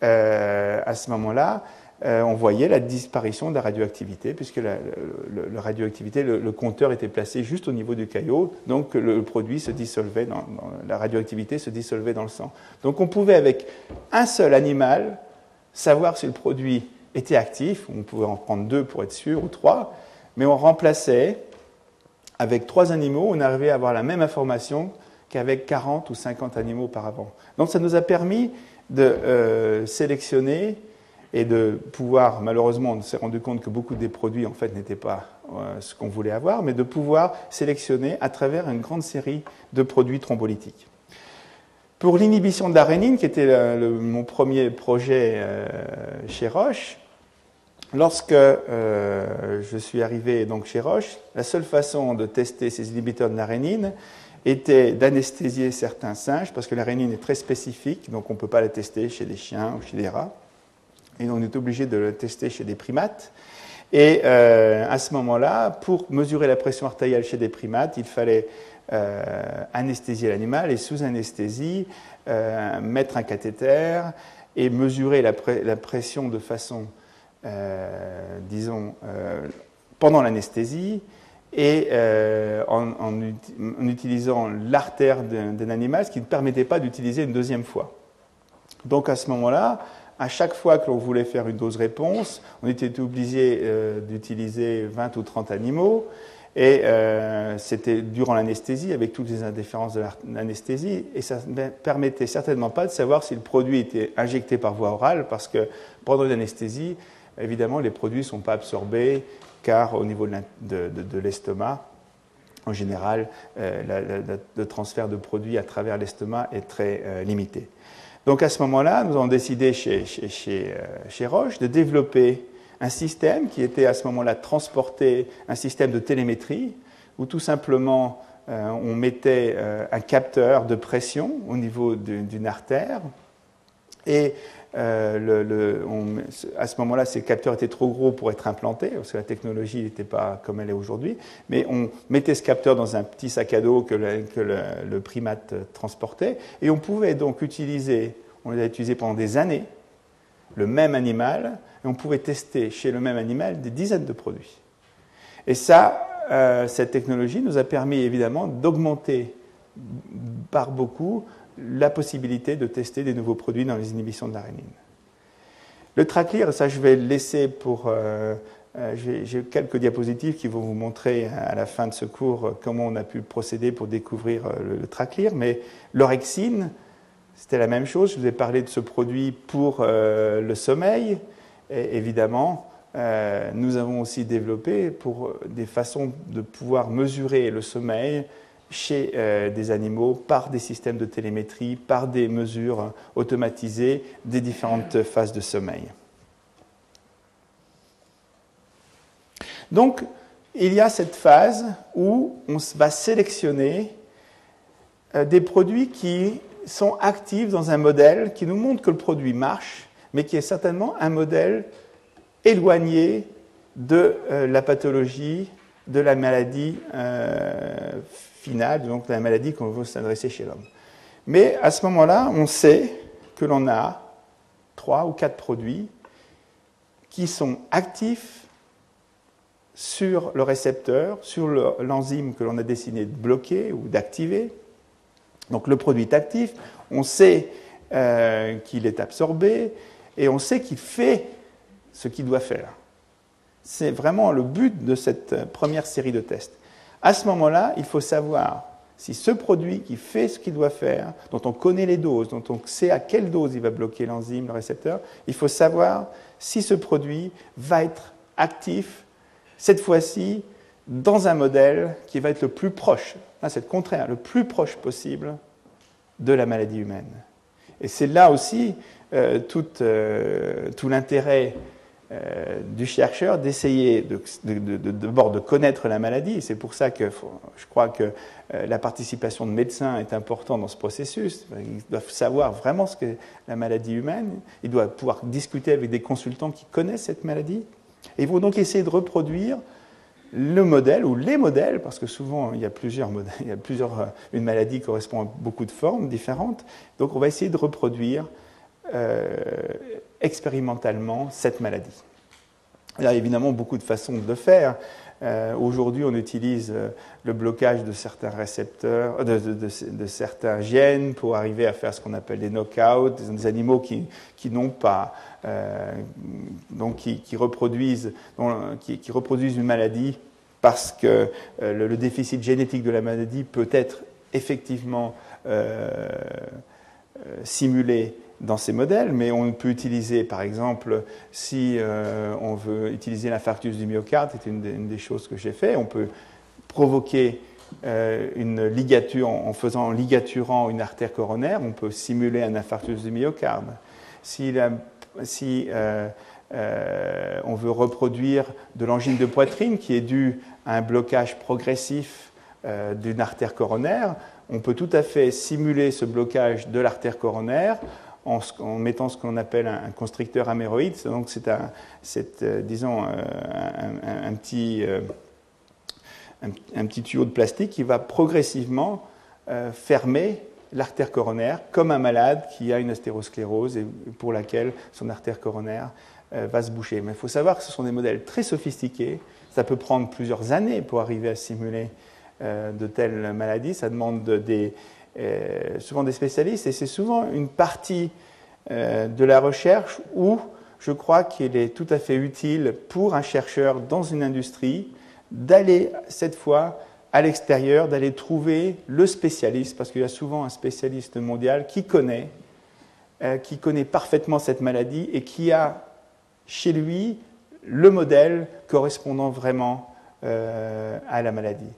euh, 0.03 0.81
à 0.85 0.95
ce 0.95 1.11
moment-là, 1.11 1.64
euh, 2.05 2.22
on 2.22 2.35
voyait 2.35 2.68
la 2.68 2.81
disparition 2.81 3.51
de 3.51 3.55
la 3.55 3.62
radioactivité, 3.62 4.35
puisque 4.35 4.57
le, 4.59 6.51
compteur 6.51 6.93
était 6.93 7.09
placé 7.09 7.43
juste 7.45 7.68
au 7.68 7.72
niveau 7.72 7.95
du 7.95 8.07
caillot, 8.07 8.53
donc 8.66 8.95
le, 8.95 9.22
produit 9.22 9.61
se 9.61 9.70
dissolvait, 9.70 10.27
dans, 10.27 10.45
la 10.87 10.99
radioactivité 10.99 11.59
se 11.59 11.70
dissolvait 11.70 12.12
dans 12.12 12.25
le 12.25 12.29
sang. 12.29 12.53
Donc 12.83 13.01
on 13.01 13.07
pouvait, 13.07 13.37
avec 13.37 13.66
un 14.12 14.27
seul 14.27 14.53
animal, 14.55 15.18
savoir 15.72 16.18
si 16.18 16.27
le 16.27 16.33
produit 16.33 16.85
était 17.14 17.36
actif, 17.36 17.86
on 17.88 18.02
pouvait 18.02 18.26
en 18.26 18.36
prendre 18.36 18.64
deux 18.64 18.84
pour 18.84 19.02
être 19.02 19.12
sûr, 19.12 19.42
ou 19.42 19.48
trois, 19.48 19.94
mais 20.36 20.46
on 20.46 20.56
remplaçait, 20.56 21.38
avec 22.38 22.66
trois 22.66 22.92
animaux, 22.92 23.28
on 23.30 23.40
arrivait 23.40 23.70
à 23.70 23.74
avoir 23.74 23.92
la 23.92 24.02
même 24.02 24.20
information 24.20 24.90
qu'avec 25.28 25.66
40 25.66 26.10
ou 26.10 26.14
50 26.14 26.56
animaux 26.56 26.84
auparavant. 26.84 27.30
Donc 27.58 27.68
ça 27.68 27.78
nous 27.78 27.94
a 27.94 28.02
permis 28.02 28.50
de 28.90 29.02
euh, 29.02 29.86
sélectionner 29.86 30.76
et 31.32 31.44
de 31.44 31.80
pouvoir, 31.92 32.40
malheureusement, 32.40 32.92
on 32.92 33.02
s'est 33.02 33.16
rendu 33.16 33.40
compte 33.40 33.60
que 33.60 33.70
beaucoup 33.70 33.94
des 33.94 34.08
produits 34.08 34.46
en 34.46 34.52
fait 34.52 34.74
n'étaient 34.74 34.94
pas 34.94 35.26
euh, 35.52 35.80
ce 35.80 35.94
qu'on 35.94 36.08
voulait 36.08 36.30
avoir, 36.30 36.62
mais 36.62 36.74
de 36.74 36.82
pouvoir 36.82 37.34
sélectionner 37.50 38.16
à 38.20 38.28
travers 38.28 38.68
une 38.68 38.80
grande 38.80 39.02
série 39.02 39.42
de 39.72 39.82
produits 39.82 40.20
thrombolytiques. 40.20 40.86
Pour 41.98 42.18
l'inhibition 42.18 42.68
de 42.68 42.74
l'arénine, 42.74 43.16
qui 43.16 43.24
était 43.24 43.76
mon 43.78 44.24
premier 44.24 44.70
projet 44.70 45.34
euh, 45.36 45.66
chez 46.28 46.48
Roche, 46.48 46.98
lorsque 47.95 48.34
je 48.34 49.76
suis 49.78 50.03
arrivé 50.03 50.45
donc 50.45 50.66
chez 50.66 50.80
Roche, 50.80 51.16
la 51.34 51.42
seule 51.42 51.64
façon 51.64 52.14
de 52.14 52.26
tester 52.26 52.70
ces 52.70 52.90
inhibiteurs 52.90 53.30
de 53.30 53.36
l'arénine, 53.36 53.92
était 54.45 54.92
d'anesthésier 54.92 55.70
certains 55.70 56.14
singes, 56.14 56.53
parce 56.53 56.66
que 56.66 56.74
la 56.74 56.84
rénine 56.84 57.12
est 57.12 57.20
très 57.20 57.34
spécifique, 57.34 58.11
donc 58.11 58.28
on 58.30 58.34
ne 58.34 58.38
peut 58.38 58.49
pas 58.49 58.61
la 58.61 58.68
tester 58.68 59.09
chez 59.09 59.24
des 59.24 59.36
chiens 59.36 59.74
ou 59.78 59.82
chez 59.82 59.97
des 59.97 60.09
rats. 60.09 60.34
Et 61.20 61.30
on 61.30 61.40
est 61.42 61.57
obligé 61.57 61.86
de 61.86 61.97
la 61.97 62.12
tester 62.12 62.51
chez 62.51 62.64
des 62.64 62.74
primates. 62.74 63.32
Et 63.92 64.22
euh, 64.24 64.86
à 64.88 64.99
ce 64.99 65.14
moment-là, 65.14 65.70
pour 65.70 66.07
mesurer 66.11 66.47
la 66.47 66.57
pression 66.57 66.86
artérielle 66.86 67.24
chez 67.24 67.36
des 67.36 67.49
primates, 67.49 67.97
il 67.97 68.05
fallait 68.05 68.49
euh, 68.92 69.22
anesthésier 69.72 70.28
l'animal 70.28 70.70
et 70.70 70.76
sous 70.76 71.03
anesthésie, 71.03 71.86
euh, 72.28 72.80
mettre 72.80 73.16
un 73.16 73.22
cathéter 73.22 74.03
et 74.57 74.68
mesurer 74.68 75.22
la, 75.22 75.32
la 75.62 75.76
pression 75.76 76.28
de 76.28 76.38
façon, 76.38 76.86
disons, 78.49 78.95
pendant 79.99 80.22
l'anesthésie 80.22 81.01
et 81.57 81.88
euh, 81.92 82.64
en, 82.68 83.20
utilisant 83.80 84.49
l'artère 84.49 85.22
d'un 85.22 85.70
animal, 85.70 86.05
ce 86.05 86.11
qui 86.11 86.20
ne 86.20 86.24
permettait 86.24 86.64
pas 86.64 86.80
d'utiliser 86.80 87.22
une 87.22 87.32
deuxième 87.32 87.64
fois. 87.64 87.97
Donc 88.84 89.09
à 89.09 89.16
ce 89.16 89.30
moment-là, 89.30 89.78
à 90.18 90.28
chaque 90.28 90.55
fois 90.55 90.78
que 90.78 90.88
l'on 90.88 90.97
voulait 90.97 91.24
faire 91.24 91.49
une 91.49 91.57
dose-réponse, 91.57 92.42
on 92.62 92.68
était 92.68 93.01
obligé 93.01 93.61
euh, 93.62 94.01
d'utiliser 94.01 94.86
20 94.86 95.16
ou 95.16 95.22
30 95.22 95.51
animaux, 95.53 96.07
et 96.57 96.82
euh, 96.84 97.59
c'était 97.59 98.01
durant 98.01 98.34
l'anesthésie, 98.34 98.92
avec 98.92 99.12
toutes 99.12 99.28
les 99.28 99.42
indifférences 99.42 99.95
de 99.95 100.03
l'anesthésie, 100.32 101.07
et 101.14 101.22
ça 101.22 101.38
ne 101.47 101.68
permettait 101.68 102.28
certainement 102.28 102.70
pas 102.70 102.86
de 102.86 102.92
savoir 102.92 103.24
si 103.24 103.34
le 103.34 103.40
produit 103.40 103.80
était 103.80 104.12
injecté 104.16 104.59
par 104.59 104.74
voie 104.74 104.90
orale, 104.90 105.26
parce 105.28 105.49
que 105.49 105.68
pendant 106.05 106.24
l'anesthésie, 106.24 106.97
évidemment, 107.39 107.80
les 107.80 107.91
produits 107.91 108.18
ne 108.18 108.24
sont 108.24 108.41
pas 108.41 108.53
absorbés 108.55 109.24
car 109.62 109.95
au 109.95 110.05
niveau 110.05 110.26
de 110.26 111.18
l'estomac, 111.18 111.87
en 112.66 112.72
général, 112.72 113.28
euh, 113.59 114.39
le 114.57 114.66
transfert 114.66 115.09
de 115.09 115.16
produits 115.16 115.59
à 115.59 115.62
travers 115.62 115.99
l'estomac 115.99 116.49
est 116.53 116.66
très 116.66 117.03
euh, 117.05 117.24
limité. 117.24 117.68
Donc 118.26 118.43
à 118.43 118.49
ce 118.49 118.62
moment-là, 118.62 119.05
nous 119.05 119.14
avons 119.16 119.26
décidé 119.26 119.72
chez, 119.72 120.07
chez, 120.07 120.74
euh, 120.74 121.28
Roche 121.28 121.59
de 121.59 121.66
développer 121.66 122.45
un 122.80 122.89
système 122.89 123.49
qui 123.49 123.62
était 123.62 123.87
à 123.87 123.95
ce 123.95 124.07
moment-là 124.07 124.35
transporté, 124.35 125.28
un 125.49 125.55
système 125.55 125.91
de 125.91 125.99
télémétrie, 125.99 126.74
où 127.18 127.26
tout 127.26 127.41
simplement 127.41 128.22
on 128.47 128.95
mettait 128.95 129.57
un 129.91 130.01
capteur 130.01 130.66
de 130.66 130.74
pression 130.74 131.37
au 131.49 131.57
niveau 131.57 131.95
d'une 131.95 132.47
artère 132.47 133.01
et 134.07 134.35
euh, 134.77 136.20
à 136.59 136.66
ce 136.66 136.77
moment-là, 136.79 137.05
ces 137.05 137.22
capteurs 137.22 137.55
étaient 137.55 137.68
trop 137.68 137.89
gros 137.89 138.12
pour 138.12 138.31
être 138.31 138.47
implantés, 138.47 138.89
parce 138.89 139.12
que 139.12 139.16
la 139.16 139.22
technologie 139.22 139.83
n'était 139.83 140.05
pas 140.05 140.41
comme 140.45 140.61
elle 140.61 140.70
est 140.70 140.75
aujourd'hui. 140.75 141.16
Mais 141.49 141.66
on 141.68 141.91
mettait 142.11 142.35
ce 142.35 142.43
capteur 142.43 142.75
dans 142.75 142.97
un 142.97 143.05
petit 143.05 143.31
sac 143.31 143.53
à 143.55 143.61
dos 143.61 143.83
que, 143.83 143.95
le, 143.95 145.01
primate 145.01 145.55
transportait, 145.72 146.39
et 146.61 146.70
on 146.70 146.79
pouvait 146.79 147.14
donc 147.14 147.43
utiliser, 147.43 148.14
on 148.45 148.51
les 148.51 148.62
a 148.62 148.66
utilisés 148.66 148.95
pendant 148.95 149.14
des 149.14 149.37
années, 149.37 149.64
le 150.57 150.66
même 150.66 150.95
animal, 150.95 151.59
et 151.85 151.89
on 151.89 151.95
pouvait 151.95 152.18
tester 152.18 152.70
chez 152.70 152.91
le 152.91 153.01
même 153.01 153.16
animal 153.16 153.61
des 153.61 153.70
dizaines 153.70 154.05
de 154.05 154.12
produits. 154.12 154.59
Et 155.47 155.55
ça, 155.55 156.09
euh, 156.31 156.66
cette 156.68 156.91
technologie 156.91 157.43
nous 157.43 157.59
a 157.59 157.64
permis 157.64 157.99
évidemment 157.99 158.47
d'augmenter 158.47 159.35
par 160.51 160.70
beaucoup 160.70 161.27
la 161.59 161.90
possibilité 161.90 162.57
de 162.57 162.66
tester 162.66 163.05
des 163.05 163.14
nouveaux 163.14 163.34
produits 163.34 163.64
dans 163.64 163.76
les 163.76 163.90
inhibitions 163.90 164.28
de 164.28 164.34
l'arénine. 164.34 164.64
Le 165.96 166.05
traclear, 166.07 166.52
ça 166.52 166.68
je 166.68 166.80
vais 166.80 166.96
laisser 166.96 167.48
pour... 167.48 167.84
Euh, 167.86 168.34
euh, 168.76 168.96
j'ai 168.96 169.42
quelques 169.44 169.76
diapositives 169.76 170.34
qui 170.34 170.48
vont 170.48 170.59
vous 170.59 170.74
montrer 170.74 171.26
à 171.26 171.55
la 171.55 171.64
fin 171.64 171.86
de 171.86 171.94
ce 171.94 172.05
cours 172.05 172.46
euh, 172.46 172.59
comment 172.61 172.88
on 172.88 172.96
a 172.96 173.05
pu 173.05 173.22
procéder 173.22 173.70
pour 173.70 173.86
découvrir 173.86 174.48
le, 174.61 174.76
le 174.76 175.32
mais 175.32 175.61
l'orexine, 175.92 176.70
c'était 177.36 177.59
la 177.59 177.68
même 177.68 177.86
chose. 177.86 178.14
Je 178.14 178.18
vous 178.18 178.26
ai 178.26 178.32
parlé 178.32 178.62
de 178.62 178.68
ce 178.68 178.80
produit 178.80 179.30
pour 179.30 179.84
le 179.84 180.55
sommeil. 180.55 181.18
Évidemment, 181.70 182.70
nous 183.55 183.76
avons 183.76 184.00
aussi 184.00 184.24
développé 184.24 184.92
pour 184.92 185.34
des 185.46 185.66
façons 185.66 186.12
de 186.28 186.42
pouvoir 186.42 186.90
mesurer 186.90 187.50
le 187.50 187.61
sommeil 187.61 188.24
chez 188.70 189.12
euh, 189.14 189.50
des 189.50 189.70
animaux 189.70 190.14
par 190.14 190.50
des 190.50 190.58
systèmes 190.58 190.98
de 190.98 191.04
télémétrie, 191.04 191.76
par 191.76 192.08
des 192.08 192.28
mesures 192.28 192.92
automatisées 193.14 194.02
des 194.24 194.40
différentes 194.40 195.02
phases 195.02 195.32
de 195.32 195.40
sommeil. 195.40 195.84
Donc, 199.70 200.02
il 200.54 200.72
y 200.72 200.80
a 200.80 200.88
cette 200.88 201.14
phase 201.14 201.64
où 201.94 202.36
on 202.48 202.58
va 202.76 202.90
sélectionner 202.90 203.94
euh, 205.14 205.24
des 205.24 205.40
produits 205.40 205.88
qui 205.88 206.40
sont 206.66 206.94
actifs 207.00 207.50
dans 207.50 207.70
un 207.70 207.76
modèle 207.76 208.32
qui 208.34 208.46
nous 208.46 208.56
montre 208.56 208.82
que 208.82 208.90
le 208.90 208.96
produit 208.96 209.34
marche, 209.34 209.88
mais 210.12 210.24
qui 210.24 210.36
est 210.36 210.40
certainement 210.40 210.94
un 211.00 211.10
modèle 211.10 211.66
éloigné 212.44 213.26
de 213.76 214.16
euh, 214.30 214.46
la 214.46 214.62
pathologie 214.62 215.50
de 215.86 216.00
la 216.00 216.14
maladie 216.14 216.78
finale, 218.45 218.82
donc 218.82 219.09
la 219.09 219.20
maladie 219.20 219.55
qu'on 219.55 219.70
veut 219.70 219.84
s'adresser 219.84 220.28
chez 220.28 220.45
l'homme. 220.45 220.64
Mais 221.26 221.57
à 221.62 221.70
ce 221.70 221.84
moment-là, 221.86 222.30
on 222.34 222.47
sait 222.47 222.92
que 223.36 223.45
l'on 223.45 223.66
a 223.66 224.03
trois 224.76 225.07
ou 225.07 225.12
quatre 225.12 225.36
produits 225.36 225.88
qui 227.09 227.26
sont 227.26 227.59
actifs 227.70 228.42
sur 229.74 230.30
le 230.34 230.42
récepteur, 230.42 231.18
sur 231.22 231.49
l'enzyme 231.49 232.34
que 232.34 232.45
l'on 232.45 232.59
a 232.59 232.62
décidé 232.62 233.07
de 233.07 233.14
bloquer 233.14 233.72
ou 233.72 233.88
d'activer. 233.88 234.53
Donc 235.51 235.66
le 235.66 235.76
produit 235.76 236.03
est 236.03 236.14
actif, 236.14 236.53
on 236.90 237.03
sait 237.03 237.49
euh, 237.92 238.59
qu'il 238.59 238.86
est 238.86 239.01
absorbé 239.01 239.72
et 240.16 240.28
on 240.28 240.38
sait 240.38 240.61
qu'il 240.61 240.78
fait 240.78 241.26
ce 241.92 242.09
qu'il 242.09 242.26
doit 242.26 242.40
faire. 242.40 242.68
C'est 243.62 243.90
vraiment 243.90 244.30
le 244.32 244.42
but 244.42 244.84
de 244.84 244.95
cette 244.95 245.51
première 245.53 245.86
série 245.86 246.12
de 246.12 246.20
tests. 246.20 246.53
À 247.05 247.12
ce 247.12 247.26
moment-là, 247.26 247.74
il 247.76 247.84
faut 247.84 248.00
savoir 248.00 248.64
si 248.96 249.12
ce 249.12 249.30
produit 249.30 249.80
qui 249.80 249.96
fait 249.96 250.26
ce 250.26 250.38
qu'il 250.38 250.55
doit 250.55 250.70
faire, 250.70 251.12
dont 251.30 251.40
on 251.44 251.52
connaît 251.52 251.84
les 251.84 251.98
doses, 251.98 252.28
dont 252.28 252.42
on 252.48 252.59
sait 252.64 252.90
à 252.90 252.98
quelle 252.98 253.30
dose 253.30 253.55
il 253.55 253.61
va 253.61 253.68
bloquer 253.68 254.07
l'enzyme, 254.07 254.46
le 254.46 254.55
récepteur, 254.55 255.00
il 255.26 255.34
faut 255.34 255.46
savoir 255.46 256.07
si 256.38 256.62
ce 256.62 256.72
produit 256.72 257.30
va 257.59 257.84
être 257.84 258.14
actif, 258.38 259.05
cette 259.59 259.82
fois-ci, 259.82 260.42
dans 260.86 261.28
un 261.28 261.34
modèle 261.34 261.94
qui 262.07 262.20
va 262.20 262.30
être 262.30 262.40
le 262.40 262.48
plus 262.48 262.70
proche, 262.70 263.16
là 263.42 263.50
c'est 263.50 263.61
le 263.61 263.66
contraire, 263.70 264.09
le 264.09 264.16
plus 264.16 264.46
proche 264.46 264.76
possible 264.76 265.36
de 266.20 266.32
la 266.32 266.46
maladie 266.46 266.78
humaine. 266.78 267.11
Et 267.82 267.88
c'est 267.88 268.07
là 268.07 268.30
aussi 268.30 268.74
euh, 269.12 269.40
euh, 269.82 270.70
tout 270.74 270.88
l'intérêt 270.88 271.55
euh, 272.14 272.60
du 272.76 272.86
chercheur 272.86 273.38
d'essayer 273.38 274.06
d'abord 274.44 275.30
de, 275.32 275.40
connaître 275.40 275.88
la 275.88 275.98
maladie. 275.98 276.42
C'est 276.42 276.54
pour 276.54 276.74
ça 276.74 276.90
que 276.90 277.10
je 277.56 277.66
crois 277.66 277.88
que 277.88 278.12
euh, 278.52 278.66
la 278.66 278.78
participation 278.78 279.46
de 279.46 279.50
médecins 279.50 279.98
est 279.98 280.12
importante 280.12 280.60
dans 280.60 280.68
ce 280.68 280.76
processus. 280.76 281.46
Ils 281.58 281.82
doivent 281.90 282.10
savoir 282.10 282.52
vraiment 282.52 282.86
ce 282.86 282.96
qu'est 282.96 283.16
la 283.48 283.56
maladie 283.56 283.94
humaine. 283.94 284.38
Ils 284.62 284.70
doivent 284.70 284.94
pouvoir 284.94 285.24
discuter 285.24 285.72
avec 285.72 285.90
des 285.90 286.02
consultants 286.02 286.52
qui 286.52 286.66
connaissent 286.70 287.04
cette 287.04 287.24
maladie. 287.24 287.64
Et 288.18 288.24
ils 288.24 288.28
vont 288.28 288.38
donc 288.38 288.58
essayer 288.58 288.84
de 288.84 288.90
reproduire 288.90 289.58
le 290.32 290.62
modèle 290.62 291.04
ou 291.04 291.16
les 291.16 291.36
modèles, 291.36 291.80
parce 291.80 291.98
que 291.98 292.06
souvent 292.06 292.52
il 292.52 292.60
y 292.60 292.64
a 292.64 292.70
plusieurs 292.70 293.10
modèles, 293.10 293.32
il 293.40 293.48
y 293.48 293.52
a 293.52 293.56
plusieurs, 293.56 294.00
euh, 294.00 294.06
une 294.32 294.44
maladie 294.44 294.80
correspond 294.80 295.22
à 295.22 295.24
beaucoup 295.38 295.64
de 295.64 295.72
formes 295.72 296.08
différentes. 296.08 296.64
Donc 296.98 297.16
on 297.16 297.18
va 297.18 297.26
essayer 297.26 297.50
de 297.50 297.56
reproduire 297.56 298.26
expérimentalement 300.25 301.29
cette 301.31 301.61
maladie. 301.61 302.03
Il 302.99 303.05
y 303.05 303.07
a 303.07 303.12
évidemment 303.12 303.53
beaucoup 303.53 303.77
de 303.77 303.83
façons 303.83 304.14
de 304.14 304.35
faire. 304.35 304.77
Euh, 305.22 305.55
aujourd'hui, 305.55 306.05
on 306.05 306.14
utilise 306.14 306.72
euh, 306.75 306.89
le 307.25 307.33
blocage 307.33 307.85
de 307.85 307.93
certains 307.93 308.31
récepteurs, 308.31 309.25
de, 309.25 310.07
certains 310.07 310.61
gènes 310.61 311.14
pour 311.14 311.37
arriver 311.37 311.66
à 311.66 311.72
faire 311.72 311.93
ce 311.93 312.01
qu'on 312.01 312.14
appelle 312.14 312.41
des 312.41 312.51
knockouts, 312.51 313.11
des 313.11 313.47
animaux 313.47 313.81
qui, 313.81 314.07
n'ont 314.51 314.70
pas, 314.70 315.14
donc 316.70 316.97
qui, 316.97 317.37
reproduisent 317.37 318.12
une 319.57 319.62
maladie 319.62 320.18
parce 320.61 320.93
que 320.93 321.29
le, 321.61 321.97
déficit 321.97 322.43
génétique 322.43 322.83
de 322.83 322.91
la 322.91 323.01
maladie 323.01 323.45
peut 323.45 323.68
être 323.70 324.03
effectivement 324.33 325.14
simulé 327.45 328.14
dans 328.45 328.57
ces 328.57 328.72
modèles, 328.72 329.12
mais 329.12 329.30
on 329.30 329.53
peut 329.53 329.70
utiliser, 329.70 330.24
par 330.24 330.42
exemple, 330.42 331.03
si 331.32 331.76
euh, 331.78 332.34
on 332.40 332.55
veut 332.55 332.92
utiliser 332.92 333.30
l'infarctus 333.30 333.76
du 333.76 333.86
myocarde, 333.86 334.30
c'est 334.32 334.49
une, 334.49 334.88
des 334.88 334.99
choses 334.99 335.28
que 335.28 335.36
j'ai 335.36 335.53
fait, 335.53 335.76
on 335.76 335.84
peut 335.84 336.09
provoquer 336.68 337.40
euh, 337.84 338.28
une 338.36 338.66
ligature 338.66 339.28
en 339.28 339.53
faisant 339.53 339.90
ligaturant 339.90 340.70
une 340.70 340.80
artère 340.80 341.12
coronaire, 341.12 341.61
on 341.62 341.72
peut 341.72 341.90
simuler 341.90 342.42
un 342.42 342.55
infarctus 342.55 343.03
du 343.03 343.11
myocarde. 343.11 343.66
Si, 344.22 344.55
si 345.22 345.68
euh, 345.72 346.09
on 347.45 347.55
veut 347.55 347.70
reproduire 347.70 348.45
de 348.76 348.84
l'angine 348.84 349.16
de 349.16 349.26
poitrine 349.26 349.78
qui 349.78 349.95
est 349.95 350.01
due 350.01 350.40
à 350.66 350.76
un 350.76 350.82
blocage 350.82 351.38
progressif 351.38 352.30
d'une 352.97 353.20
artère 353.20 353.55
coronaire, 353.55 354.14
on 354.49 354.59
peut 354.61 354.72
tout 354.72 354.88
à 354.92 355.03
fait 355.03 355.30
simuler 355.30 355.90
ce 355.90 356.07
blocage 356.07 356.68
de 356.68 356.80
l'artère 356.80 357.18
coronaire 357.18 357.78
en, 358.25 358.41
mettant 358.79 359.09
ce 359.09 359.16
qu'on 359.16 359.37
appelle 359.37 359.66
un, 359.66 359.91
constricteur 359.91 360.49
améroïde. 360.49 360.95
Donc 361.05 361.29
c'est 361.29 361.49
un, 361.49 361.70
euh, 362.43 362.62
disons, 362.62 363.05
euh, 363.05 363.09
un, 364.03 364.35
petit, 364.35 364.85
euh, 364.85 365.01
un, 366.43 366.87
petit 366.87 367.03
tuyau 367.03 367.25
de 367.25 367.31
plastique 367.31 367.70
qui 367.70 367.83
va 367.83 367.99
progressivement 367.99 369.09
fermer 369.75 370.41
l'artère 370.72 371.12
coronaire 371.12 371.61
comme 371.70 371.91
un 371.91 371.99
malade 371.99 372.47
qui 372.57 372.72
a 372.72 372.79
une 372.79 372.89
astérosclérose 372.89 373.77
et 373.77 373.85
pour 374.18 374.33
laquelle 374.33 374.72
son 374.91 375.11
artère 375.11 375.39
coronaire 375.39 375.91
va 376.33 376.62
se 376.62 376.70
boucher. 376.70 377.03
Mais 377.03 377.12
il 377.12 377.18
faut 377.18 377.29
savoir 377.29 377.59
que 377.59 377.62
ce 377.62 377.70
sont 377.70 377.83
des 377.83 377.93
modèles 377.93 378.25
très 378.25 378.43
sophistiqués. 378.43 379.20
Ça 379.51 379.62
peut 379.64 379.77
prendre 379.77 380.09
plusieurs 380.09 380.53
années 380.53 380.81
pour 380.81 381.01
arriver 381.01 381.29
à 381.29 381.35
simuler 381.35 381.91
de 382.41 382.87
telles 382.87 383.35
maladies. 383.35 383.75
Ça 383.75 383.91
demande 383.91 384.25
des, 384.25 384.72
souvent 385.78 386.02
des 386.02 386.12
spécialistes, 386.12 386.66
et 386.66 386.72
c'est 386.72 386.86
souvent 386.86 387.30
une 387.32 387.48
partie 387.48 388.10
euh, 388.70 389.08
de 389.08 389.26
la 389.26 389.40
recherche 389.40 390.00
où 390.14 390.40
je 390.78 390.90
crois 390.90 391.22
qu'il 391.22 391.54
est 391.54 391.74
tout 391.74 391.86
à 391.90 391.98
fait 391.98 392.14
utile 392.14 392.74
pour 392.88 393.14
un 393.14 393.20
chercheur 393.20 393.80
dans 393.80 394.02
une 394.02 394.22
industrie 394.22 394.88
d'aller 395.30 395.90
cette 396.08 396.34
fois 396.34 396.80
à 397.12 397.20
l'extérieur, 397.20 397.88
d'aller 397.88 398.12
trouver 398.12 398.76
le 398.86 399.06
spécialiste, 399.06 399.76
parce 399.76 399.90
qu'il 399.90 400.00
y 400.00 400.04
a 400.04 400.08
souvent 400.08 400.44
un 400.44 400.48
spécialiste 400.48 401.18
mondial 401.18 401.66
qui 401.66 401.84
connaît, 401.84 402.30
euh, 403.22 403.36
qui 403.36 403.58
connaît 403.58 403.84
parfaitement 403.84 404.38
cette 404.38 404.62
maladie 404.62 405.10
et 405.12 405.24
qui 405.24 405.52
a 405.52 405.84
chez 406.46 406.72
lui 406.72 407.18
le 407.66 407.90
modèle 407.90 408.46
correspondant 408.66 409.28
vraiment 409.28 409.90
à 410.22 411.20
la 411.20 411.32
maladie. 411.32 411.70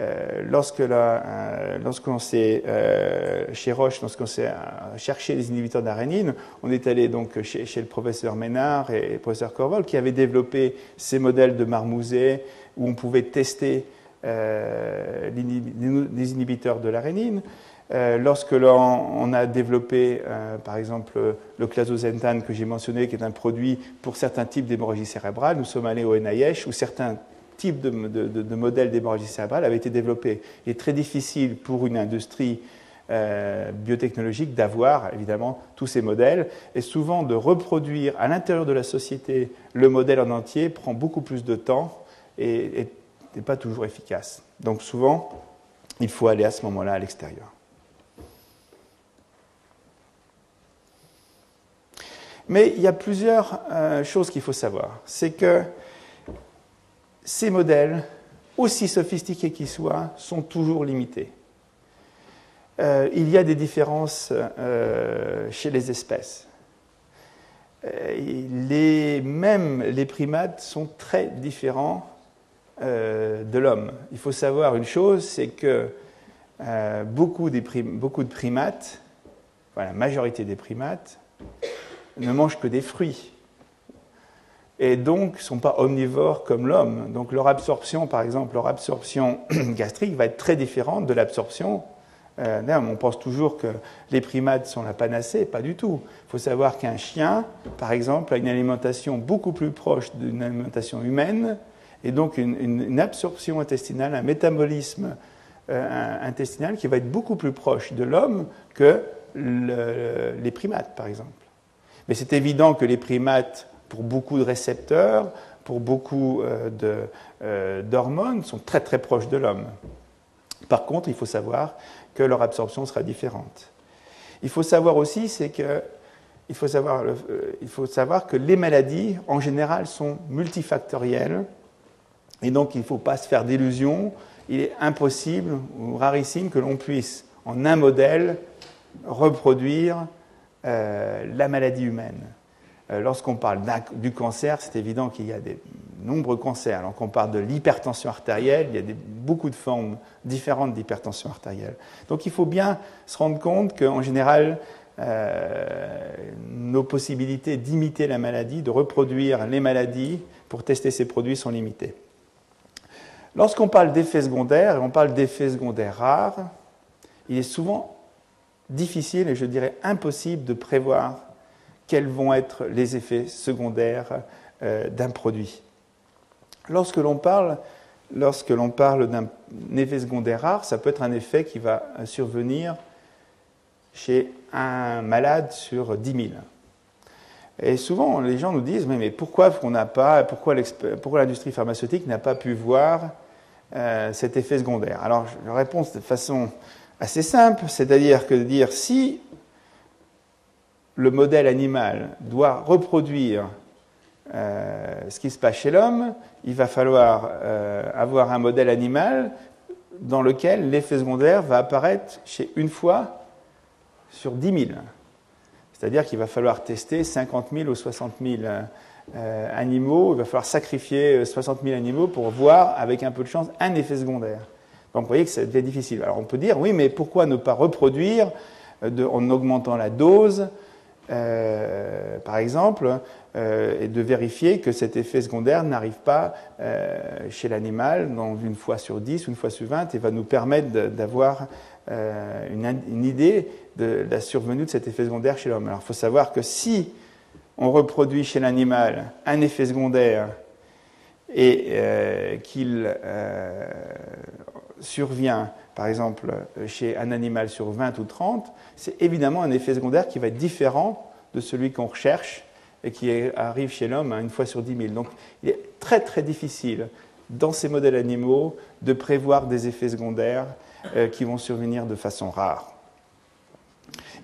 Euh, 0.00 0.42
lorsque 0.48 0.80
euh, 0.80 1.78
lorsqu'on 1.82 2.20
s'est 2.20 2.62
euh, 2.66 3.46
chez 3.52 3.72
Roche, 3.72 4.00
lorsqu'on 4.00 4.26
s'est 4.26 4.52
cherché 4.96 5.34
les 5.34 5.50
inhibiteurs 5.50 5.82
d'arénine, 5.82 6.34
on 6.62 6.70
est 6.70 6.86
allé 6.86 7.08
donc 7.08 7.42
chez, 7.42 7.66
le 7.76 7.86
professeur 7.86 8.36
Ménard 8.36 8.92
et 8.92 9.14
le 9.14 9.18
professeur 9.18 9.52
Corvol 9.52 9.84
qui 9.84 9.96
avaient 9.96 10.12
développé 10.12 10.76
ces 10.96 11.18
modèles 11.18 11.56
de 11.56 11.64
marmousets 11.64 12.44
où 12.76 12.88
on 12.88 12.94
pouvait 12.94 13.22
tester 13.22 13.84
les 14.22 16.32
inhibiteurs 16.32 16.80
de 16.80 16.88
l'arénine. 16.88 17.42
lorsque 17.90 18.52
l'on 18.52 19.32
a 19.32 19.46
développé, 19.46 20.20
par 20.64 20.76
exemple, 20.76 21.36
le 21.56 21.66
clazosentan 21.66 22.40
que 22.40 22.52
j'ai 22.52 22.64
mentionné, 22.64 23.08
qui 23.08 23.16
est 23.16 23.22
un 23.22 23.30
produit 23.30 23.78
pour 24.02 24.16
certains 24.16 24.44
types 24.44 24.66
d'hémorragie 24.66 25.06
cérébrale, 25.06 25.56
nous 25.56 25.64
sommes 25.64 25.86
allés 25.86 26.04
au 26.04 26.16
NIH 26.16 26.66
où 26.66 26.72
certains 26.72 27.16
type 27.58 27.80
de, 27.80 27.90
de, 27.90 28.54
modèle 28.54 28.90
d'hémorragie 28.90 29.26
cérébrale 29.26 29.64
avait 29.64 29.76
été 29.76 29.90
développé. 29.90 30.40
Il 30.64 30.70
est 30.70 30.80
très 30.80 30.94
difficile 30.94 31.56
pour 31.56 31.86
une 31.86 31.98
industrie 31.98 32.60
euh, 33.10 33.72
biotechnologique 33.72 34.54
d'avoir 34.54 35.12
évidemment 35.12 35.62
tous 35.76 35.86
ces 35.86 36.00
modèles 36.00 36.48
et 36.74 36.80
souvent 36.80 37.22
de 37.24 37.34
reproduire 37.34 38.14
à 38.18 38.28
l'intérieur 38.28 38.64
de 38.64 38.72
la 38.72 38.82
société 38.82 39.50
le 39.72 39.88
modèle 39.88 40.20
en 40.20 40.30
entier 40.30 40.68
prend 40.68 40.94
beaucoup 40.94 41.20
plus 41.20 41.44
de 41.44 41.56
temps 41.56 42.04
et 42.38 42.86
n'est 43.34 43.42
pas 43.42 43.56
toujours 43.56 43.84
efficace. 43.84 44.42
Donc 44.60 44.80
souvent, 44.80 45.42
il 46.00 46.08
faut 46.08 46.28
aller 46.28 46.44
à 46.44 46.50
ce 46.50 46.64
moment-là 46.66 46.92
à 46.92 46.98
l'extérieur. 46.98 47.52
Mais 52.48 52.72
il 52.76 52.80
y 52.80 52.86
a 52.86 52.92
plusieurs 52.92 53.60
euh, 53.70 54.04
choses 54.04 54.30
qu'il 54.30 54.42
faut 54.42 54.52
savoir. 54.52 55.00
C'est 55.04 55.32
que 55.32 55.62
ces 57.28 57.50
modèles, 57.50 58.04
aussi 58.56 58.88
sophistiqués 58.88 59.52
qu'ils 59.52 59.68
soient, 59.68 60.14
sont 60.16 60.40
toujours 60.40 60.86
limités. 60.86 61.30
Euh, 62.80 63.10
il 63.12 63.28
y 63.28 63.36
a 63.36 63.44
des 63.44 63.54
différences 63.54 64.32
euh, 64.32 65.50
chez 65.50 65.68
les 65.68 65.90
espèces. 65.90 66.48
Euh, 67.84 68.16
les, 68.66 69.20
même 69.20 69.82
les 69.82 70.06
primates 70.06 70.60
sont 70.60 70.88
très 70.96 71.26
différents 71.26 72.10
de 72.80 73.58
l'homme. 73.58 73.90
Il 74.12 74.18
faut 74.18 74.30
savoir 74.30 74.76
une 74.76 74.84
chose, 74.84 75.28
c'est 75.28 75.48
que 75.48 75.88
beaucoup, 77.06 77.50
beaucoup, 77.50 78.22
de 78.22 78.28
primates, 78.28 79.02
la 79.76 79.92
majorité 79.92 80.44
des 80.44 80.54
primates, 80.54 81.18
ne 82.18 82.30
mangent 82.30 82.60
que 82.60 82.68
des 82.68 82.80
fruits 82.80 83.32
et 84.80 84.96
donc 84.96 85.34
ne 85.34 85.40
sont 85.40 85.58
pas 85.58 85.76
omnivores 85.78 86.44
comme 86.44 86.66
l'homme. 86.66 87.12
Donc 87.12 87.32
leur 87.32 87.48
absorption, 87.48 88.06
par 88.06 88.22
exemple, 88.22 88.54
leur 88.54 88.66
absorption 88.66 89.40
gastrique 89.50 90.14
va 90.14 90.26
être 90.26 90.36
très 90.36 90.56
différente 90.56 91.06
de 91.06 91.14
l'absorption. 91.14 91.82
Euh, 92.38 92.62
on 92.68 92.94
pense 92.94 93.18
toujours 93.18 93.56
que 93.56 93.66
les 94.12 94.20
primates 94.20 94.66
sont 94.66 94.84
la 94.84 94.92
panacée, 94.92 95.44
pas 95.44 95.62
du 95.62 95.74
tout. 95.74 96.00
Il 96.04 96.30
faut 96.30 96.38
savoir 96.38 96.78
qu'un 96.78 96.96
chien, 96.96 97.44
par 97.78 97.90
exemple, 97.90 98.34
a 98.34 98.36
une 98.36 98.48
alimentation 98.48 99.18
beaucoup 99.18 99.52
plus 99.52 99.72
proche 99.72 100.14
d'une 100.14 100.42
alimentation 100.42 101.02
humaine 101.02 101.58
et 102.04 102.12
donc 102.12 102.38
une, 102.38 103.00
absorption 103.00 103.58
intestinale, 103.58 104.14
un 104.14 104.22
métabolisme 104.22 105.16
euh, 105.68 106.16
intestinal 106.22 106.76
qui 106.76 106.86
va 106.86 106.98
être 106.98 107.10
beaucoup 107.10 107.34
plus 107.34 107.50
proche 107.50 107.92
de 107.92 108.04
l'homme 108.04 108.46
que 108.74 109.02
les 109.34 110.50
primates, 110.52 110.94
par 110.96 111.06
exemple. 111.06 111.30
Mais 112.08 112.14
c'est 112.14 112.32
évident 112.32 112.74
que 112.74 112.84
les 112.84 112.96
primates, 112.96 113.68
pour 113.88 114.02
beaucoup 114.02 114.38
de 114.38 114.44
récepteurs, 114.44 115.30
pour 115.64 115.80
beaucoup 115.80 116.42
euh, 116.42 117.82
d'hormones, 117.82 118.44
sont 118.44 118.58
très 118.58 118.80
très 118.80 118.98
proches 118.98 119.28
de 119.28 119.36
l'homme. 119.36 119.66
Par 120.68 120.84
contre, 120.84 121.08
il 121.08 121.14
faut 121.14 121.26
savoir 121.26 121.74
que 122.14 122.22
leur 122.22 122.42
absorption 122.42 122.84
sera 122.86 123.02
différente. 123.02 123.70
Il 124.42 124.48
faut 124.48 124.62
savoir 124.62 124.96
aussi, 124.96 125.30
que 125.50 125.82
il 126.48 126.54
faut, 126.54 126.68
savoir, 126.68 127.02
euh, 127.02 127.52
il 127.60 127.68
faut 127.68 127.86
savoir 127.86 128.26
que 128.26 128.36
les 128.36 128.56
maladies, 128.56 129.16
en 129.26 129.40
général, 129.40 129.86
sont 129.86 130.18
multifactorielles. 130.28 131.44
Et 132.42 132.50
donc, 132.50 132.74
il 132.74 132.78
ne 132.78 132.84
faut 132.84 132.98
pas 132.98 133.16
se 133.16 133.28
faire 133.28 133.44
d'illusions. 133.44 134.12
Il 134.48 134.60
est 134.60 134.72
impossible 134.80 135.58
ou 135.78 135.96
rarissime 135.96 136.50
que 136.50 136.58
l'on 136.58 136.76
puisse, 136.76 137.26
en 137.44 137.64
un 137.64 137.76
modèle, 137.76 138.38
reproduire 139.06 140.06
euh, 140.64 141.24
la 141.34 141.48
maladie 141.48 141.84
humaine. 141.84 142.20
Euh, 142.90 143.00
lorsqu'on 143.00 143.36
parle 143.36 143.60
du 143.94 144.12
cancer, 144.12 144.60
c'est 144.60 144.76
évident 144.76 145.08
qu'il 145.08 145.26
y 145.26 145.32
a 145.32 145.40
des 145.40 145.58
nombreux 146.02 146.36
cancers. 146.36 146.78
Alors 146.78 146.94
qu'on 146.94 147.08
parle 147.08 147.30
de 147.30 147.38
l'hypertension 147.38 148.08
artérielle, 148.08 148.68
il 148.72 148.76
y 148.76 148.78
a 148.78 148.94
beaucoup 149.06 149.50
de 149.50 149.54
formes 149.54 149.98
différentes 150.24 150.74
d'hypertension 150.74 151.30
artérielle. 151.30 151.76
Donc 152.08 152.24
il 152.26 152.32
faut 152.32 152.46
bien 152.46 152.78
se 153.06 153.18
rendre 153.18 153.38
compte 153.38 153.78
qu'en 153.78 154.00
général, 154.00 154.58
euh, 154.98 155.66
nos 156.50 156.82
possibilités 156.82 157.56
d'imiter 157.56 158.06
la 158.06 158.18
maladie, 158.18 158.62
de 158.62 158.70
reproduire 158.70 159.46
les 159.46 159.60
maladies 159.60 160.20
pour 160.48 160.64
tester 160.64 160.90
ces 160.90 161.06
produits 161.06 161.36
sont 161.36 161.50
limitées. 161.50 161.94
Lorsqu'on 163.36 163.68
parle 163.68 163.92
d'effets 163.92 164.22
secondaires, 164.22 164.76
et 164.76 164.78
on 164.78 164.90
parle 164.90 165.14
d'effets 165.14 165.50
secondaires 165.50 165.98
rares, 165.98 166.50
il 167.28 167.38
est 167.38 167.42
souvent 167.42 167.96
difficile 168.70 169.28
et 169.28 169.36
je 169.36 169.44
dirais 169.44 169.76
impossible 169.82 170.44
de 170.44 170.54
prévoir 170.54 171.27
quels 171.88 172.06
vont 172.06 172.32
être 172.32 172.66
les 172.66 172.94
effets 172.94 173.26
secondaires 173.26 174.20
euh, 174.62 174.88
d'un 174.88 175.10
produit. 175.10 175.62
Lorsque 176.68 176.98
l'on 176.98 177.16
parle, 177.16 177.58
d'un 178.10 179.26
effet 179.76 180.00
secondaire 180.00 180.42
rare, 180.42 180.64
ça 180.64 180.78
peut 180.78 180.90
être 180.90 181.02
un 181.02 181.12
effet 181.12 181.44
qui 181.44 181.58
va 181.58 181.82
survenir 182.04 182.76
chez 183.94 184.30
un 184.52 185.02
malade 185.02 185.50
sur 185.50 185.96
10 185.96 186.12
000. 186.12 186.28
Et 187.60 187.76
souvent, 187.76 188.20
les 188.20 188.38
gens 188.38 188.52
nous 188.52 188.60
disent 188.60 188.86
mais, 188.86 189.10
pourquoi 189.10 189.50
pourquoi 189.50 190.54
l'industrie 190.54 191.52
pharmaceutique 191.52 192.06
n'a 192.06 192.18
pas 192.18 192.34
pu 192.34 192.54
voir 192.54 193.10
euh, 193.74 194.12
cet 194.12 194.36
effet 194.36 194.58
secondaire? 194.58 195.02
Alors, 195.02 195.26
je 195.44 195.50
réponds 195.50 195.82
de 195.82 196.00
façon 196.00 196.50
assez 197.00 197.22
simple, 197.22 197.64
c'est-à-dire 197.68 198.26
que 198.26 198.34
de 198.34 198.44
dire 198.44 198.72
si 198.72 199.20
le 200.98 201.12
modèle 201.12 201.46
animal 201.46 202.08
doit 202.18 202.64
reproduire 202.66 203.48
euh, 204.34 205.00
ce 205.08 205.20
qui 205.20 205.30
se 205.30 205.38
passe 205.38 205.54
chez 205.54 205.70
l'homme, 205.70 206.12
il 206.44 206.54
va 206.54 206.66
falloir 206.66 207.30
euh, 207.40 207.88
avoir 207.94 208.32
un 208.32 208.40
modèle 208.40 208.68
animal 208.68 209.30
dans 210.00 210.22
lequel 210.22 210.70
l'effet 210.70 210.98
secondaire 210.98 211.42
va 211.42 211.58
apparaître 211.58 212.18
chez 212.24 212.50
une 212.56 212.68
fois 212.68 213.22
sur 214.10 214.32
10 214.32 214.66
000. 214.66 214.80
C'est-à-dire 215.72 216.04
qu'il 216.04 216.18
va 216.18 216.26
falloir 216.26 216.64
tester 216.64 217.04
50 217.04 217.50
000 217.52 217.70
ou 217.70 217.76
60 217.76 218.14
000 218.20 218.42
euh, 219.14 219.48
animaux, 219.56 220.14
il 220.14 220.18
va 220.18 220.24
falloir 220.24 220.44
sacrifier 220.44 221.24
60 221.24 221.60
000 221.62 221.76
animaux 221.76 222.08
pour 222.08 222.28
voir, 222.30 222.74
avec 222.76 223.04
un 223.04 223.12
peu 223.12 223.22
de 223.22 223.28
chance, 223.28 223.46
un 223.60 223.76
effet 223.76 223.98
secondaire. 223.98 224.40
Donc 224.94 225.02
vous 225.02 225.08
voyez 225.08 225.24
que 225.24 225.44
devient 225.44 225.62
difficile. 225.62 226.02
Alors 226.02 226.18
on 226.18 226.24
peut 226.24 226.38
dire, 226.38 226.58
oui, 226.58 226.72
mais 226.72 226.88
pourquoi 226.88 227.26
ne 227.26 227.36
pas 227.36 227.52
reproduire 227.52 228.32
en 228.82 229.30
augmentant 229.30 229.76
la 229.76 229.90
dose 229.90 230.48
euh, 231.10 232.18
par 232.18 232.36
exemple, 232.36 233.00
euh, 233.36 233.80
et 233.80 233.88
de 233.88 234.00
vérifier 234.02 234.60
que 234.60 234.72
cet 234.72 234.96
effet 234.96 235.22
secondaire 235.22 235.64
n'arrive 235.64 235.98
pas 236.04 236.34
euh, 236.60 236.98
chez 237.30 237.48
l'animal 237.48 238.14
dans 238.14 238.36
une 238.36 238.54
fois 238.54 238.76
sur 238.76 239.00
10, 239.00 239.26
une 239.26 239.34
fois 239.34 239.48
sur 239.50 239.66
20, 239.68 239.94
et 239.94 239.98
va 239.98 240.10
nous 240.10 240.24
permettre 240.24 240.68
d'avoir 240.88 241.46
une, 241.90 243.04
idée 243.04 243.48
de 243.76 244.04
la 244.10 244.20
survenue 244.20 244.66
de 244.66 244.70
cet 244.70 244.86
effet 244.86 245.04
secondaire 245.04 245.38
chez 245.38 245.48
l'homme. 245.48 245.68
Alors 245.68 245.80
il 245.82 245.86
faut 245.86 245.94
savoir 245.94 246.32
que 246.32 246.42
si 246.42 246.92
on 247.56 247.72
reproduit 247.72 248.24
chez 248.24 248.40
l'animal 248.40 249.12
un 249.24 249.40
effet 249.40 249.64
secondaire 249.64 250.28
et 251.34 252.38
qu'il 252.44 252.94
survient 254.80 255.50
par 255.78 255.86
exemple, 255.86 256.34
chez 256.66 256.96
un 256.96 257.12
animal 257.12 257.48
sur 257.48 257.70
20 257.70 258.00
ou 258.00 258.04
30, 258.04 258.52
c'est 258.74 259.00
évidemment 259.00 259.44
un 259.44 259.52
effet 259.52 259.74
secondaire 259.74 260.08
qui 260.08 260.18
va 260.18 260.26
être 260.26 260.36
différent 260.36 261.08
de 261.34 261.40
celui 261.40 261.70
qu'on 261.70 261.86
recherche 261.86 262.42
et 262.82 262.90
qui 262.90 263.12
arrive 263.36 263.70
chez 263.70 263.86
l'homme 263.86 264.12
une 264.12 264.28
fois 264.28 264.44
sur 264.44 264.60
10 264.60 264.76
000. 264.76 264.88
Donc 264.92 265.06
il 265.44 265.50
est 265.50 265.60
très 265.78 266.00
très 266.00 266.24
difficile 266.24 266.88
dans 267.30 267.52
ces 267.52 267.68
modèles 267.68 267.94
animaux 267.94 268.56
de 268.82 268.92
prévoir 268.92 269.46
des 269.46 269.68
effets 269.68 269.90
secondaires 269.90 270.46
euh, 270.96 271.06
qui 271.06 271.22
vont 271.22 271.38
survenir 271.38 271.86
de 271.86 271.94
façon 271.94 272.28
rare. 272.28 272.72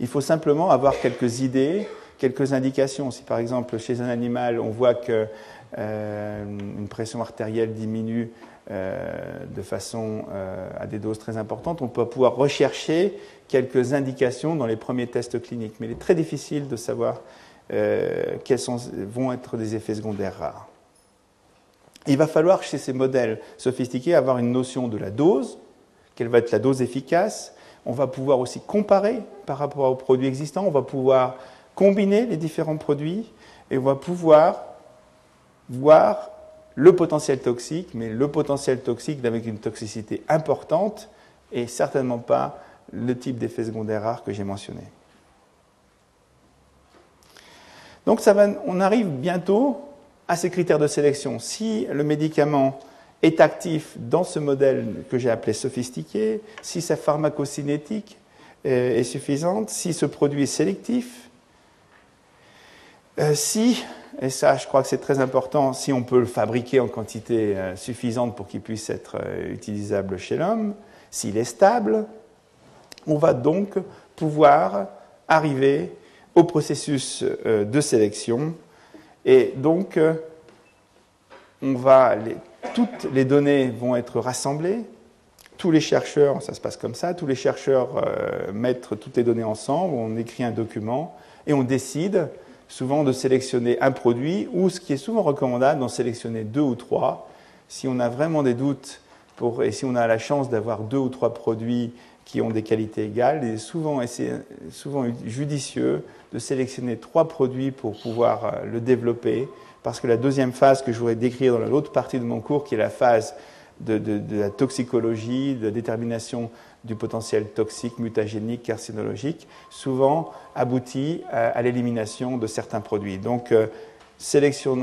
Il 0.00 0.08
faut 0.08 0.20
simplement 0.20 0.72
avoir 0.72 0.98
quelques 0.98 1.38
idées, 1.38 1.86
quelques 2.18 2.52
indications. 2.52 3.12
Si 3.12 3.22
par 3.22 3.38
exemple 3.38 3.78
chez 3.78 4.00
un 4.00 4.08
animal 4.08 4.58
on 4.58 4.70
voit 4.70 4.94
qu'une 4.94 5.28
euh, 5.78 6.86
pression 6.90 7.20
artérielle 7.20 7.74
diminue 7.74 8.32
euh, 8.70 9.44
de 9.54 9.60
façon 9.60 10.24
euh, 10.32 10.70
à 10.78 10.86
des 10.86 10.98
doses 10.98 11.18
très 11.18 11.36
importantes, 11.36 11.82
on 11.82 11.88
peut 11.88 12.06
pouvoir 12.06 12.34
rechercher 12.34 13.12
quelques 13.46 13.92
indications 13.92 14.56
dans 14.56 14.64
les 14.64 14.76
premiers 14.76 15.06
tests 15.06 15.42
cliniques. 15.42 15.74
Mais 15.80 15.86
il 15.86 15.92
est 15.92 15.98
très 15.98 16.14
difficile 16.14 16.66
de 16.66 16.76
savoir 16.76 17.20
euh, 17.74 18.36
quels 18.42 18.60
vont 19.06 19.32
être 19.32 19.58
des 19.58 19.74
effets 19.74 19.94
secondaires 19.94 20.38
rares. 20.38 20.68
Il 22.06 22.16
va 22.16 22.26
falloir, 22.26 22.62
chez 22.62 22.78
ces 22.78 22.94
modèles 22.94 23.38
sophistiqués, 23.58 24.14
avoir 24.14 24.38
une 24.38 24.50
notion 24.50 24.88
de 24.88 24.96
la 24.96 25.10
dose, 25.10 25.58
quelle 26.14 26.28
va 26.28 26.38
être 26.38 26.50
la 26.50 26.58
dose 26.58 26.80
efficace. 26.80 27.54
On 27.84 27.92
va 27.92 28.06
pouvoir 28.06 28.38
aussi 28.38 28.60
comparer 28.60 29.20
par 29.44 29.58
rapport 29.58 29.90
aux 29.90 29.94
produits 29.94 30.26
existants, 30.26 30.64
on 30.66 30.70
va 30.70 30.80
pouvoir 30.80 31.36
combiner 31.74 32.24
les 32.24 32.38
différents 32.38 32.78
produits 32.78 33.30
et 33.70 33.76
on 33.76 33.82
va 33.82 33.94
pouvoir 33.94 34.64
voir 35.68 36.30
le 36.74 36.96
potentiel 36.96 37.40
toxique, 37.40 37.90
mais 37.94 38.08
le 38.08 38.28
potentiel 38.28 38.80
toxique 38.80 39.24
avec 39.24 39.46
une 39.46 39.58
toxicité 39.58 40.22
importante 40.28 41.08
et 41.52 41.66
certainement 41.66 42.18
pas 42.18 42.62
le 42.92 43.16
type 43.16 43.38
d'effet 43.38 43.64
secondaire 43.64 44.02
rare 44.02 44.24
que 44.24 44.32
j'ai 44.32 44.44
mentionné. 44.44 44.82
Donc 48.06 48.20
ça 48.20 48.32
va, 48.34 48.48
on 48.66 48.80
arrive 48.80 49.08
bientôt 49.08 49.80
à 50.28 50.36
ces 50.36 50.50
critères 50.50 50.78
de 50.78 50.86
sélection. 50.86 51.38
Si 51.38 51.86
le 51.90 52.04
médicament 52.04 52.80
est 53.22 53.40
actif 53.40 53.94
dans 53.96 54.24
ce 54.24 54.38
modèle 54.38 55.04
que 55.10 55.18
j'ai 55.18 55.30
appelé 55.30 55.52
sophistiqué, 55.52 56.40
si 56.60 56.82
sa 56.82 56.96
pharmacocinétique 56.96 58.18
est 58.64 59.04
suffisante, 59.04 59.70
si 59.70 59.92
ce 59.92 60.06
produit 60.06 60.44
est 60.44 60.46
sélectif, 60.46 61.28
euh, 63.18 63.34
si 63.34 63.84
et 64.20 64.30
ça, 64.30 64.56
je 64.56 64.66
crois 64.66 64.82
que 64.82 64.88
c'est 64.88 65.00
très 65.00 65.18
important 65.18 65.72
si 65.72 65.92
on 65.92 66.02
peut 66.02 66.20
le 66.20 66.26
fabriquer 66.26 66.80
en 66.80 66.88
quantité 66.88 67.56
euh, 67.56 67.76
suffisante 67.76 68.36
pour 68.36 68.46
qu'il 68.46 68.60
puisse 68.60 68.88
être 68.90 69.16
euh, 69.16 69.52
utilisable 69.52 70.18
chez 70.18 70.36
l'homme. 70.36 70.74
S'il 71.10 71.36
est 71.36 71.44
stable, 71.44 72.06
on 73.06 73.18
va 73.18 73.34
donc 73.34 73.74
pouvoir 74.14 74.86
arriver 75.26 75.92
au 76.34 76.44
processus 76.44 77.24
euh, 77.24 77.64
de 77.64 77.80
sélection. 77.80 78.54
Et 79.24 79.52
donc, 79.56 79.98
on 81.62 81.74
va 81.74 82.14
toutes 82.74 83.06
les 83.12 83.24
données 83.24 83.68
vont 83.70 83.96
être 83.96 84.20
rassemblées. 84.20 84.80
Tous 85.56 85.70
les 85.70 85.80
chercheurs, 85.80 86.42
ça 86.42 86.52
se 86.52 86.60
passe 86.60 86.76
comme 86.76 86.94
ça, 86.94 87.14
tous 87.14 87.26
les 87.26 87.34
chercheurs 87.34 88.04
mettent 88.52 88.98
toutes 89.00 89.16
les 89.16 89.22
données 89.22 89.44
ensemble, 89.44 89.94
on 89.94 90.18
écrit 90.18 90.44
un 90.44 90.50
document 90.50 91.16
et 91.46 91.54
on 91.54 91.62
décide 91.62 92.28
souvent 92.68 93.04
de 93.04 93.12
sélectionner 93.12 93.80
un 93.80 93.92
produit 93.92 94.48
ou, 94.52 94.70
ce 94.70 94.80
qui 94.80 94.92
est 94.92 94.98
souvent 94.98 95.22
recommandable, 95.22 95.80
d'en 95.80 95.88
sélectionner 95.88 96.44
deux 96.44 96.60
ou 96.60 96.74
trois. 96.74 97.28
Si 97.68 97.88
on 97.88 97.98
a 98.00 98.08
vraiment 98.08 98.42
des 98.42 98.54
doutes 98.54 99.00
pour, 99.36 99.62
et 99.62 99.72
si 99.72 99.84
on 99.84 99.94
a 99.94 100.06
la 100.06 100.18
chance 100.18 100.50
d'avoir 100.50 100.80
deux 100.80 100.98
ou 100.98 101.08
trois 101.08 101.34
produits 101.34 101.92
qui 102.24 102.40
ont 102.40 102.50
des 102.50 102.62
qualités 102.62 103.04
égales, 103.04 103.40
il 103.42 103.50
est 103.54 103.58
souvent, 103.58 104.00
souvent 104.70 105.04
judicieux 105.24 106.04
de 106.32 106.38
sélectionner 106.38 106.96
trois 106.96 107.28
produits 107.28 107.70
pour 107.70 108.00
pouvoir 108.00 108.44
euh, 108.44 108.50
le 108.64 108.80
développer, 108.80 109.48
parce 109.82 110.00
que 110.00 110.06
la 110.06 110.16
deuxième 110.16 110.52
phase 110.52 110.82
que 110.82 110.92
je 110.92 110.98
voudrais 110.98 111.16
décrire 111.16 111.58
dans 111.58 111.66
l'autre 111.66 111.92
partie 111.92 112.18
de 112.18 112.24
mon 112.24 112.40
cours, 112.40 112.64
qui 112.64 112.74
est 112.74 112.78
la 112.78 112.90
phase 112.90 113.34
de, 113.80 113.98
de 113.98 114.40
la 114.40 114.50
toxicologie, 114.50 115.54
de 115.54 115.66
la 115.66 115.70
détermination 115.70 116.50
du 116.84 116.94
potentiel 116.94 117.46
toxique, 117.46 117.98
mutagénique, 117.98 118.62
carcinologique, 118.62 119.48
souvent 119.70 120.32
aboutit 120.54 121.22
à, 121.30 121.60
l'élimination 121.62 122.36
de 122.36 122.46
certains 122.46 122.80
produits. 122.80 123.18
Donc, 123.18 123.52
euh, 123.52 123.66
sélection, 124.18 124.76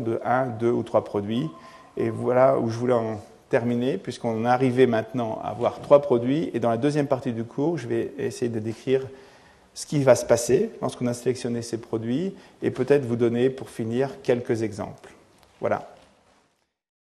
de 0.00 0.20
un, 0.24 0.46
deux 0.46 0.70
ou 0.70 0.82
trois 0.82 1.04
produits. 1.04 1.48
Et 1.96 2.10
voilà 2.10 2.58
où 2.58 2.70
je 2.70 2.78
voulais 2.78 2.94
en 2.94 3.20
terminer, 3.50 3.98
puisqu'on 3.98 4.44
est 4.44 4.48
arrivé 4.48 4.86
maintenant 4.86 5.40
à 5.42 5.48
avoir 5.48 5.80
trois 5.80 6.00
produits. 6.00 6.50
Et 6.54 6.60
dans 6.60 6.70
la 6.70 6.76
deuxième 6.76 7.06
partie 7.06 7.32
du 7.32 7.44
cours, 7.44 7.78
je 7.78 7.86
vais 7.86 8.12
essayer 8.18 8.50
de 8.50 8.58
décrire 8.58 9.06
ce 9.74 9.86
qui 9.86 10.02
va 10.02 10.14
se 10.14 10.24
passer 10.24 10.70
lorsqu'on 10.80 11.06
a 11.06 11.14
sélectionné 11.14 11.62
ces 11.62 11.78
produits 11.78 12.34
et 12.62 12.70
peut-être 12.70 13.04
vous 13.04 13.16
donner, 13.16 13.50
pour 13.50 13.70
finir, 13.70 14.22
quelques 14.22 14.62
exemples. 14.62 15.12
Voilà. 15.60 15.93